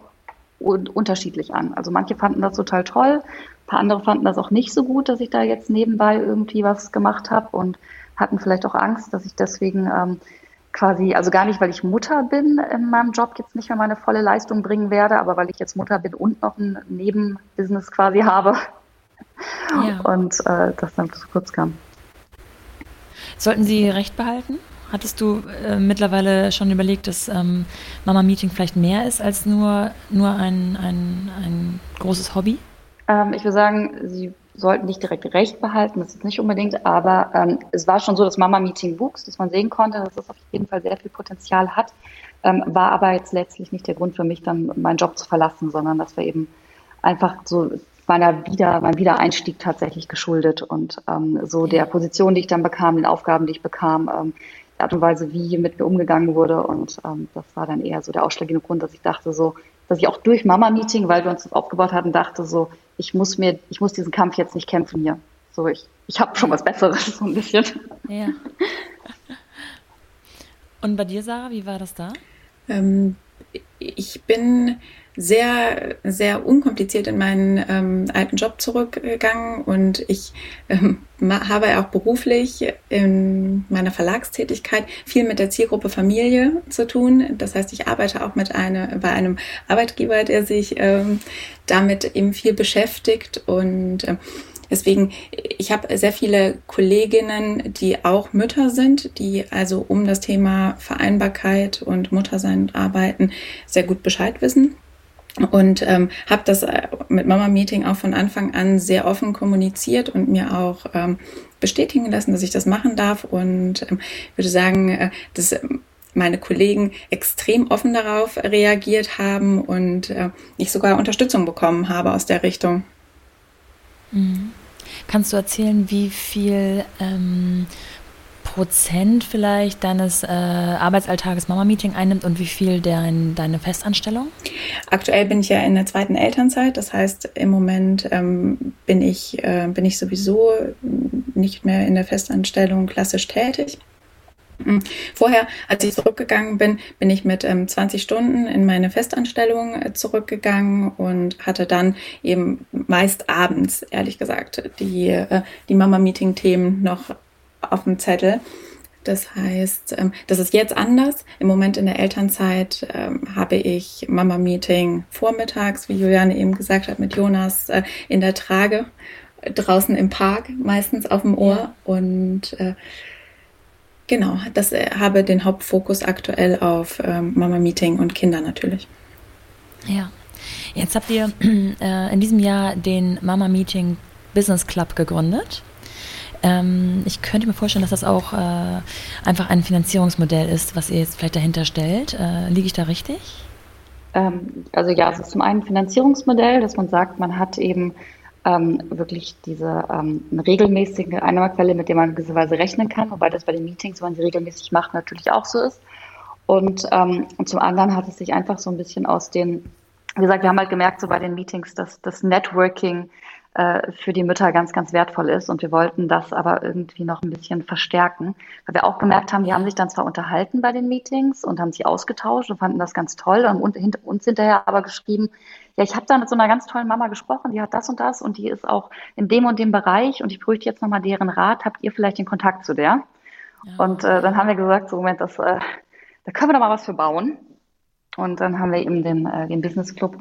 un 0.59 0.87
unterschiedlich 0.87 1.53
an. 1.53 1.73
Also 1.73 1.89
manche 1.89 2.15
fanden 2.15 2.41
das 2.41 2.55
total 2.55 2.83
toll, 2.83 3.23
ein 3.23 3.67
paar 3.67 3.79
andere 3.79 4.01
fanden 4.01 4.25
das 4.25 4.37
auch 4.37 4.51
nicht 4.51 4.73
so 4.73 4.83
gut, 4.83 5.09
dass 5.09 5.19
ich 5.19 5.31
da 5.31 5.41
jetzt 5.41 5.71
nebenbei 5.71 6.17
irgendwie 6.17 6.63
was 6.63 6.91
gemacht 6.91 7.31
habe. 7.31 7.47
Und 7.57 7.79
hatten 8.15 8.39
vielleicht 8.39 8.65
auch 8.65 8.75
Angst, 8.75 9.13
dass 9.13 9.25
ich 9.25 9.35
deswegen 9.35 9.87
ähm, 9.87 10.19
quasi, 10.71 11.13
also 11.13 11.31
gar 11.31 11.45
nicht, 11.45 11.61
weil 11.61 11.69
ich 11.69 11.83
Mutter 11.83 12.23
bin 12.23 12.59
in 12.71 12.89
meinem 12.89 13.11
Job 13.11 13.35
jetzt 13.37 13.55
nicht 13.55 13.69
mehr 13.69 13.77
meine 13.77 13.95
volle 13.95 14.21
Leistung 14.21 14.61
bringen 14.61 14.89
werde, 14.89 15.17
aber 15.17 15.37
weil 15.37 15.49
ich 15.49 15.57
jetzt 15.57 15.75
Mutter 15.75 15.99
bin 15.99 16.13
und 16.13 16.41
noch 16.41 16.57
ein 16.57 16.79
Nebenbusiness 16.89 17.91
quasi 17.91 18.19
habe. 18.19 18.55
Ja. 19.71 19.99
Und 20.01 20.39
äh, 20.45 20.73
das 20.77 20.95
dann 20.95 21.11
zu 21.11 21.27
kurz 21.27 21.51
kam. 21.51 21.73
Sollten 23.37 23.63
Sie 23.63 23.89
Recht 23.89 24.15
behalten? 24.15 24.59
Hattest 24.91 25.19
du 25.19 25.41
äh, 25.65 25.77
mittlerweile 25.77 26.51
schon 26.51 26.71
überlegt, 26.71 27.07
dass 27.07 27.27
ähm, 27.27 27.65
Mama 28.05 28.23
Meeting 28.23 28.49
vielleicht 28.49 28.75
mehr 28.75 29.05
ist 29.05 29.21
als 29.21 29.45
nur, 29.45 29.91
nur 30.09 30.29
ein, 30.29 30.77
ein, 30.77 31.29
ein 31.43 31.79
großes 31.99 32.35
Hobby? 32.35 32.59
Ähm, 33.07 33.33
ich 33.33 33.43
würde 33.43 33.53
sagen, 33.53 33.97
sie 34.03 34.33
sollten 34.57 34.85
nicht 34.85 35.01
direkt 35.01 35.25
Recht 35.33 35.59
behalten, 35.59 35.99
das 35.99 36.15
ist 36.15 36.23
nicht 36.23 36.39
unbedingt, 36.39 36.85
aber 36.85 37.31
ähm, 37.33 37.59
es 37.71 37.87
war 37.87 37.99
schon 37.99 38.15
so, 38.15 38.23
dass 38.23 38.37
Mama 38.37 38.59
Meeting 38.59 38.99
wuchs, 38.99 39.25
dass 39.25 39.37
man 39.37 39.49
sehen 39.49 39.69
konnte, 39.69 39.99
dass 39.99 40.17
es 40.17 40.29
auf 40.29 40.35
jeden 40.51 40.67
Fall 40.67 40.81
sehr 40.81 40.97
viel 40.97 41.11
Potenzial 41.11 41.75
hat, 41.75 41.93
ähm, 42.43 42.63
war 42.67 42.91
aber 42.91 43.11
jetzt 43.11 43.33
letztlich 43.33 43.71
nicht 43.71 43.87
der 43.87 43.95
Grund 43.95 44.15
für 44.15 44.23
mich, 44.23 44.43
dann 44.43 44.71
meinen 44.75 44.97
Job 44.97 45.17
zu 45.17 45.25
verlassen, 45.27 45.71
sondern 45.71 45.97
dass 45.97 46.15
wir 46.15 46.23
eben 46.23 46.47
einfach 47.01 47.35
so 47.45 47.71
meiner 48.07 48.45
Wieder, 48.45 48.81
meinem 48.81 48.97
Wiedereinstieg 48.97 49.59
tatsächlich 49.59 50.07
geschuldet 50.07 50.61
und 50.61 51.01
ähm, 51.07 51.39
so 51.43 51.65
der 51.65 51.85
Position, 51.85 52.35
die 52.35 52.41
ich 52.41 52.47
dann 52.47 52.63
bekam, 52.63 52.95
den 52.95 53.05
Aufgaben, 53.05 53.47
die 53.47 53.53
ich 53.53 53.61
bekam, 53.61 54.09
ähm, 54.09 54.33
die 54.77 54.81
Art 54.81 54.93
und 54.93 55.01
Weise, 55.01 55.33
wie 55.33 55.57
mit 55.57 55.79
mir 55.79 55.85
umgegangen 55.85 56.35
wurde 56.35 56.63
und 56.63 56.99
ähm, 57.03 57.27
das 57.33 57.45
war 57.55 57.65
dann 57.65 57.81
eher 57.81 58.01
so 58.01 58.11
der 58.11 58.23
ausschlaggebende 58.23 58.65
Grund, 58.65 58.83
dass 58.83 58.93
ich 58.93 59.01
dachte 59.01 59.33
so, 59.33 59.55
dass 59.87 59.99
ich 59.99 60.07
auch 60.07 60.17
durch 60.17 60.45
Mama-Meeting, 60.45 61.07
weil 61.07 61.23
wir 61.23 61.31
uns 61.31 61.51
aufgebaut 61.51 61.91
hatten, 61.91 62.11
dachte 62.11 62.45
so, 62.45 62.69
ich 62.97 63.13
muss 63.13 63.37
mir, 63.37 63.59
ich 63.69 63.81
muss 63.81 63.93
diesen 63.93 64.11
Kampf 64.11 64.37
jetzt 64.37 64.55
nicht 64.55 64.67
kämpfen 64.67 65.01
hier. 65.01 65.19
So, 65.51 65.67
ich, 65.67 65.87
ich 66.07 66.19
habe 66.19 66.37
schon 66.37 66.49
was 66.49 66.63
Besseres, 66.63 67.17
so 67.17 67.25
ein 67.25 67.33
bisschen. 67.33 67.65
Ja. 68.07 68.27
Und 70.81 70.95
bei 70.95 71.05
dir, 71.05 71.23
Sarah, 71.23 71.49
wie 71.49 71.65
war 71.65 71.79
das 71.79 71.93
da? 71.93 72.13
Ähm, 72.67 73.15
ich 73.79 74.21
bin 74.23 74.79
sehr, 75.17 75.95
sehr 76.03 76.45
unkompliziert 76.45 77.07
in 77.07 77.17
meinen 77.17 77.63
ähm, 77.69 78.05
alten 78.13 78.35
Job 78.35 78.61
zurückgegangen 78.61 79.63
und 79.63 80.03
ich 80.07 80.33
ähm, 80.69 80.99
habe 81.21 81.79
auch 81.79 81.85
beruflich 81.85 82.73
in 82.89 83.65
meiner 83.69 83.91
Verlagstätigkeit 83.91 84.85
viel 85.05 85.23
mit 85.23 85.39
der 85.39 85.49
Zielgruppe 85.49 85.89
Familie 85.89 86.61
zu 86.69 86.85
tun. 86.85 87.35
Das 87.37 87.55
heißt, 87.55 87.71
ich 87.71 87.87
arbeite 87.87 88.25
auch 88.25 88.35
mit 88.35 88.53
eine, 88.53 88.99
bei 89.01 89.11
einem 89.11 89.37
Arbeitgeber, 89.67 90.25
der 90.25 90.45
sich 90.45 90.75
ähm, 90.77 91.19
damit 91.65 92.15
eben 92.15 92.33
viel 92.33 92.53
beschäftigt 92.53 93.43
und 93.45 94.03
äh, 94.05 94.15
Deswegen, 94.71 95.11
ich 95.59 95.71
habe 95.71 95.95
sehr 95.95 96.11
viele 96.11 96.57
Kolleginnen, 96.65 97.71
die 97.73 98.03
auch 98.03 98.33
Mütter 98.33 98.71
sind, 98.71 99.19
die 99.19 99.45
also 99.51 99.85
um 99.87 100.07
das 100.07 100.21
Thema 100.21 100.75
Vereinbarkeit 100.79 101.83
und 101.83 102.11
Muttersein 102.11 102.73
arbeiten, 102.73 103.31
sehr 103.67 103.83
gut 103.83 104.01
Bescheid 104.01 104.41
wissen 104.41 104.75
und 105.51 105.81
ähm, 105.81 106.09
habe 106.29 106.43
das 106.45 106.63
äh, 106.63 106.87
mit 107.09 107.27
Mama 107.27 107.47
Meeting 107.47 107.85
auch 107.85 107.97
von 107.97 108.13
Anfang 108.13 108.53
an 108.53 108.79
sehr 108.79 109.05
offen 109.05 109.33
kommuniziert 109.33 110.09
und 110.09 110.29
mir 110.29 110.57
auch 110.57 110.85
ähm, 110.93 111.17
bestätigen 111.59 112.09
lassen, 112.09 112.31
dass 112.31 112.43
ich 112.43 112.51
das 112.51 112.65
machen 112.65 112.95
darf 112.95 113.25
und 113.25 113.85
ähm, 113.89 113.99
würde 114.35 114.49
sagen, 114.49 114.89
äh, 114.89 115.09
dass 115.33 115.51
ähm, 115.51 115.81
meine 116.13 116.37
Kollegen 116.37 116.91
extrem 117.09 117.67
offen 117.67 117.93
darauf 117.93 118.37
reagiert 118.37 119.17
haben 119.17 119.61
und 119.61 120.09
äh, 120.09 120.29
ich 120.57 120.71
sogar 120.71 120.97
Unterstützung 120.97 121.45
bekommen 121.45 121.89
habe 121.89 122.13
aus 122.13 122.25
der 122.25 122.41
Richtung. 122.41 122.83
Mhm. 124.11 124.51
Kannst 125.07 125.33
du 125.33 125.37
erzählen, 125.37 125.89
wie 125.89 126.09
viel 126.09 126.85
ähm, 127.01 127.67
Prozent 128.55 129.25
vielleicht 129.25 129.83
deines 129.83 130.23
äh, 130.23 130.27
Arbeitsalltages 130.27 131.49
Mama-Meeting 131.49 131.93
einnimmt 131.93 132.23
und 132.23 132.39
wie 132.39 132.45
viel 132.45 132.79
dein, 132.79 133.35
deine 133.35 133.59
Festanstellung? 133.59 134.29
Aktuell 134.89 135.25
bin 135.25 135.41
ich 135.41 135.49
ja 135.49 135.59
in 135.59 135.75
der 135.75 135.85
zweiten 135.85 136.15
Elternzeit, 136.15 136.77
das 136.77 136.93
heißt 136.93 137.31
im 137.35 137.49
Moment 137.49 138.07
ähm, 138.11 138.73
bin, 138.85 139.01
ich, 139.01 139.43
äh, 139.43 139.67
bin 139.67 139.83
ich 139.83 139.97
sowieso 139.97 140.53
nicht 141.33 141.65
mehr 141.65 141.85
in 141.85 141.95
der 141.95 142.05
Festanstellung 142.05 142.85
klassisch 142.85 143.27
tätig. 143.27 143.77
Hm. 144.63 144.81
Vorher, 145.13 145.49
als 145.67 145.83
ich 145.83 145.93
zurückgegangen 145.93 146.57
bin, 146.57 146.79
bin 146.97 147.09
ich 147.09 147.25
mit 147.25 147.43
ähm, 147.43 147.67
20 147.67 148.01
Stunden 148.01 148.47
in 148.47 148.65
meine 148.65 148.89
Festanstellung 148.89 149.81
äh, 149.81 149.91
zurückgegangen 149.91 150.91
und 150.91 151.45
hatte 151.45 151.65
dann 151.65 151.97
eben 152.23 152.65
meist 152.71 153.29
abends, 153.29 153.81
ehrlich 153.81 154.17
gesagt, 154.17 154.63
die, 154.79 155.09
äh, 155.09 155.41
die 155.67 155.75
Mama-Meeting-Themen 155.75 156.81
noch 156.83 157.15
auf 157.71 157.83
dem 157.83 157.99
Zettel. 157.99 158.39
Das 159.05 159.35
heißt, 159.35 159.95
ähm, 159.97 160.11
das 160.27 160.39
ist 160.39 160.53
jetzt 160.53 160.75
anders. 160.75 161.25
Im 161.39 161.47
Moment 161.47 161.77
in 161.77 161.85
der 161.85 161.99
Elternzeit 161.99 162.87
ähm, 162.93 163.21
habe 163.35 163.55
ich 163.55 164.07
Mama-Meeting 164.09 165.05
vormittags, 165.11 165.87
wie 165.87 165.93
Juliane 165.93 166.35
eben 166.35 166.55
gesagt 166.55 166.87
hat, 166.87 166.99
mit 166.99 167.15
Jonas 167.15 167.69
äh, 167.69 167.83
in 168.09 168.19
der 168.19 168.33
Trage, 168.33 168.85
draußen 169.43 169.95
im 169.95 170.09
Park, 170.09 170.49
meistens 170.49 171.05
auf 171.05 171.21
dem 171.21 171.37
Ohr. 171.37 171.55
Ja. 171.55 171.75
Und 171.85 172.59
äh, 172.59 172.73
genau, 174.07 174.39
das 174.55 174.71
äh, 174.71 174.89
habe 174.97 175.23
den 175.23 175.43
Hauptfokus 175.43 176.01
aktuell 176.01 176.59
auf 176.59 176.99
ähm, 177.03 177.33
Mama-Meeting 177.35 177.99
und 177.99 178.15
Kinder 178.15 178.41
natürlich. 178.41 178.87
Ja. 179.87 180.11
Jetzt 180.73 180.95
habt 180.95 181.09
ihr 181.09 181.31
in 181.39 182.19
diesem 182.19 182.37
Jahr 182.37 182.75
den 182.75 183.17
Mama-Meeting 183.21 183.97
Business 184.33 184.67
Club 184.67 184.95
gegründet. 184.95 185.63
Ähm, 186.45 187.01
ich 187.05 187.23
könnte 187.23 187.47
mir 187.47 187.53
vorstellen, 187.53 187.81
dass 187.81 187.89
das 187.89 188.03
auch 188.03 188.31
äh, 188.31 188.81
einfach 189.25 189.49
ein 189.49 189.63
Finanzierungsmodell 189.63 190.47
ist, 190.47 190.75
was 190.75 190.91
ihr 190.91 190.99
jetzt 190.99 191.17
vielleicht 191.17 191.35
dahinter 191.35 191.65
stellt. 191.65 192.13
Äh, 192.13 192.49
liege 192.49 192.67
ich 192.67 192.73
da 192.73 192.83
richtig? 192.83 193.17
Ähm, 194.13 194.65
also 194.71 194.91
ja, 194.91 195.09
es 195.09 195.17
ist 195.17 195.31
zum 195.31 195.41
einen 195.41 195.61
ein 195.61 195.65
Finanzierungsmodell, 195.65 196.61
dass 196.61 196.77
man 196.77 196.87
sagt, 196.87 197.17
man 197.19 197.39
hat 197.39 197.57
eben 197.57 197.95
ähm, 198.45 198.79
wirklich 198.91 199.35
diese 199.47 199.85
ähm, 199.91 200.23
regelmäßige 200.45 201.15
Einnahmequelle, 201.19 201.73
mit 201.73 201.89
der 201.89 201.95
man 201.95 202.13
gewisserweise 202.13 202.59
rechnen 202.59 202.89
kann, 202.89 203.09
wobei 203.09 203.31
das 203.31 203.43
bei 203.43 203.51
den 203.51 203.65
Meetings, 203.65 203.99
wenn 203.99 204.09
man 204.09 204.15
sie 204.15 204.21
regelmäßig 204.21 204.71
macht, 204.71 204.93
natürlich 204.93 205.31
auch 205.31 205.45
so 205.45 205.61
ist. 205.61 205.81
Und, 206.45 206.85
ähm, 206.91 207.25
und 207.37 207.49
zum 207.49 207.57
anderen 207.57 207.95
hat 207.95 208.07
es 208.07 208.17
sich 208.19 208.33
einfach 208.33 208.59
so 208.59 208.69
ein 208.69 208.77
bisschen 208.77 209.07
aus 209.07 209.31
den, 209.31 209.65
wie 210.15 210.21
gesagt, 210.21 210.43
wir 210.43 210.49
haben 210.49 210.59
halt 210.59 210.69
gemerkt, 210.69 211.01
so 211.01 211.07
bei 211.07 211.17
den 211.17 211.33
Meetings, 211.33 211.73
dass 211.73 211.99
das 212.01 212.21
Networking 212.21 213.09
äh, 213.55 213.93
für 213.93 214.11
die 214.11 214.23
Mütter 214.23 214.51
ganz, 214.51 214.73
ganz 214.73 214.91
wertvoll 214.91 215.29
ist. 215.29 215.49
Und 215.49 215.61
wir 215.61 215.71
wollten 215.71 216.09
das 216.09 216.33
aber 216.33 216.61
irgendwie 216.61 217.05
noch 217.05 217.21
ein 217.21 217.29
bisschen 217.29 217.63
verstärken, 217.63 218.35
weil 218.65 218.75
wir 218.75 218.83
auch 218.83 218.97
gemerkt 218.97 219.31
haben, 219.31 219.45
die 219.45 219.53
haben 219.53 219.63
sich 219.63 219.75
dann 219.75 219.89
zwar 219.89 220.05
unterhalten 220.05 220.59
bei 220.59 220.73
den 220.73 220.89
Meetings 220.89 221.45
und 221.45 221.61
haben 221.61 221.71
sich 221.71 221.85
ausgetauscht 221.85 222.51
und 222.51 222.57
fanden 222.57 222.79
das 222.79 222.93
ganz 222.93 223.15
toll 223.15 223.45
und 223.45 223.77
hinter 223.77 223.99
uns 224.03 224.25
hinterher 224.25 224.67
aber 224.67 224.81
geschrieben, 224.81 225.29
ja, 225.77 225.85
ich 225.85 225.95
habe 225.95 226.05
da 226.05 226.17
mit 226.17 226.27
so 226.27 226.35
einer 226.35 226.49
ganz 226.49 226.65
tollen 226.65 226.87
Mama 226.87 227.07
gesprochen, 227.07 227.53
die 227.53 227.61
hat 227.61 227.73
das 227.73 227.87
und 227.87 227.99
das 228.01 228.21
und 228.21 228.37
die 228.37 228.49
ist 228.49 228.67
auch 228.67 228.89
in 229.15 229.29
dem 229.29 229.45
und 229.45 229.57
dem 229.57 229.71
Bereich 229.71 230.21
und 230.21 230.33
ich 230.33 230.41
bräuchte 230.41 230.65
jetzt 230.65 230.81
nochmal 230.81 231.01
deren 231.01 231.29
Rat. 231.29 231.63
Habt 231.63 231.77
ihr 231.81 231.93
vielleicht 231.93 232.17
den 232.17 232.25
Kontakt 232.25 232.65
zu 232.65 232.73
der? 232.73 233.03
Ja. 233.63 233.73
Und 233.77 234.03
äh, 234.03 234.21
dann 234.21 234.35
haben 234.35 234.49
wir 234.49 234.55
gesagt, 234.55 234.89
so 234.89 234.97
Moment, 234.97 235.21
das, 235.21 235.39
äh, 235.39 235.59
da 236.25 236.31
können 236.33 236.49
wir 236.49 236.53
doch 236.53 236.59
mal 236.59 236.71
was 236.71 236.85
für 236.85 236.93
bauen. 236.93 237.37
Und 238.17 238.39
dann 238.39 238.59
haben 238.59 238.71
wir 238.71 238.79
eben 238.79 239.03
den, 239.03 239.25
äh, 239.25 239.47
den 239.47 239.61
Business 239.61 239.93
Club 239.93 240.17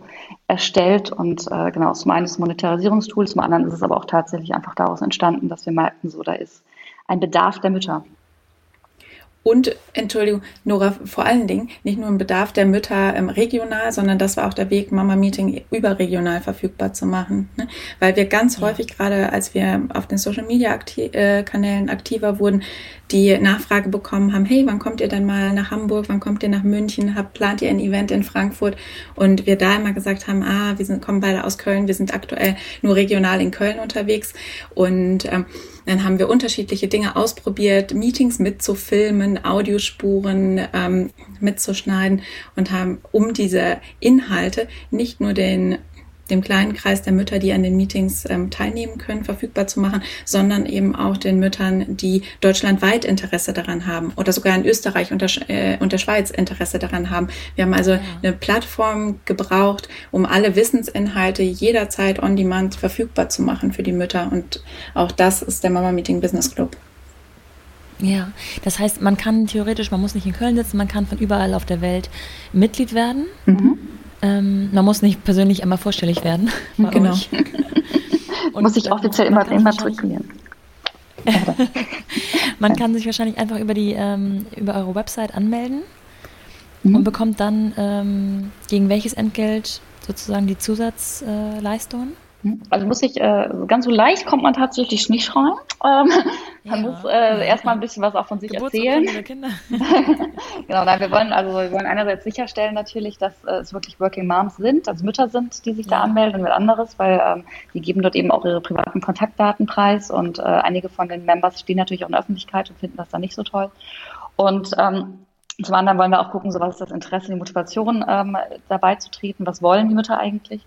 erstellt 0.49 1.13
und 1.13 1.47
äh, 1.51 1.71
genau, 1.71 1.93
zum 1.93 2.11
einen 2.11 2.25
ist 2.25 2.39
Monetarisierungstool, 2.39 3.27
zum 3.29 3.41
anderen 3.41 3.67
ist 3.67 3.75
es 3.75 3.83
aber 3.83 3.97
auch 3.97 4.05
tatsächlich 4.05 4.55
einfach 4.55 4.75
daraus 4.75 5.01
entstanden, 5.01 5.49
dass 5.49 5.65
wir 5.67 5.73
merkten, 5.73 6.11
so 6.11 6.23
da 6.23 6.33
ist 6.33 6.65
ein 7.07 7.21
Bedarf 7.21 7.61
der 7.61 7.71
Mütter. 7.71 8.05
Und, 9.45 9.77
Entschuldigung, 9.93 10.43
Nora, 10.65 10.95
vor 11.05 11.27
allen 11.27 11.47
Dingen 11.47 11.69
nicht 11.83 11.99
nur 11.99 12.09
ein 12.09 12.17
Bedarf 12.17 12.53
der 12.53 12.65
Mütter 12.65 13.15
ähm, 13.15 13.29
regional, 13.29 13.93
sondern 13.93 14.19
das 14.19 14.39
war 14.39 14.49
auch 14.49 14.55
der 14.55 14.71
Weg, 14.71 14.91
Mama 14.91 15.17
Meeting 15.17 15.61
überregional 15.71 16.41
verfügbar 16.41 16.95
zu 16.95 17.05
machen. 17.05 17.51
Ne? 17.57 17.69
Weil 18.01 18.17
wir 18.17 18.25
ganz 18.25 18.57
ja. 18.57 18.63
häufig, 18.63 18.87
gerade 18.87 19.31
als 19.33 19.53
wir 19.53 19.83
auf 19.93 20.07
den 20.07 20.17
Social 20.17 20.47
Media 20.47 20.73
akti 20.73 21.03
äh, 21.13 21.43
Kanälen 21.43 21.91
aktiver 21.91 22.41
wurden, 22.41 22.63
die 23.11 23.37
Nachfrage 23.37 23.91
bekommen 23.91 24.33
haben, 24.33 24.47
hey, 24.47 24.65
wann 24.67 24.79
kommt 24.79 25.03
ihr 25.03 25.09
denn 25.09 25.27
mal 25.27 25.53
nach 25.53 25.71
Hamburg, 25.71 26.07
wann 26.09 26.21
kommt 26.21 26.43
ihr 26.43 26.49
nach 26.49 26.63
München, 26.63 27.15
habt, 27.15 27.35
plant 27.35 27.61
ihr 27.61 27.69
ein 27.69 27.81
Event 27.81 28.11
in 28.11 28.23
Frankfurt? 28.23 28.77
Und 29.15 29.47
wir 29.47 29.57
da 29.57 29.77
immer 29.77 29.93
gesagt 29.93 30.27
haben, 30.27 30.43
ah, 30.43 30.79
wir 30.79 30.87
sind, 30.87 31.03
kommen 31.03 31.21
beide 31.21 31.45
aus 31.45 31.59
Köln, 31.59 31.87
wir 31.87 31.95
sind 31.95 32.15
aktuell 32.15 32.57
nur 32.81 32.97
regional 32.97 33.43
in 33.43 33.51
Köln 33.51 33.79
unterwegs 33.79 34.33
und 34.75 35.31
ähm, 35.31 35.45
dann 35.87 36.05
haben 36.05 36.19
wir 36.19 36.29
unterschiedliche 36.29 36.89
Dinge 36.89 37.17
ausprobiert, 37.17 37.95
Meetings 37.95 38.39
mitzufilmen, 38.39 39.45
Audiospuren 39.45 40.61
ähm, 40.73 41.11
mitzuschneiden 41.41 42.23
und 42.57 42.71
haben 42.71 42.99
um 43.13 43.35
diese 43.35 43.79
Inhalte 44.01 44.69
nicht 44.91 45.21
nur 45.21 45.35
den 45.35 45.79
dem 46.31 46.41
kleinen 46.41 46.75
Kreis 46.75 47.03
der 47.03 47.13
Mütter, 47.13 47.39
die 47.39 47.53
an 47.53 47.63
den 47.63 47.77
Meetings 47.77 48.25
ähm, 48.29 48.51
teilnehmen 48.51 48.99
können, 48.99 49.25
verfügbar 49.25 49.67
zu 49.67 49.81
machen, 49.81 50.03
sondern 50.25 50.67
eben 50.67 50.95
auch 50.95 51.17
den 51.17 51.39
Müttern, 51.39 51.97
die 51.97 52.23
deutschlandweit 52.41 53.05
Interesse 53.05 53.53
daran 53.53 53.87
haben 53.87 54.13
oder 54.17 54.33
sogar 54.33 54.57
in 54.57 54.65
Österreich 54.65 55.13
und 55.13 55.21
der, 55.21 55.31
äh, 55.49 55.79
und 55.79 55.93
der 55.93 55.99
Schweiz 55.99 56.31
Interesse 56.31 56.79
daran 56.79 57.11
haben. 57.11 57.29
Wir 57.55 57.65
haben 57.65 57.75
also 57.75 57.93
ja. 57.93 58.01
eine 58.23 58.33
Plattform 58.33 59.21
gebraucht, 59.25 59.89
um 60.11 60.25
alle 60.25 60.57
Wissensinhalte 60.57 61.43
jederzeit 61.43 62.23
on 62.23 62.37
demand 62.37 62.77
verfügbar 62.77 63.29
zu 63.29 63.43
machen 63.43 63.73
für 63.73 63.83
die 63.83 63.93
Mütter. 63.93 64.31
Und 64.33 64.63
auch 64.95 65.13
das 65.13 65.43
ist 65.43 65.63
der 65.63 65.71
Mama 65.71 65.93
Meeting 65.93 66.21
Business 66.21 66.55
Club. 66.55 66.77
Ja, 68.01 68.33
das 68.65 68.79
heißt, 68.79 69.01
man 69.01 69.17
kann 69.17 69.47
theoretisch, 69.47 69.91
man 69.91 70.01
muss 70.01 70.15
nicht 70.15 70.27
in 70.27 70.33
Köln 70.33 70.57
sitzen, 70.57 70.77
man 70.77 70.89
kann 70.89 71.07
von 71.07 71.19
überall 71.19 71.55
auf 71.55 71.65
der 71.65 71.81
Welt 71.81 72.11
Mitglied 72.53 72.93
werden. 72.93 73.27
Mhm. 73.47 73.79
Ähm, 74.25 74.71
man 74.73 74.87
muss 74.87 75.03
nicht 75.03 75.23
persönlich 75.23 75.63
einmal 75.63 75.79
vorstellig 75.79 76.25
werden. 76.25 76.51
Genau. 76.79 77.15
muss 78.61 78.77
ich 78.77 78.91
offiziell 78.91 79.27
immer 79.27 79.51
immatrikulieren. 79.51 80.31
man 82.59 82.77
kann 82.77 82.95
sich 82.95 83.05
wahrscheinlich 83.05 83.37
einfach 83.39 83.59
über 83.59 83.75
die 83.75 83.93
ähm, 83.93 84.47
über 84.57 84.75
eure 84.75 84.95
Website 84.95 85.35
anmelden 85.35 85.83
mhm. 86.83 86.97
und 86.97 87.05
bekommt 87.05 87.41
dann 87.41 87.75
ähm, 87.77 88.53
gegen 88.69 88.89
welches 88.89 89.13
Entgelt 89.13 89.81
sozusagen 90.07 90.47
die 90.47 90.57
Zusatzleistungen? 90.57 92.13
Also 92.71 92.87
muss 92.87 93.03
ich, 93.03 93.21
äh, 93.21 93.49
ganz 93.67 93.87
so 93.87 93.91
leicht 93.91 94.27
kommt 94.27 94.43
man 94.43 94.55
tatsächlich 94.55 95.09
nicht 95.09 95.35
rein. 95.35 95.53
Ähm, 95.85 96.11
man 96.65 96.83
ja. 96.83 96.91
muss 96.91 97.05
äh, 97.05 97.47
erstmal 97.47 97.75
ein 97.75 97.81
bisschen 97.81 98.03
was 98.03 98.15
auch 98.15 98.27
von 98.27 98.41
sich 98.41 98.55
erzählen. 98.55 99.05
Kinder. 99.23 99.49
genau, 99.69 100.85
nein, 100.85 101.01
wir 101.01 101.11
wollen 101.11 101.33
also 101.33 101.59
wir 101.59 101.71
wollen 101.73 101.87
einerseits 101.87 102.25
sicherstellen 102.25 102.75
natürlich, 102.75 103.19
dass 103.19 103.33
äh, 103.45 103.57
es 103.57 103.75
wirklich 103.75 104.01
Working 104.01 104.27
Moms 104.27 104.57
sind, 104.57 104.89
also 104.89 105.05
Mütter 105.05 105.29
sind, 105.29 105.65
die 105.67 105.75
sich 105.75 105.87
ja. 105.87 105.99
da 105.99 106.01
anmelden 106.03 106.41
und 106.41 106.47
anderes, 106.49 106.99
weil 106.99 107.21
ähm, 107.25 107.45
die 107.75 107.81
geben 107.81 108.01
dort 108.01 108.17
eben 108.17 108.31
auch 108.31 108.45
ihre 108.45 108.63
privaten 108.63 109.03
Kontaktdaten 109.03 109.67
preis 109.67 110.11
und 110.11 110.39
äh, 110.39 110.43
einige 110.43 110.89
von 110.89 111.09
den 111.09 111.27
Members 111.27 111.61
stehen 111.61 111.77
natürlich 111.77 112.05
auch 112.05 112.09
in 112.09 112.13
der 112.13 112.23
Öffentlichkeit 112.23 112.71
und 112.71 112.79
finden 112.79 112.97
das 112.97 113.11
dann 113.11 113.21
nicht 113.21 113.35
so 113.35 113.43
toll. 113.43 113.71
Und 114.37 114.71
ähm, 114.79 115.27
zum 115.63 115.75
anderen 115.75 115.99
wollen 115.99 116.11
wir 116.11 116.21
auch 116.21 116.31
gucken, 116.31 116.51
so 116.51 116.59
was 116.59 116.75
ist 116.75 116.81
das 116.81 116.91
Interesse, 116.91 117.29
die 117.29 117.39
Motivation 117.39 118.05
ähm, 118.09 118.37
dabei 118.69 118.97
zu 118.97 119.11
treten, 119.11 119.47
was 119.47 119.63
wollen 119.63 119.89
die 119.89 119.95
Mütter 119.95 120.19
eigentlich 120.19 120.63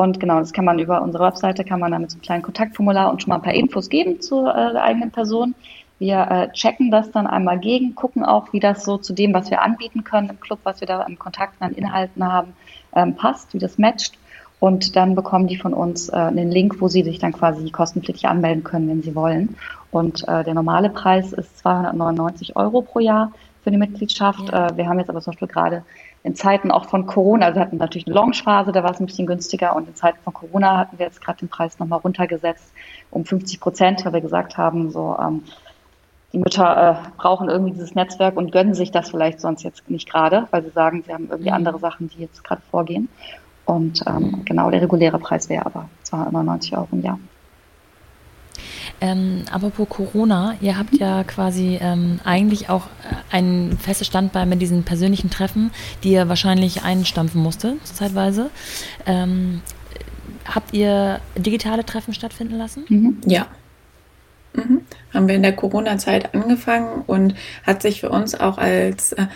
und 0.00 0.18
genau, 0.18 0.38
das 0.38 0.54
kann 0.54 0.64
man 0.64 0.78
über 0.78 1.02
unsere 1.02 1.24
Webseite, 1.24 1.62
kann 1.62 1.78
man 1.78 1.92
damit 1.92 2.10
so 2.10 2.14
einem 2.14 2.22
kleinen 2.22 2.42
Kontaktformular 2.42 3.10
und 3.10 3.20
schon 3.20 3.28
mal 3.28 3.34
ein 3.34 3.42
paar 3.42 3.52
Infos 3.52 3.90
geben 3.90 4.22
zur 4.22 4.48
äh, 4.48 4.78
eigenen 4.78 5.10
Person. 5.10 5.54
Wir 5.98 6.26
äh, 6.30 6.52
checken 6.52 6.90
das 6.90 7.10
dann 7.10 7.26
einmal 7.26 7.58
gegen, 7.58 7.94
gucken 7.94 8.24
auch, 8.24 8.50
wie 8.54 8.60
das 8.60 8.82
so 8.86 8.96
zu 8.96 9.12
dem, 9.12 9.34
was 9.34 9.50
wir 9.50 9.60
anbieten 9.60 10.02
können 10.02 10.30
im 10.30 10.40
Club, 10.40 10.60
was 10.64 10.80
wir 10.80 10.88
da 10.88 11.02
im 11.02 11.18
Kontakt 11.18 11.60
an 11.60 11.72
Inhalten 11.72 12.24
haben, 12.24 12.54
ähm, 12.96 13.14
passt, 13.14 13.52
wie 13.52 13.58
das 13.58 13.76
matcht. 13.76 14.18
Und 14.58 14.96
dann 14.96 15.14
bekommen 15.14 15.48
die 15.48 15.58
von 15.58 15.74
uns 15.74 16.08
äh, 16.08 16.16
einen 16.16 16.50
Link, 16.50 16.80
wo 16.80 16.88
sie 16.88 17.02
sich 17.02 17.18
dann 17.18 17.34
quasi 17.34 17.70
kostenpflichtig 17.70 18.26
anmelden 18.26 18.64
können, 18.64 18.88
wenn 18.88 19.02
sie 19.02 19.14
wollen. 19.14 19.54
Und 19.90 20.26
äh, 20.26 20.44
der 20.44 20.54
normale 20.54 20.88
Preis 20.88 21.34
ist 21.34 21.58
299 21.58 22.56
Euro 22.56 22.80
pro 22.80 23.00
Jahr 23.00 23.32
für 23.62 23.70
die 23.70 23.76
Mitgliedschaft. 23.76 24.48
Ja. 24.50 24.68
Äh, 24.68 24.76
wir 24.78 24.88
haben 24.88 24.98
jetzt 24.98 25.10
aber 25.10 25.20
zum 25.20 25.32
Beispiel 25.32 25.48
gerade 25.48 25.84
in 26.22 26.34
Zeiten 26.34 26.70
auch 26.70 26.84
von 26.84 27.06
Corona, 27.06 27.46
also 27.46 27.56
wir 27.56 27.62
hatten 27.62 27.78
natürlich 27.78 28.06
eine 28.06 28.14
Launchphase, 28.14 28.72
da 28.72 28.82
war 28.82 28.90
es 28.90 29.00
ein 29.00 29.06
bisschen 29.06 29.26
günstiger 29.26 29.74
und 29.74 29.88
in 29.88 29.94
Zeiten 29.94 30.18
von 30.22 30.34
Corona 30.34 30.76
hatten 30.76 30.98
wir 30.98 31.06
jetzt 31.06 31.22
gerade 31.22 31.38
den 31.38 31.48
Preis 31.48 31.78
nochmal 31.78 32.00
runtergesetzt 32.00 32.72
um 33.10 33.24
50 33.24 33.60
Prozent, 33.60 34.04
weil 34.04 34.12
wir 34.12 34.20
gesagt 34.20 34.58
haben, 34.58 34.90
so 34.90 35.16
ähm, 35.18 35.44
die 36.32 36.38
Mütter 36.38 37.02
äh, 37.04 37.08
brauchen 37.16 37.48
irgendwie 37.48 37.72
dieses 37.72 37.94
Netzwerk 37.94 38.36
und 38.36 38.52
gönnen 38.52 38.74
sich 38.74 38.90
das 38.90 39.10
vielleicht 39.10 39.40
sonst 39.40 39.62
jetzt 39.62 39.88
nicht 39.90 40.08
gerade, 40.08 40.46
weil 40.50 40.62
sie 40.62 40.70
sagen, 40.70 41.02
sie 41.04 41.12
haben 41.12 41.28
irgendwie 41.30 41.50
mhm. 41.50 41.56
andere 41.56 41.78
Sachen, 41.78 42.08
die 42.08 42.20
jetzt 42.20 42.44
gerade 42.44 42.62
vorgehen. 42.70 43.08
Und 43.64 44.04
ähm, 44.06 44.42
genau 44.44 44.70
der 44.70 44.82
reguläre 44.82 45.18
Preis 45.18 45.48
wäre 45.48 45.66
aber 45.66 45.88
290 46.04 46.76
Euro 46.76 46.88
im 46.92 47.02
Jahr. 47.02 47.18
Ähm, 49.00 49.44
apropos 49.50 49.88
Corona, 49.88 50.56
ihr 50.60 50.78
habt 50.78 50.94
ja 50.96 51.24
quasi 51.24 51.78
ähm, 51.80 52.20
eigentlich 52.24 52.68
auch 52.68 52.86
äh, 52.86 53.36
ein 53.36 53.78
festes 53.80 54.06
Standbein 54.06 54.48
mit 54.48 54.60
diesen 54.60 54.84
persönlichen 54.84 55.30
Treffen, 55.30 55.70
die 56.02 56.12
ihr 56.12 56.28
wahrscheinlich 56.28 56.82
einstampfen 56.82 57.42
musste, 57.42 57.76
zeitweise. 57.84 58.50
Ähm, 59.06 59.62
habt 60.44 60.72
ihr 60.74 61.20
digitale 61.36 61.84
Treffen 61.84 62.14
stattfinden 62.14 62.56
lassen? 62.56 62.84
Mhm. 62.88 63.20
Ja. 63.26 63.46
Mhm. 64.52 64.82
Haben 65.14 65.28
wir 65.28 65.34
in 65.36 65.42
der 65.42 65.54
Corona-Zeit 65.54 66.34
angefangen 66.34 67.04
und 67.06 67.34
hat 67.64 67.82
sich 67.82 68.00
für 68.00 68.10
uns 68.10 68.34
auch 68.34 68.58
als 68.58 69.12
äh, 69.12 69.26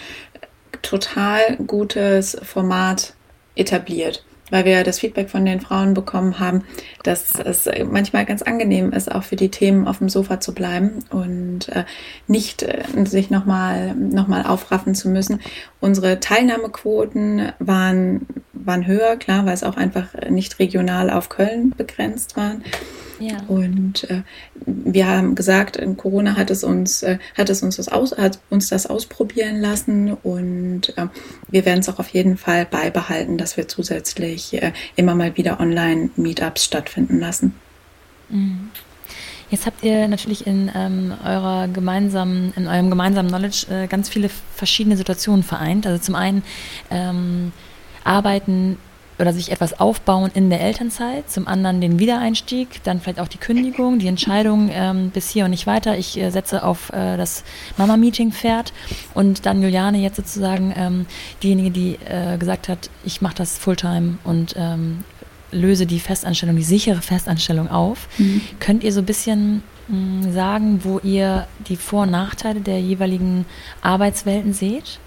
total 0.83 1.57
gutes 1.66 2.37
Format 2.43 3.14
etabliert 3.57 4.25
weil 4.55 4.67
wir 4.67 4.85
das 4.85 5.01
Feedback 5.01 5.31
von 5.31 5.45
den 5.45 5.61
Frauen 5.61 5.95
bekommen 5.95 6.39
haben, 6.39 6.63
dass 7.03 7.33
es 7.35 7.69
manchmal 7.91 8.25
ganz 8.25 8.41
angenehm 8.41 8.93
ist, 8.93 9.11
auch 9.11 9.25
für 9.25 9.35
die 9.35 9.49
Themen 9.49 9.89
auf 9.89 9.99
dem 9.99 10.09
Sofa 10.09 10.39
zu 10.39 10.55
bleiben 10.55 11.01
und 11.11 11.71
äh, 11.71 11.83
nicht 12.29 12.63
äh, 12.63 12.85
sich 13.05 13.31
nochmal 13.31 13.97
noch 13.97 14.29
mal 14.29 14.47
aufraffen 14.47 14.95
zu 14.95 15.09
müssen. 15.09 15.41
Unsere 15.81 16.21
Teilnahmequoten 16.21 17.51
waren, 17.59 18.29
waren 18.53 18.87
höher, 18.87 19.17
klar, 19.17 19.45
weil 19.45 19.55
es 19.55 19.65
auch 19.65 19.77
einfach 19.77 20.15
nicht 20.31 20.61
regional 20.61 21.11
auf 21.11 21.31
Köln 21.31 21.75
begrenzt 21.77 22.37
waren. 22.37 22.63
Ja. 23.21 23.39
Und 23.49 24.09
äh, 24.11 24.23
wir 24.67 25.07
haben 25.07 25.35
gesagt, 25.35 25.77
in 25.77 25.97
Corona 25.97 26.37
hat 26.37 26.51
es 26.51 26.65
uns, 26.65 27.03
äh, 27.03 27.19
hat 27.37 27.51
es 27.51 27.62
uns 27.62 27.77
das 27.77 27.89
aus, 27.89 28.17
hat 28.17 28.39
uns 28.51 28.69
das 28.69 28.87
ausprobieren 28.87 29.61
lassen 29.61 30.12
und 30.12 30.97
äh, 30.97 31.07
wir 31.49 31.65
werden 31.65 31.81
es 31.81 31.89
auch 31.89 31.99
auf 31.99 32.09
jeden 32.09 32.37
Fall 32.37 32.67
beibehalten, 32.67 33.39
dass 33.39 33.57
wir 33.57 33.69
zusätzlich 33.69 34.55
äh, 34.55 34.73
immer 34.97 35.15
mal 35.15 35.37
wieder 35.37 35.61
Online-Meetups 35.61 36.65
stattfinden 36.65 37.21
lassen. 37.21 37.55
Mhm. 38.29 38.71
Jetzt 39.51 39.67
habt 39.67 39.85
ihr 39.85 40.09
natürlich 40.09 40.47
in 40.47 40.71
ähm, 40.75 41.12
eurer 41.25 41.69
gemeinsamen, 41.69 42.53
in 42.57 42.67
eurem 42.67 42.91
gemeinsamen 42.91 43.29
Knowledge 43.29 43.67
äh, 43.71 43.87
ganz 43.87 44.09
viele 44.09 44.29
verschiedene 44.55 44.97
Situationen 44.97 45.45
vereint. 45.45 45.87
Also 45.87 46.03
zum 46.03 46.15
einen 46.15 46.43
ähm, 46.91 47.53
arbeiten 48.03 48.79
oder 49.19 49.33
sich 49.33 49.53
etwas 49.53 49.79
aufbauen 49.79 50.31
in 50.35 50.51
der 50.51 50.61
Elternzeit, 50.61 51.31
zum 51.31 51.47
anderen 51.47 51.81
den 51.81 51.99
Wiedereinstieg, 51.99 52.83
dann 52.85 53.01
vielleicht 53.01 53.21
auch 53.21 53.29
die 53.29 53.39
Kündigung, 53.39 53.99
die 53.99 54.09
Entscheidung 54.09 54.71
ähm, 54.73 55.11
bis 55.11 55.31
hier 55.31 55.45
und 55.45 55.51
nicht 55.51 55.67
weiter. 55.67 55.97
Ich 55.97 56.19
äh, 56.19 56.31
setze 56.31 56.65
auf 56.65 56.91
äh, 56.93 57.17
das 57.17 57.45
Mama-Meeting-Pferd 57.77 58.73
und 59.15 59.47
dann 59.47 59.62
Juliane 59.62 59.99
jetzt 59.99 60.17
sozusagen 60.17 60.75
ähm, 60.77 61.07
diejenige, 61.43 61.71
die 61.71 61.99
äh, 62.07 62.39
gesagt 62.39 62.69
hat, 62.69 62.91
ich 63.05 63.21
mache 63.21 63.37
das 63.37 63.59
Fulltime 63.59 64.19
und 64.25 64.55
ähm, 64.57 65.05
löse 65.53 65.87
die 65.87 66.01
Festanstellung, 66.01 66.57
die 66.57 66.62
sichere 66.62 67.01
Festanstellung 67.01 67.71
auf. 67.71 68.09
Mhm. 68.19 68.41
Könnt 68.59 68.85
ihr 68.85 68.93
so 68.93 69.01
ein 69.01 69.07
bisschen 69.07 69.62
mh, 69.89 70.33
sagen, 70.33 70.81
wo 70.83 70.99
ihr 70.99 71.47
die 71.69 71.77
Vor- 71.77 72.03
und 72.03 72.11
Nachteile 72.11 72.61
der 72.61 72.81
jeweiligen 72.81 73.47
Arbeitswelten 73.81 74.53
seht? 74.53 74.99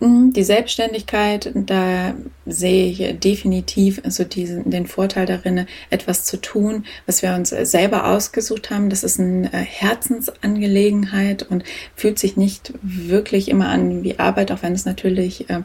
Mhm, 0.00 0.32
die 0.32 0.44
Selbstständigkeit, 0.44 1.50
da 1.54 2.14
sehe 2.48 2.86
ich 2.86 3.20
definitiv 3.20 4.00
so 4.08 4.24
diesen, 4.24 4.70
den 4.70 4.86
Vorteil 4.86 5.26
darin, 5.26 5.66
etwas 5.90 6.24
zu 6.24 6.40
tun, 6.40 6.84
was 7.06 7.22
wir 7.22 7.34
uns 7.34 7.50
selber 7.50 8.06
ausgesucht 8.06 8.70
haben. 8.70 8.90
Das 8.90 9.04
ist 9.04 9.20
eine 9.20 9.52
äh, 9.52 9.56
Herzensangelegenheit 9.58 11.42
und 11.42 11.64
fühlt 11.94 12.18
sich 12.18 12.36
nicht 12.36 12.72
wirklich 12.82 13.48
immer 13.48 13.68
an 13.68 14.02
wie 14.02 14.18
Arbeit, 14.18 14.52
auch 14.52 14.62
wenn 14.62 14.72
es 14.72 14.84
natürlich 14.84 15.48
äh, 15.50 15.62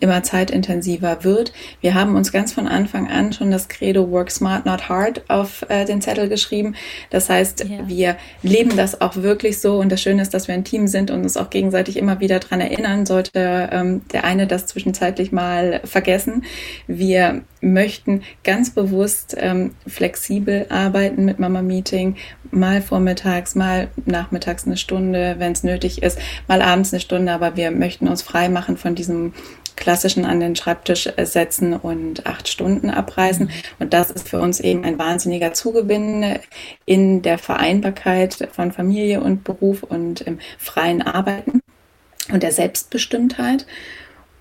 immer 0.00 0.22
zeitintensiver 0.22 1.24
wird. 1.24 1.52
Wir 1.80 1.94
haben 1.94 2.16
uns 2.16 2.32
ganz 2.32 2.52
von 2.52 2.66
Anfang 2.66 3.08
an 3.08 3.32
schon 3.32 3.50
das 3.50 3.68
Credo 3.68 4.10
Work 4.10 4.30
Smart, 4.30 4.66
Not 4.66 4.88
Hard 4.88 5.22
auf 5.28 5.64
äh, 5.68 5.84
den 5.84 6.00
Zettel 6.00 6.28
geschrieben. 6.28 6.74
Das 7.10 7.30
heißt, 7.30 7.64
yeah. 7.64 7.88
wir 7.88 8.16
leben 8.42 8.76
das 8.76 9.00
auch 9.00 9.16
wirklich 9.16 9.60
so 9.60 9.78
und 9.78 9.90
das 9.90 10.02
Schöne 10.02 10.22
ist, 10.22 10.34
dass 10.34 10.48
wir 10.48 10.54
ein 10.54 10.64
Team 10.64 10.88
sind 10.88 11.10
und 11.10 11.22
uns 11.22 11.36
auch 11.36 11.50
gegenseitig 11.50 11.96
immer 11.96 12.20
wieder 12.20 12.40
dran 12.40 12.60
erinnern, 12.60 13.06
sollte 13.06 13.70
ähm, 13.72 14.02
der 14.12 14.24
eine 14.24 14.46
das 14.46 14.66
zwischenzeitlich 14.66 15.32
mal 15.32 15.73
vergessen. 15.84 16.44
Wir 16.86 17.42
möchten 17.60 18.22
ganz 18.42 18.70
bewusst 18.70 19.34
ähm, 19.38 19.74
flexibel 19.86 20.66
arbeiten 20.68 21.24
mit 21.24 21.38
Mama 21.38 21.62
Meeting, 21.62 22.16
mal 22.50 22.82
vormittags, 22.82 23.54
mal 23.54 23.88
nachmittags 24.04 24.66
eine 24.66 24.76
Stunde, 24.76 25.36
wenn 25.38 25.52
es 25.52 25.64
nötig 25.64 26.02
ist, 26.02 26.18
mal 26.46 26.62
abends 26.62 26.92
eine 26.92 27.00
Stunde, 27.00 27.32
aber 27.32 27.56
wir 27.56 27.70
möchten 27.70 28.08
uns 28.08 28.22
frei 28.22 28.48
machen 28.48 28.76
von 28.76 28.94
diesem 28.94 29.32
klassischen 29.76 30.24
an 30.24 30.40
den 30.40 30.56
Schreibtisch 30.56 31.08
setzen 31.22 31.74
und 31.74 32.26
acht 32.26 32.48
Stunden 32.48 32.90
abreißen. 32.90 33.46
Mhm. 33.46 33.52
Und 33.78 33.92
das 33.92 34.10
ist 34.10 34.28
für 34.28 34.40
uns 34.40 34.60
eben 34.60 34.84
ein 34.84 34.98
wahnsinniger 34.98 35.52
Zugewinn 35.52 36.38
in 36.84 37.22
der 37.22 37.38
Vereinbarkeit 37.38 38.48
von 38.52 38.72
Familie 38.72 39.20
und 39.20 39.44
Beruf 39.44 39.82
und 39.82 40.20
im 40.20 40.38
freien 40.58 41.02
Arbeiten 41.02 41.60
und 42.32 42.42
der 42.42 42.52
Selbstbestimmtheit 42.52 43.66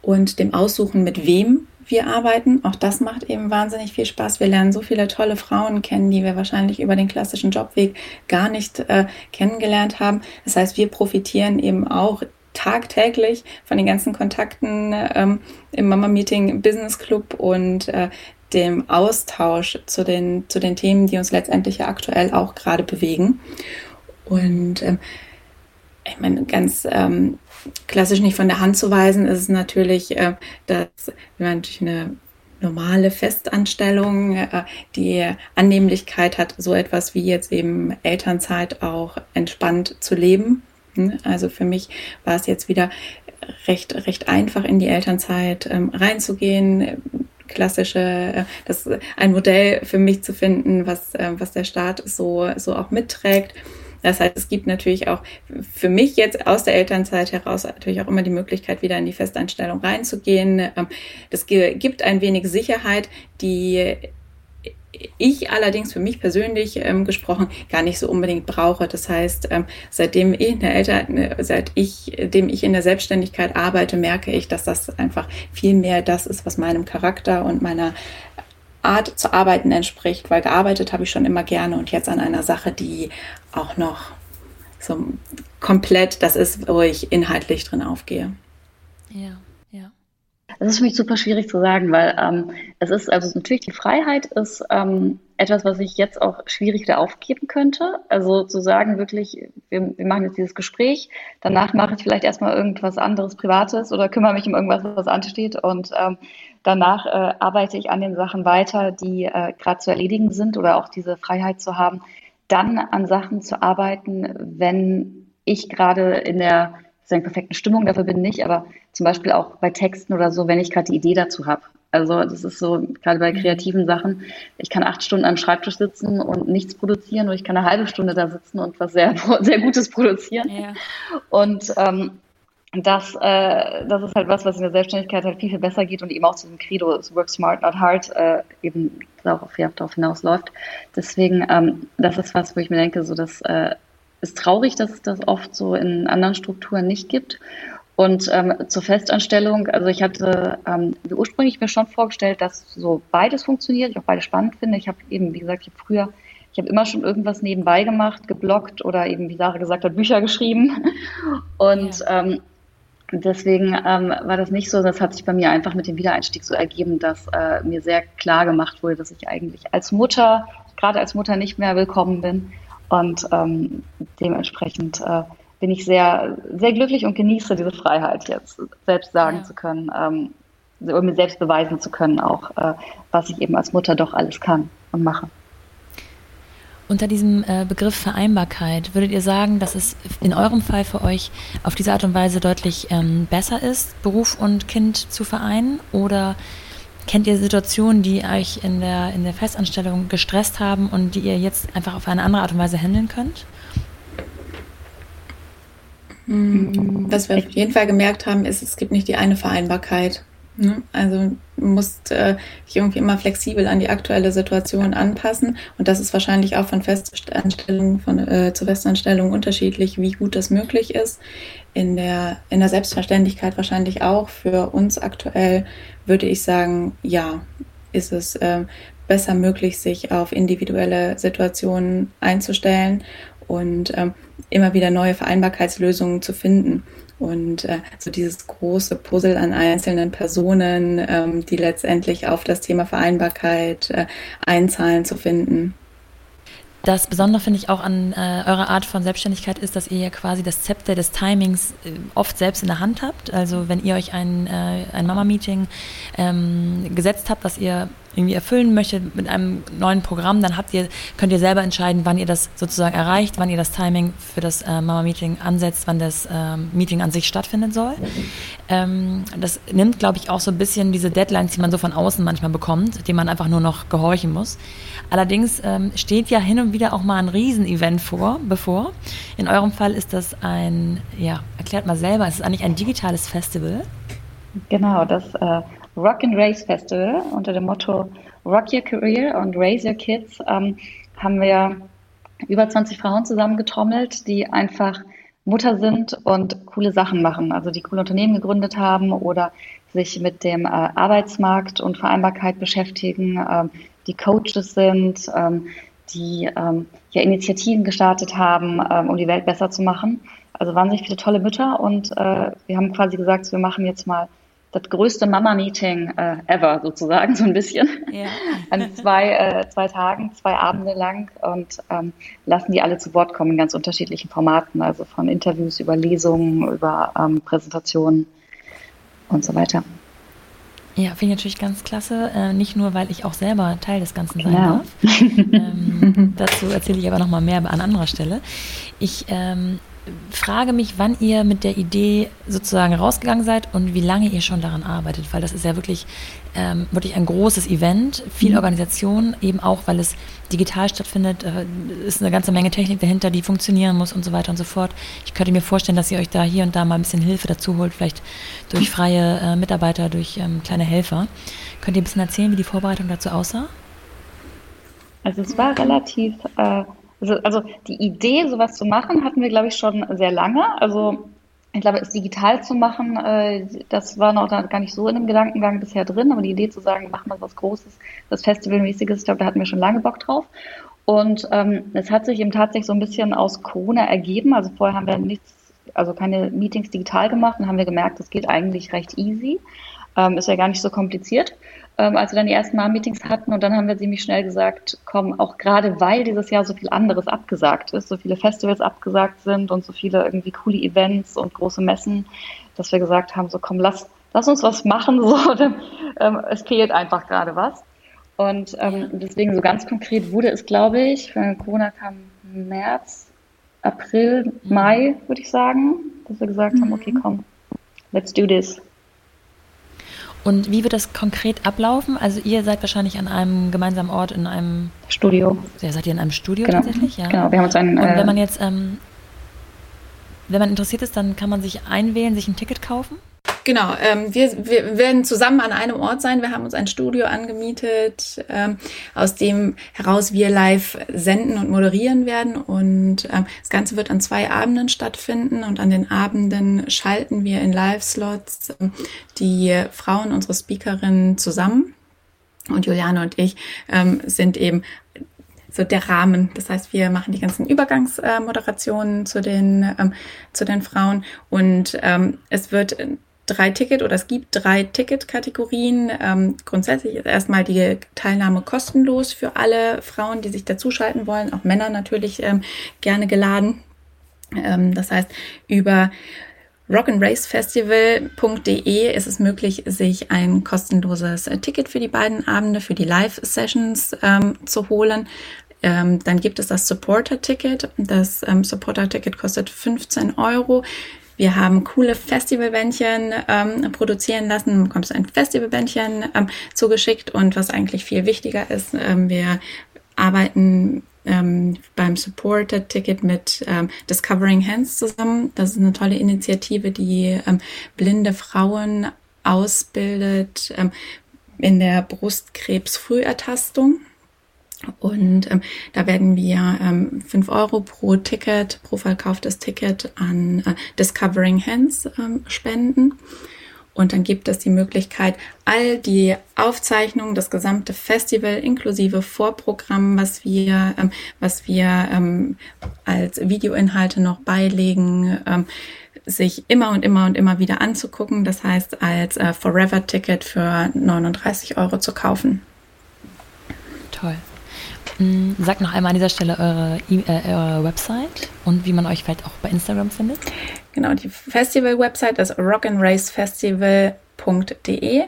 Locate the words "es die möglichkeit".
524.47-525.35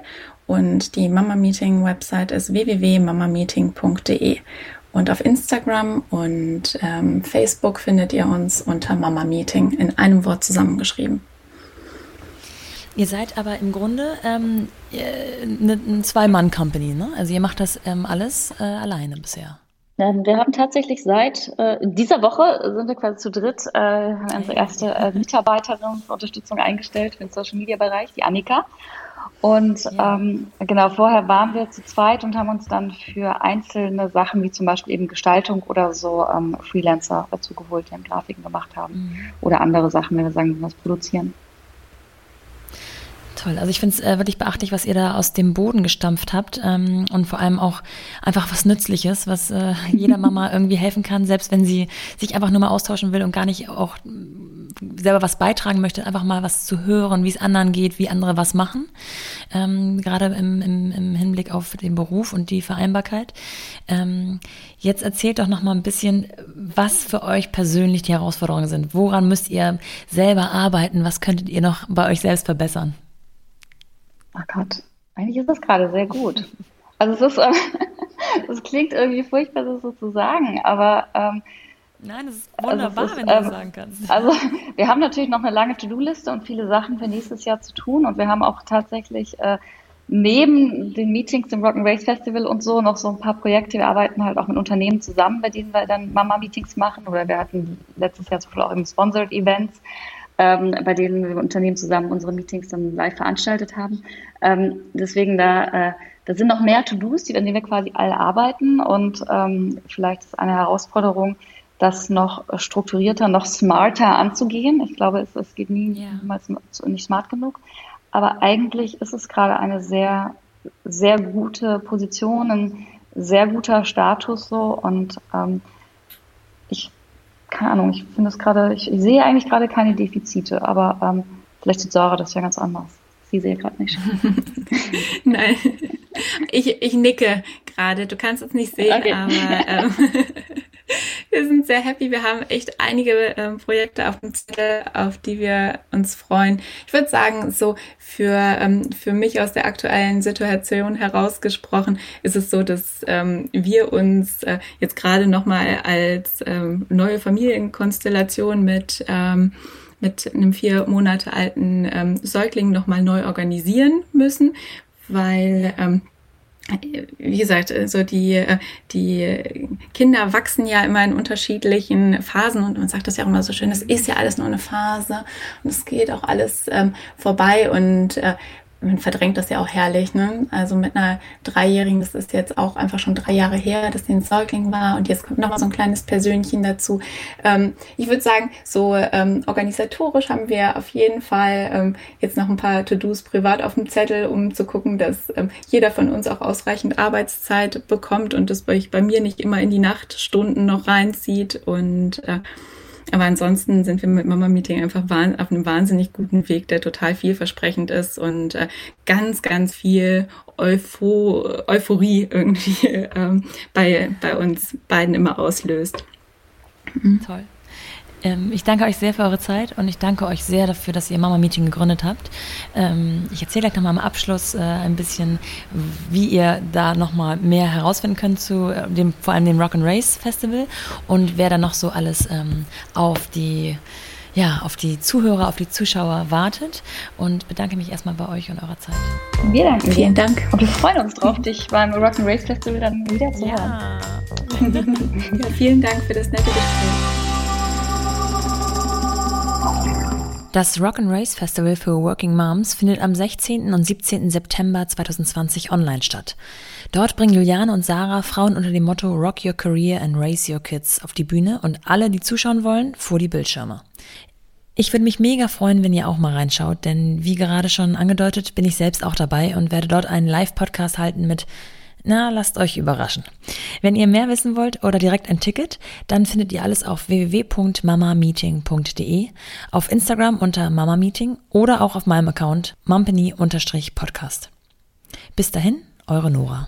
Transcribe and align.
und 0.48 0.96
die 0.96 1.10
Mama 1.10 1.36
Meeting 1.36 1.84
Website 1.84 2.32
ist 2.32 2.54
www.mamameeting.de. 2.54 4.38
Und 4.92 5.10
auf 5.10 5.26
Instagram 5.26 6.04
und 6.10 6.78
ähm, 6.82 7.24
Facebook 7.24 7.80
findet 7.82 8.14
ihr 8.14 8.28
uns 8.28 8.62
unter 8.62 8.96
Mama 8.96 9.26
Meeting 9.26 9.72
in 9.72 9.98
einem 9.98 10.24
Wort 10.24 10.46
zusammengeschrieben. 10.46 11.20
Ihr 12.96 13.08
seid 13.08 13.38
aber 13.38 13.60
im 13.60 13.74
Grunde 13.74 14.14
ähm, 14.24 14.70
eine, 14.94 15.80
eine 15.86 16.02
Zwei-Mann-Company, 16.02 16.94
ne? 16.94 17.10
Also 17.18 17.34
ihr 17.34 17.42
macht 17.42 17.60
das 17.60 17.78
ähm, 17.86 18.06
alles 18.06 18.54
äh, 18.58 18.64
alleine 18.64 19.18
bisher. 19.18 19.60
Ähm, 19.98 20.26
wir 20.26 20.38
haben 20.38 20.52
tatsächlich 20.52 21.04
seit 21.04 21.54
äh, 21.58 21.78
dieser 21.82 22.22
Woche 22.22 22.74
sind 22.76 22.88
wir 22.88 22.96
quasi 22.96 23.18
zu 23.18 23.32
dritt, 23.32 23.64
äh, 23.74 23.80
haben 23.80 24.36
unsere 24.36 24.58
erste 24.58 24.94
äh, 24.94 25.12
Mitarbeiterin 25.12 26.02
für 26.06 26.14
Unterstützung 26.14 26.60
eingestellt 26.60 27.16
für 27.16 27.24
den 27.24 27.32
Social 27.32 27.58
Media 27.58 27.78
Bereich, 27.78 28.12
die 28.14 28.24
Annika. 28.24 28.66
Und 29.42 29.84
ja. 29.86 30.16
ähm, 30.16 30.48
genau, 30.60 30.90
vorher 30.90 31.28
waren 31.28 31.54
wir 31.54 31.70
zu 31.70 31.84
zweit 31.84 32.24
und 32.24 32.36
haben 32.36 32.50
uns 32.50 32.66
dann 32.66 32.92
für 32.92 33.42
einzelne 33.42 34.10
Sachen, 34.10 34.44
wie 34.44 34.52
zum 34.52 34.66
Beispiel 34.66 34.94
eben 34.94 35.08
Gestaltung 35.08 35.64
oder 35.64 35.94
so, 35.94 36.26
ähm, 36.28 36.58
Freelancer 36.62 37.28
dazu 37.32 37.54
geholt, 37.54 37.88
die 37.88 37.92
dann 37.92 38.04
Grafiken 38.04 38.44
gemacht 38.44 38.76
haben. 38.76 38.94
Mhm. 38.94 39.20
Oder 39.42 39.62
andere 39.62 39.92
Sachen, 39.92 40.18
wenn 40.18 40.26
wir 40.26 40.32
sagen, 40.32 40.58
was 40.62 40.74
produzieren. 40.74 41.34
Toll. 43.46 43.60
Also 43.60 43.70
ich 43.70 43.80
finde 43.80 43.96
es 43.96 44.02
äh, 44.02 44.18
wirklich 44.18 44.40
beachtlich, 44.40 44.72
was 44.72 44.86
ihr 44.86 44.96
da 44.96 45.14
aus 45.14 45.34
dem 45.34 45.54
Boden 45.54 45.84
gestampft 45.84 46.34
habt 46.34 46.60
ähm, 46.64 47.06
und 47.12 47.26
vor 47.26 47.38
allem 47.38 47.60
auch 47.60 47.84
einfach 48.24 48.52
was 48.52 48.66
Nützliches, 48.66 49.28
was 49.28 49.52
äh, 49.52 49.76
jeder 49.92 50.18
Mama 50.18 50.52
irgendwie 50.54 50.78
helfen 50.78 51.04
kann, 51.04 51.26
selbst 51.26 51.52
wenn 51.52 51.64
sie 51.64 51.88
sich 52.18 52.34
einfach 52.34 52.50
nur 52.50 52.60
mal 52.60 52.70
austauschen 52.70 53.14
will 53.14 53.22
und 53.22 53.32
gar 53.32 53.46
nicht 53.46 53.70
auch 53.70 53.98
selber 55.00 55.22
was 55.22 55.38
beitragen 55.38 55.80
möchte, 55.80 56.08
einfach 56.08 56.24
mal 56.24 56.42
was 56.42 56.66
zu 56.66 56.86
hören, 56.86 57.24
wie 57.24 57.30
es 57.30 57.38
anderen 57.38 57.72
geht, 57.72 58.00
wie 58.00 58.10
andere 58.10 58.36
was 58.36 58.56
machen, 58.56 58.88
ähm, 59.54 60.02
gerade 60.02 60.26
im, 60.26 60.64
im, 60.64 60.92
im 60.92 61.14
Hinblick 61.14 61.54
auf 61.54 61.78
den 61.78 61.94
Beruf 61.94 62.34
und 62.34 62.50
die 62.50 62.64
Vereinbarkeit. 62.64 63.36
Ähm, 63.88 64.40
jetzt 64.80 65.04
erzählt 65.04 65.38
doch 65.38 65.48
noch 65.48 65.62
mal 65.62 65.76
ein 65.76 65.84
bisschen, 65.84 66.26
was 66.56 67.04
für 67.04 67.22
euch 67.22 67.52
persönlich 67.52 68.02
die 68.02 68.14
Herausforderungen 68.14 68.68
sind. 68.68 68.96
Woran 68.96 69.28
müsst 69.28 69.52
ihr 69.52 69.78
selber 70.10 70.50
arbeiten? 70.50 71.04
Was 71.04 71.22
könntet 71.22 71.48
ihr 71.48 71.62
noch 71.62 71.86
bei 71.88 72.10
euch 72.10 72.22
selbst 72.22 72.48
verbessern? 72.48 72.96
Ach 74.36 74.46
Gott, 74.48 74.84
eigentlich 75.16 75.38
ist 75.38 75.50
das 75.50 75.62
gerade 75.62 75.90
sehr 75.92 76.08
gut. 76.08 76.48
Also 77.00 77.14
es 77.26 77.34
ist, 77.34 77.38
äh, 77.40 77.52
das 78.48 78.64
klingt 78.64 78.94
irgendwie 78.94 79.24
furchtbar, 79.24 79.64
das 79.64 79.82
so 79.82 79.92
zu 79.92 80.12
sagen, 80.12 80.62
aber 80.64 81.08
ähm, 81.14 81.44
Nein, 82.00 82.28
es 82.28 82.38
ist 82.38 82.50
wunderbar, 82.62 83.04
also 83.04 83.14
ist, 83.14 83.18
wenn 83.18 83.26
du 83.26 83.34
ähm, 83.34 83.44
das 83.44 83.52
sagen 83.52 83.72
kannst. 83.74 84.12
Also 84.12 84.32
wir 84.76 84.88
haben 84.88 85.00
natürlich 85.00 85.30
noch 85.30 85.40
eine 85.40 85.50
lange 85.50 85.76
To-Do-Liste 85.76 86.32
und 86.32 86.46
viele 86.46 86.68
Sachen 86.68 87.00
für 87.00 87.08
nächstes 87.08 87.46
Jahr 87.46 87.62
zu 87.62 87.74
tun 87.74 88.06
und 88.06 88.18
wir 88.18 88.28
haben 88.28 88.44
auch 88.44 88.64
tatsächlich 88.64 89.40
äh, 89.40 89.58
neben 90.08 90.94
den 90.94 91.12
Meetings 91.12 91.52
im 91.52 91.66
Rock'n'Race 91.66 92.06
Festival 92.06 92.46
und 92.46 92.62
so 92.62 92.82
noch 92.82 92.98
so 92.98 93.10
ein 93.10 93.20
paar 93.20 93.34
Projekte. 93.34 93.80
Wir 93.80 93.88
arbeiten 93.88 94.24
halt 94.24 94.38
auch 94.38 94.48
mit 94.48 94.58
Unternehmen 94.58 95.02
zusammen, 95.02 95.42
bei 95.42 95.50
denen 95.50 95.74
wir 95.74 95.88
dann 95.88 96.14
Mama-Meetings 96.14 96.78
machen 96.78 97.08
oder 97.08 97.28
wir 97.28 97.40
hatten 97.40 97.80
letztes 97.96 98.30
Jahr 98.30 98.40
zum 98.40 98.52
Beispiel 98.52 98.64
auch 98.64 98.72
eben 98.72 98.86
Sponsored 98.86 99.32
Events 99.32 99.82
ähm, 100.38 100.76
bei 100.84 100.94
denen 100.94 101.28
wir 101.28 101.38
Unternehmen 101.38 101.78
zusammen 101.78 102.12
unsere 102.12 102.32
Meetings 102.32 102.70
dann 102.70 102.96
live 102.96 103.16
veranstaltet 103.16 103.78
haben. 103.78 104.04
Ähm, 104.42 104.82
deswegen 104.94 105.38
da 105.38 105.90
äh, 105.90 105.94
da 106.26 106.34
sind 106.34 106.48
noch 106.48 106.60
mehr 106.60 106.84
To-Dos, 106.84 107.30
an 107.30 107.46
denen 107.46 107.54
wir 107.54 107.62
quasi 107.62 107.92
alle 107.94 108.20
arbeiten 108.20 108.80
und 108.80 109.24
ähm, 109.30 109.80
vielleicht 109.88 110.24
ist 110.24 110.40
eine 110.40 110.54
Herausforderung, 110.54 111.36
das 111.78 112.10
noch 112.10 112.46
strukturierter, 112.58 113.28
noch 113.28 113.46
smarter 113.46 114.08
anzugehen. 114.18 114.82
Ich 114.82 114.96
glaube, 114.96 115.20
es, 115.20 115.36
es 115.36 115.54
geht 115.56 115.70
nie 115.70 115.92
yeah. 116.00 116.40
nicht 116.86 117.04
smart 117.04 117.30
genug. 117.30 117.60
Aber 118.12 118.42
eigentlich 118.42 119.02
ist 119.02 119.14
es 119.14 119.28
gerade 119.28 119.60
eine 119.60 119.82
sehr, 119.82 120.36
sehr 120.84 121.20
gute 121.20 121.80
Position, 121.80 122.50
ein 122.50 122.88
sehr 123.14 123.48
guter 123.48 123.86
Status 123.86 124.48
so 124.48 124.74
und 124.74 125.20
ähm, 125.34 125.62
ich 126.70 126.92
keine 127.56 127.72
Ahnung, 127.72 127.90
ich 127.92 128.06
finde 128.14 128.28
es 128.28 128.38
gerade, 128.38 128.74
ich, 128.74 128.92
ich, 128.92 129.02
sehe 129.02 129.24
eigentlich 129.24 129.50
gerade 129.50 129.68
keine 129.68 129.96
Defizite, 129.96 130.62
aber 130.68 130.98
ähm, 131.02 131.24
vielleicht 131.62 131.80
sieht 131.80 131.92
Sarah 131.92 132.18
das 132.18 132.34
ja 132.34 132.42
ganz 132.42 132.58
anders. 132.58 132.86
Sie 133.36 133.42
sehe 133.42 133.58
gerade 133.58 133.84
nicht. 133.84 134.00
Nein, 135.26 135.58
ich, 136.50 136.82
ich 136.82 136.94
nicke 136.94 137.44
gerade. 137.66 138.08
Du 138.08 138.16
kannst 138.16 138.42
es 138.42 138.54
nicht 138.54 138.74
sehen, 138.74 138.94
okay. 138.98 139.12
aber 139.12 139.68
ähm, 139.68 139.94
wir 141.32 141.46
sind 141.46 141.68
sehr 141.68 141.82
happy. 141.82 142.12
Wir 142.12 142.24
haben 142.24 142.44
echt 142.48 142.80
einige 142.80 143.12
ähm, 143.36 143.58
Projekte 143.58 144.08
auf 144.08 144.22
dem 144.22 144.34
Zettel, 144.34 144.86
auf 144.94 145.18
die 145.18 145.38
wir 145.38 145.80
uns 145.92 146.16
freuen. 146.16 146.62
Ich 146.88 146.94
würde 146.94 147.10
sagen, 147.10 147.52
so 147.52 147.76
für, 147.98 148.32
ähm, 148.32 148.90
für 148.94 149.12
mich 149.12 149.42
aus 149.42 149.52
der 149.52 149.66
aktuellen 149.66 150.22
Situation 150.22 150.96
herausgesprochen, 150.96 152.00
ist 152.24 152.38
es 152.38 152.50
so, 152.50 152.64
dass 152.64 153.02
ähm, 153.06 153.50
wir 153.52 153.92
uns 153.92 154.44
äh, 154.44 154.60
jetzt 154.80 154.96
gerade 154.96 155.28
nochmal 155.28 155.80
als 155.84 156.40
ähm, 156.46 156.86
neue 156.88 157.20
Familienkonstellation 157.20 158.64
mit 158.64 159.04
ähm, 159.10 159.52
mit 160.00 160.34
einem 160.34 160.54
vier 160.54 160.88
Monate 160.88 161.34
alten 161.34 161.88
ähm, 161.92 162.18
Säugling 162.18 162.72
nochmal 162.72 163.02
neu 163.02 163.26
organisieren 163.26 164.04
müssen, 164.14 164.56
weil 165.08 165.74
ähm, 165.78 166.02
wie 167.20 167.38
gesagt, 167.38 167.72
so 167.86 168.04
die, 168.04 168.34
äh, 168.34 168.58
die 168.92 169.70
Kinder 169.94 170.34
wachsen 170.34 170.66
ja 170.66 170.84
immer 170.84 171.04
in 171.04 171.14
unterschiedlichen 171.14 172.24
Phasen 172.24 172.64
und 172.64 172.78
man 172.80 172.88
sagt 172.88 173.06
das 173.06 173.18
ja 173.18 173.24
auch 173.24 173.28
immer 173.28 173.44
so 173.44 173.54
schön, 173.54 173.72
es 173.72 173.84
ist 173.84 174.08
ja 174.08 174.16
alles 174.16 174.38
nur 174.38 174.48
eine 174.48 174.58
Phase 174.58 175.26
und 175.64 175.70
es 175.70 175.86
geht 175.86 176.10
auch 176.10 176.24
alles 176.24 176.66
ähm, 176.70 176.96
vorbei 177.18 177.70
und 177.70 178.18
äh, 178.18 178.34
man 178.86 179.00
verdrängt 179.00 179.38
das 179.38 179.50
ja 179.50 179.60
auch 179.60 179.68
herrlich. 179.68 180.14
Ne? 180.14 180.48
Also 180.52 180.76
mit 180.76 180.96
einer 180.96 181.20
Dreijährigen, 181.44 182.00
das 182.00 182.16
ist 182.16 182.34
jetzt 182.34 182.58
auch 182.58 182.76
einfach 182.76 183.00
schon 183.00 183.16
drei 183.16 183.34
Jahre 183.34 183.58
her, 183.58 183.90
dass 183.92 184.06
sie 184.06 184.14
ein 184.14 184.22
Säugling 184.22 184.72
war 184.72 184.98
und 184.98 185.08
jetzt 185.08 185.24
kommt 185.24 185.40
noch 185.40 185.50
mal 185.50 185.58
so 185.58 185.66
ein 185.66 185.72
kleines 185.72 186.04
Persönchen 186.04 186.64
dazu. 186.64 187.00
Ähm, 187.44 187.74
ich 187.98 188.08
würde 188.08 188.22
sagen, 188.22 188.52
so 188.64 188.96
ähm, 188.96 189.44
organisatorisch 189.48 190.30
haben 190.30 190.50
wir 190.50 190.78
auf 190.78 190.90
jeden 190.90 191.22
Fall 191.22 191.70
ähm, 191.74 191.96
jetzt 192.20 192.38
noch 192.38 192.50
ein 192.50 192.58
paar 192.58 192.86
To-Dos 192.86 193.24
privat 193.24 193.62
auf 193.62 193.76
dem 193.76 193.90
Zettel, 193.90 194.28
um 194.28 194.54
zu 194.54 194.66
gucken, 194.66 194.98
dass 194.98 195.34
ähm, 195.36 195.50
jeder 195.70 195.92
von 195.92 196.10
uns 196.10 196.28
auch 196.28 196.42
ausreichend 196.42 197.00
Arbeitszeit 197.00 197.88
bekommt 197.88 198.34
und 198.34 198.50
das 198.50 198.62
bei, 198.62 198.82
bei 198.90 199.02
mir 199.02 199.22
nicht 199.22 199.40
immer 199.42 199.60
in 199.60 199.72
die 199.72 199.80
Nachtstunden 199.80 200.66
noch 200.66 200.88
reinzieht 200.88 201.62
und 201.66 202.24
äh, 202.28 202.40
aber 203.12 203.24
ansonsten 203.24 203.84
sind 203.84 204.02
wir 204.02 204.10
mit 204.10 204.26
Mama 204.26 204.48
Meeting 204.48 204.82
einfach 204.82 205.04
auf 205.04 205.52
einem 205.52 205.66
wahnsinnig 205.66 206.12
guten 206.12 206.50
Weg, 206.50 206.68
der 206.68 206.82
total 206.82 207.16
vielversprechend 207.16 207.92
ist 207.92 208.18
und 208.18 208.56
äh, 208.56 208.68
ganz, 209.06 209.42
ganz 209.42 209.76
viel 209.76 210.28
Eupho 210.58 211.64
Euphorie 211.68 212.28
irgendwie 212.30 212.88
ähm, 213.16 213.44
bei, 213.74 214.10
bei 214.22 214.36
uns 214.36 214.78
beiden 214.88 215.14
immer 215.14 215.38
auslöst. 215.38 216.04
Mhm. 216.94 217.22
Toll. 217.26 217.44
Ähm, 218.26 218.52
ich 218.52 218.64
danke 218.64 218.86
euch 218.86 218.98
sehr 218.98 219.14
für 219.14 219.22
eure 219.22 219.38
Zeit 219.38 219.78
und 219.78 219.88
ich 219.88 220.00
danke 220.00 220.26
euch 220.26 220.44
sehr 220.44 220.66
dafür, 220.66 220.94
dass 220.94 221.12
ihr 221.12 221.20
Mama 221.20 221.38
Meeting 221.38 221.66
gegründet 221.66 222.04
habt. 222.04 222.32
Ähm, 222.76 223.28
ich 223.32 223.42
erzähle 223.44 223.62
gleich 223.62 223.76
nochmal 223.76 223.92
am 223.92 224.00
Abschluss 224.00 224.56
äh, 224.56 224.60
ein 224.60 224.96
bisschen, 224.96 225.38
wie 226.10 226.26
ihr 226.26 226.62
da 226.72 226.96
nochmal 226.96 227.38
mehr 227.38 227.72
herausfinden 227.72 228.18
könnt 228.18 228.42
zu 228.42 228.70
äh, 228.70 228.90
dem, 228.90 229.14
vor 229.22 229.36
allem 229.36 229.46
dem 229.46 229.62
Rock 229.62 229.76
and 229.76 229.86
Race 229.86 230.18
Festival 230.18 230.66
und 231.08 231.38
wer 231.38 231.52
da 231.52 231.60
noch 231.60 231.76
so 231.76 231.90
alles 231.90 232.28
ähm, 232.32 232.66
auf 232.96 233.28
die 233.30 233.78
ja, 234.34 234.64
auf 234.66 234.76
die 234.76 235.00
Zuhörer, 235.00 235.48
auf 235.48 235.56
die 235.56 235.70
Zuschauer 235.70 236.26
wartet 236.30 236.84
und 237.16 237.48
bedanke 237.48 237.78
mich 237.78 237.90
erstmal 237.90 238.16
bei 238.16 238.28
euch 238.28 238.52
und 238.52 238.62
eurer 238.62 238.78
Zeit. 238.78 238.96
Wir 239.52 239.64
danken 239.64 239.92
Vielen 239.94 240.14
Dank. 240.14 240.46
Und 240.52 240.60
wir 240.60 240.68
freuen 240.68 240.98
uns 240.98 241.14
drauf, 241.14 241.40
dich 241.40 241.68
beim 241.68 241.94
Rock 241.94 242.20
and 242.20 242.28
Race 242.28 242.44
Festival 242.44 242.82
dann 242.82 243.10
wieder 243.10 243.32
zu 243.32 243.46
hören. 243.46 244.02
ja, 245.42 245.48
vielen 245.56 245.82
Dank 245.82 246.04
für 246.04 246.16
das 246.16 246.28
nette 246.28 246.44
Gespräch. 246.44 247.35
Das 250.56 250.80
Rock 250.80 251.00
and 251.00 251.12
Race 251.12 251.36
Festival 251.36 251.76
für 251.76 252.02
Working 252.02 252.34
Moms 252.34 252.76
findet 252.76 253.02
am 253.02 253.14
16. 253.14 253.74
und 253.74 253.84
17. 253.84 254.30
September 254.30 254.88
2020 254.88 255.70
online 255.74 256.02
statt. 256.02 256.38
Dort 256.94 257.18
bringen 257.18 257.34
Juliane 257.34 257.74
und 257.74 257.84
Sarah 257.84 258.22
Frauen 258.22 258.56
unter 258.56 258.72
dem 258.72 258.84
Motto 258.84 259.14
Rock 259.14 259.44
Your 259.44 259.52
Career 259.52 260.02
and 260.02 260.16
Raise 260.16 260.50
Your 260.50 260.62
Kids 260.62 261.04
auf 261.04 261.12
die 261.12 261.26
Bühne 261.26 261.60
und 261.62 261.82
alle, 261.84 262.10
die 262.10 262.22
zuschauen 262.22 262.64
wollen, 262.64 262.96
vor 262.96 263.20
die 263.20 263.28
Bildschirme. 263.28 263.82
Ich 264.76 264.94
würde 264.94 265.04
mich 265.04 265.20
mega 265.20 265.50
freuen, 265.50 265.84
wenn 265.84 265.92
ihr 265.92 266.08
auch 266.08 266.18
mal 266.18 266.32
reinschaut, 266.32 266.86
denn 266.86 267.26
wie 267.26 267.36
gerade 267.36 267.68
schon 267.68 267.98
angedeutet, 267.98 268.56
bin 268.56 268.64
ich 268.64 268.78
selbst 268.78 269.04
auch 269.04 269.16
dabei 269.16 269.58
und 269.58 269.74
werde 269.74 269.90
dort 269.90 270.06
einen 270.06 270.28
Live-Podcast 270.28 270.98
halten 270.98 271.28
mit 271.28 271.48
na, 272.06 272.30
lasst 272.30 272.58
euch 272.58 272.78
überraschen. 272.78 273.24
Wenn 273.82 273.96
ihr 273.96 274.08
mehr 274.08 274.28
wissen 274.28 274.56
wollt 274.56 274.84
oder 274.84 274.98
direkt 275.00 275.28
ein 275.30 275.40
Ticket, 275.40 275.80
dann 276.08 276.26
findet 276.26 276.52
ihr 276.54 276.64
alles 276.64 276.84
auf 276.84 277.10
www.mamameeting.de, 277.10 279.30
auf 279.72 279.92
Instagram 279.92 280.38
unter 280.38 280.70
mamameeting 280.70 281.38
oder 281.50 281.82
auch 281.82 281.96
auf 281.96 282.06
meinem 282.06 282.28
Account 282.30 282.76
mumpany-podcast. 282.86 284.52
Bis 285.36 285.52
dahin, 285.52 285.82
eure 286.08 286.32
Nora. 286.32 286.68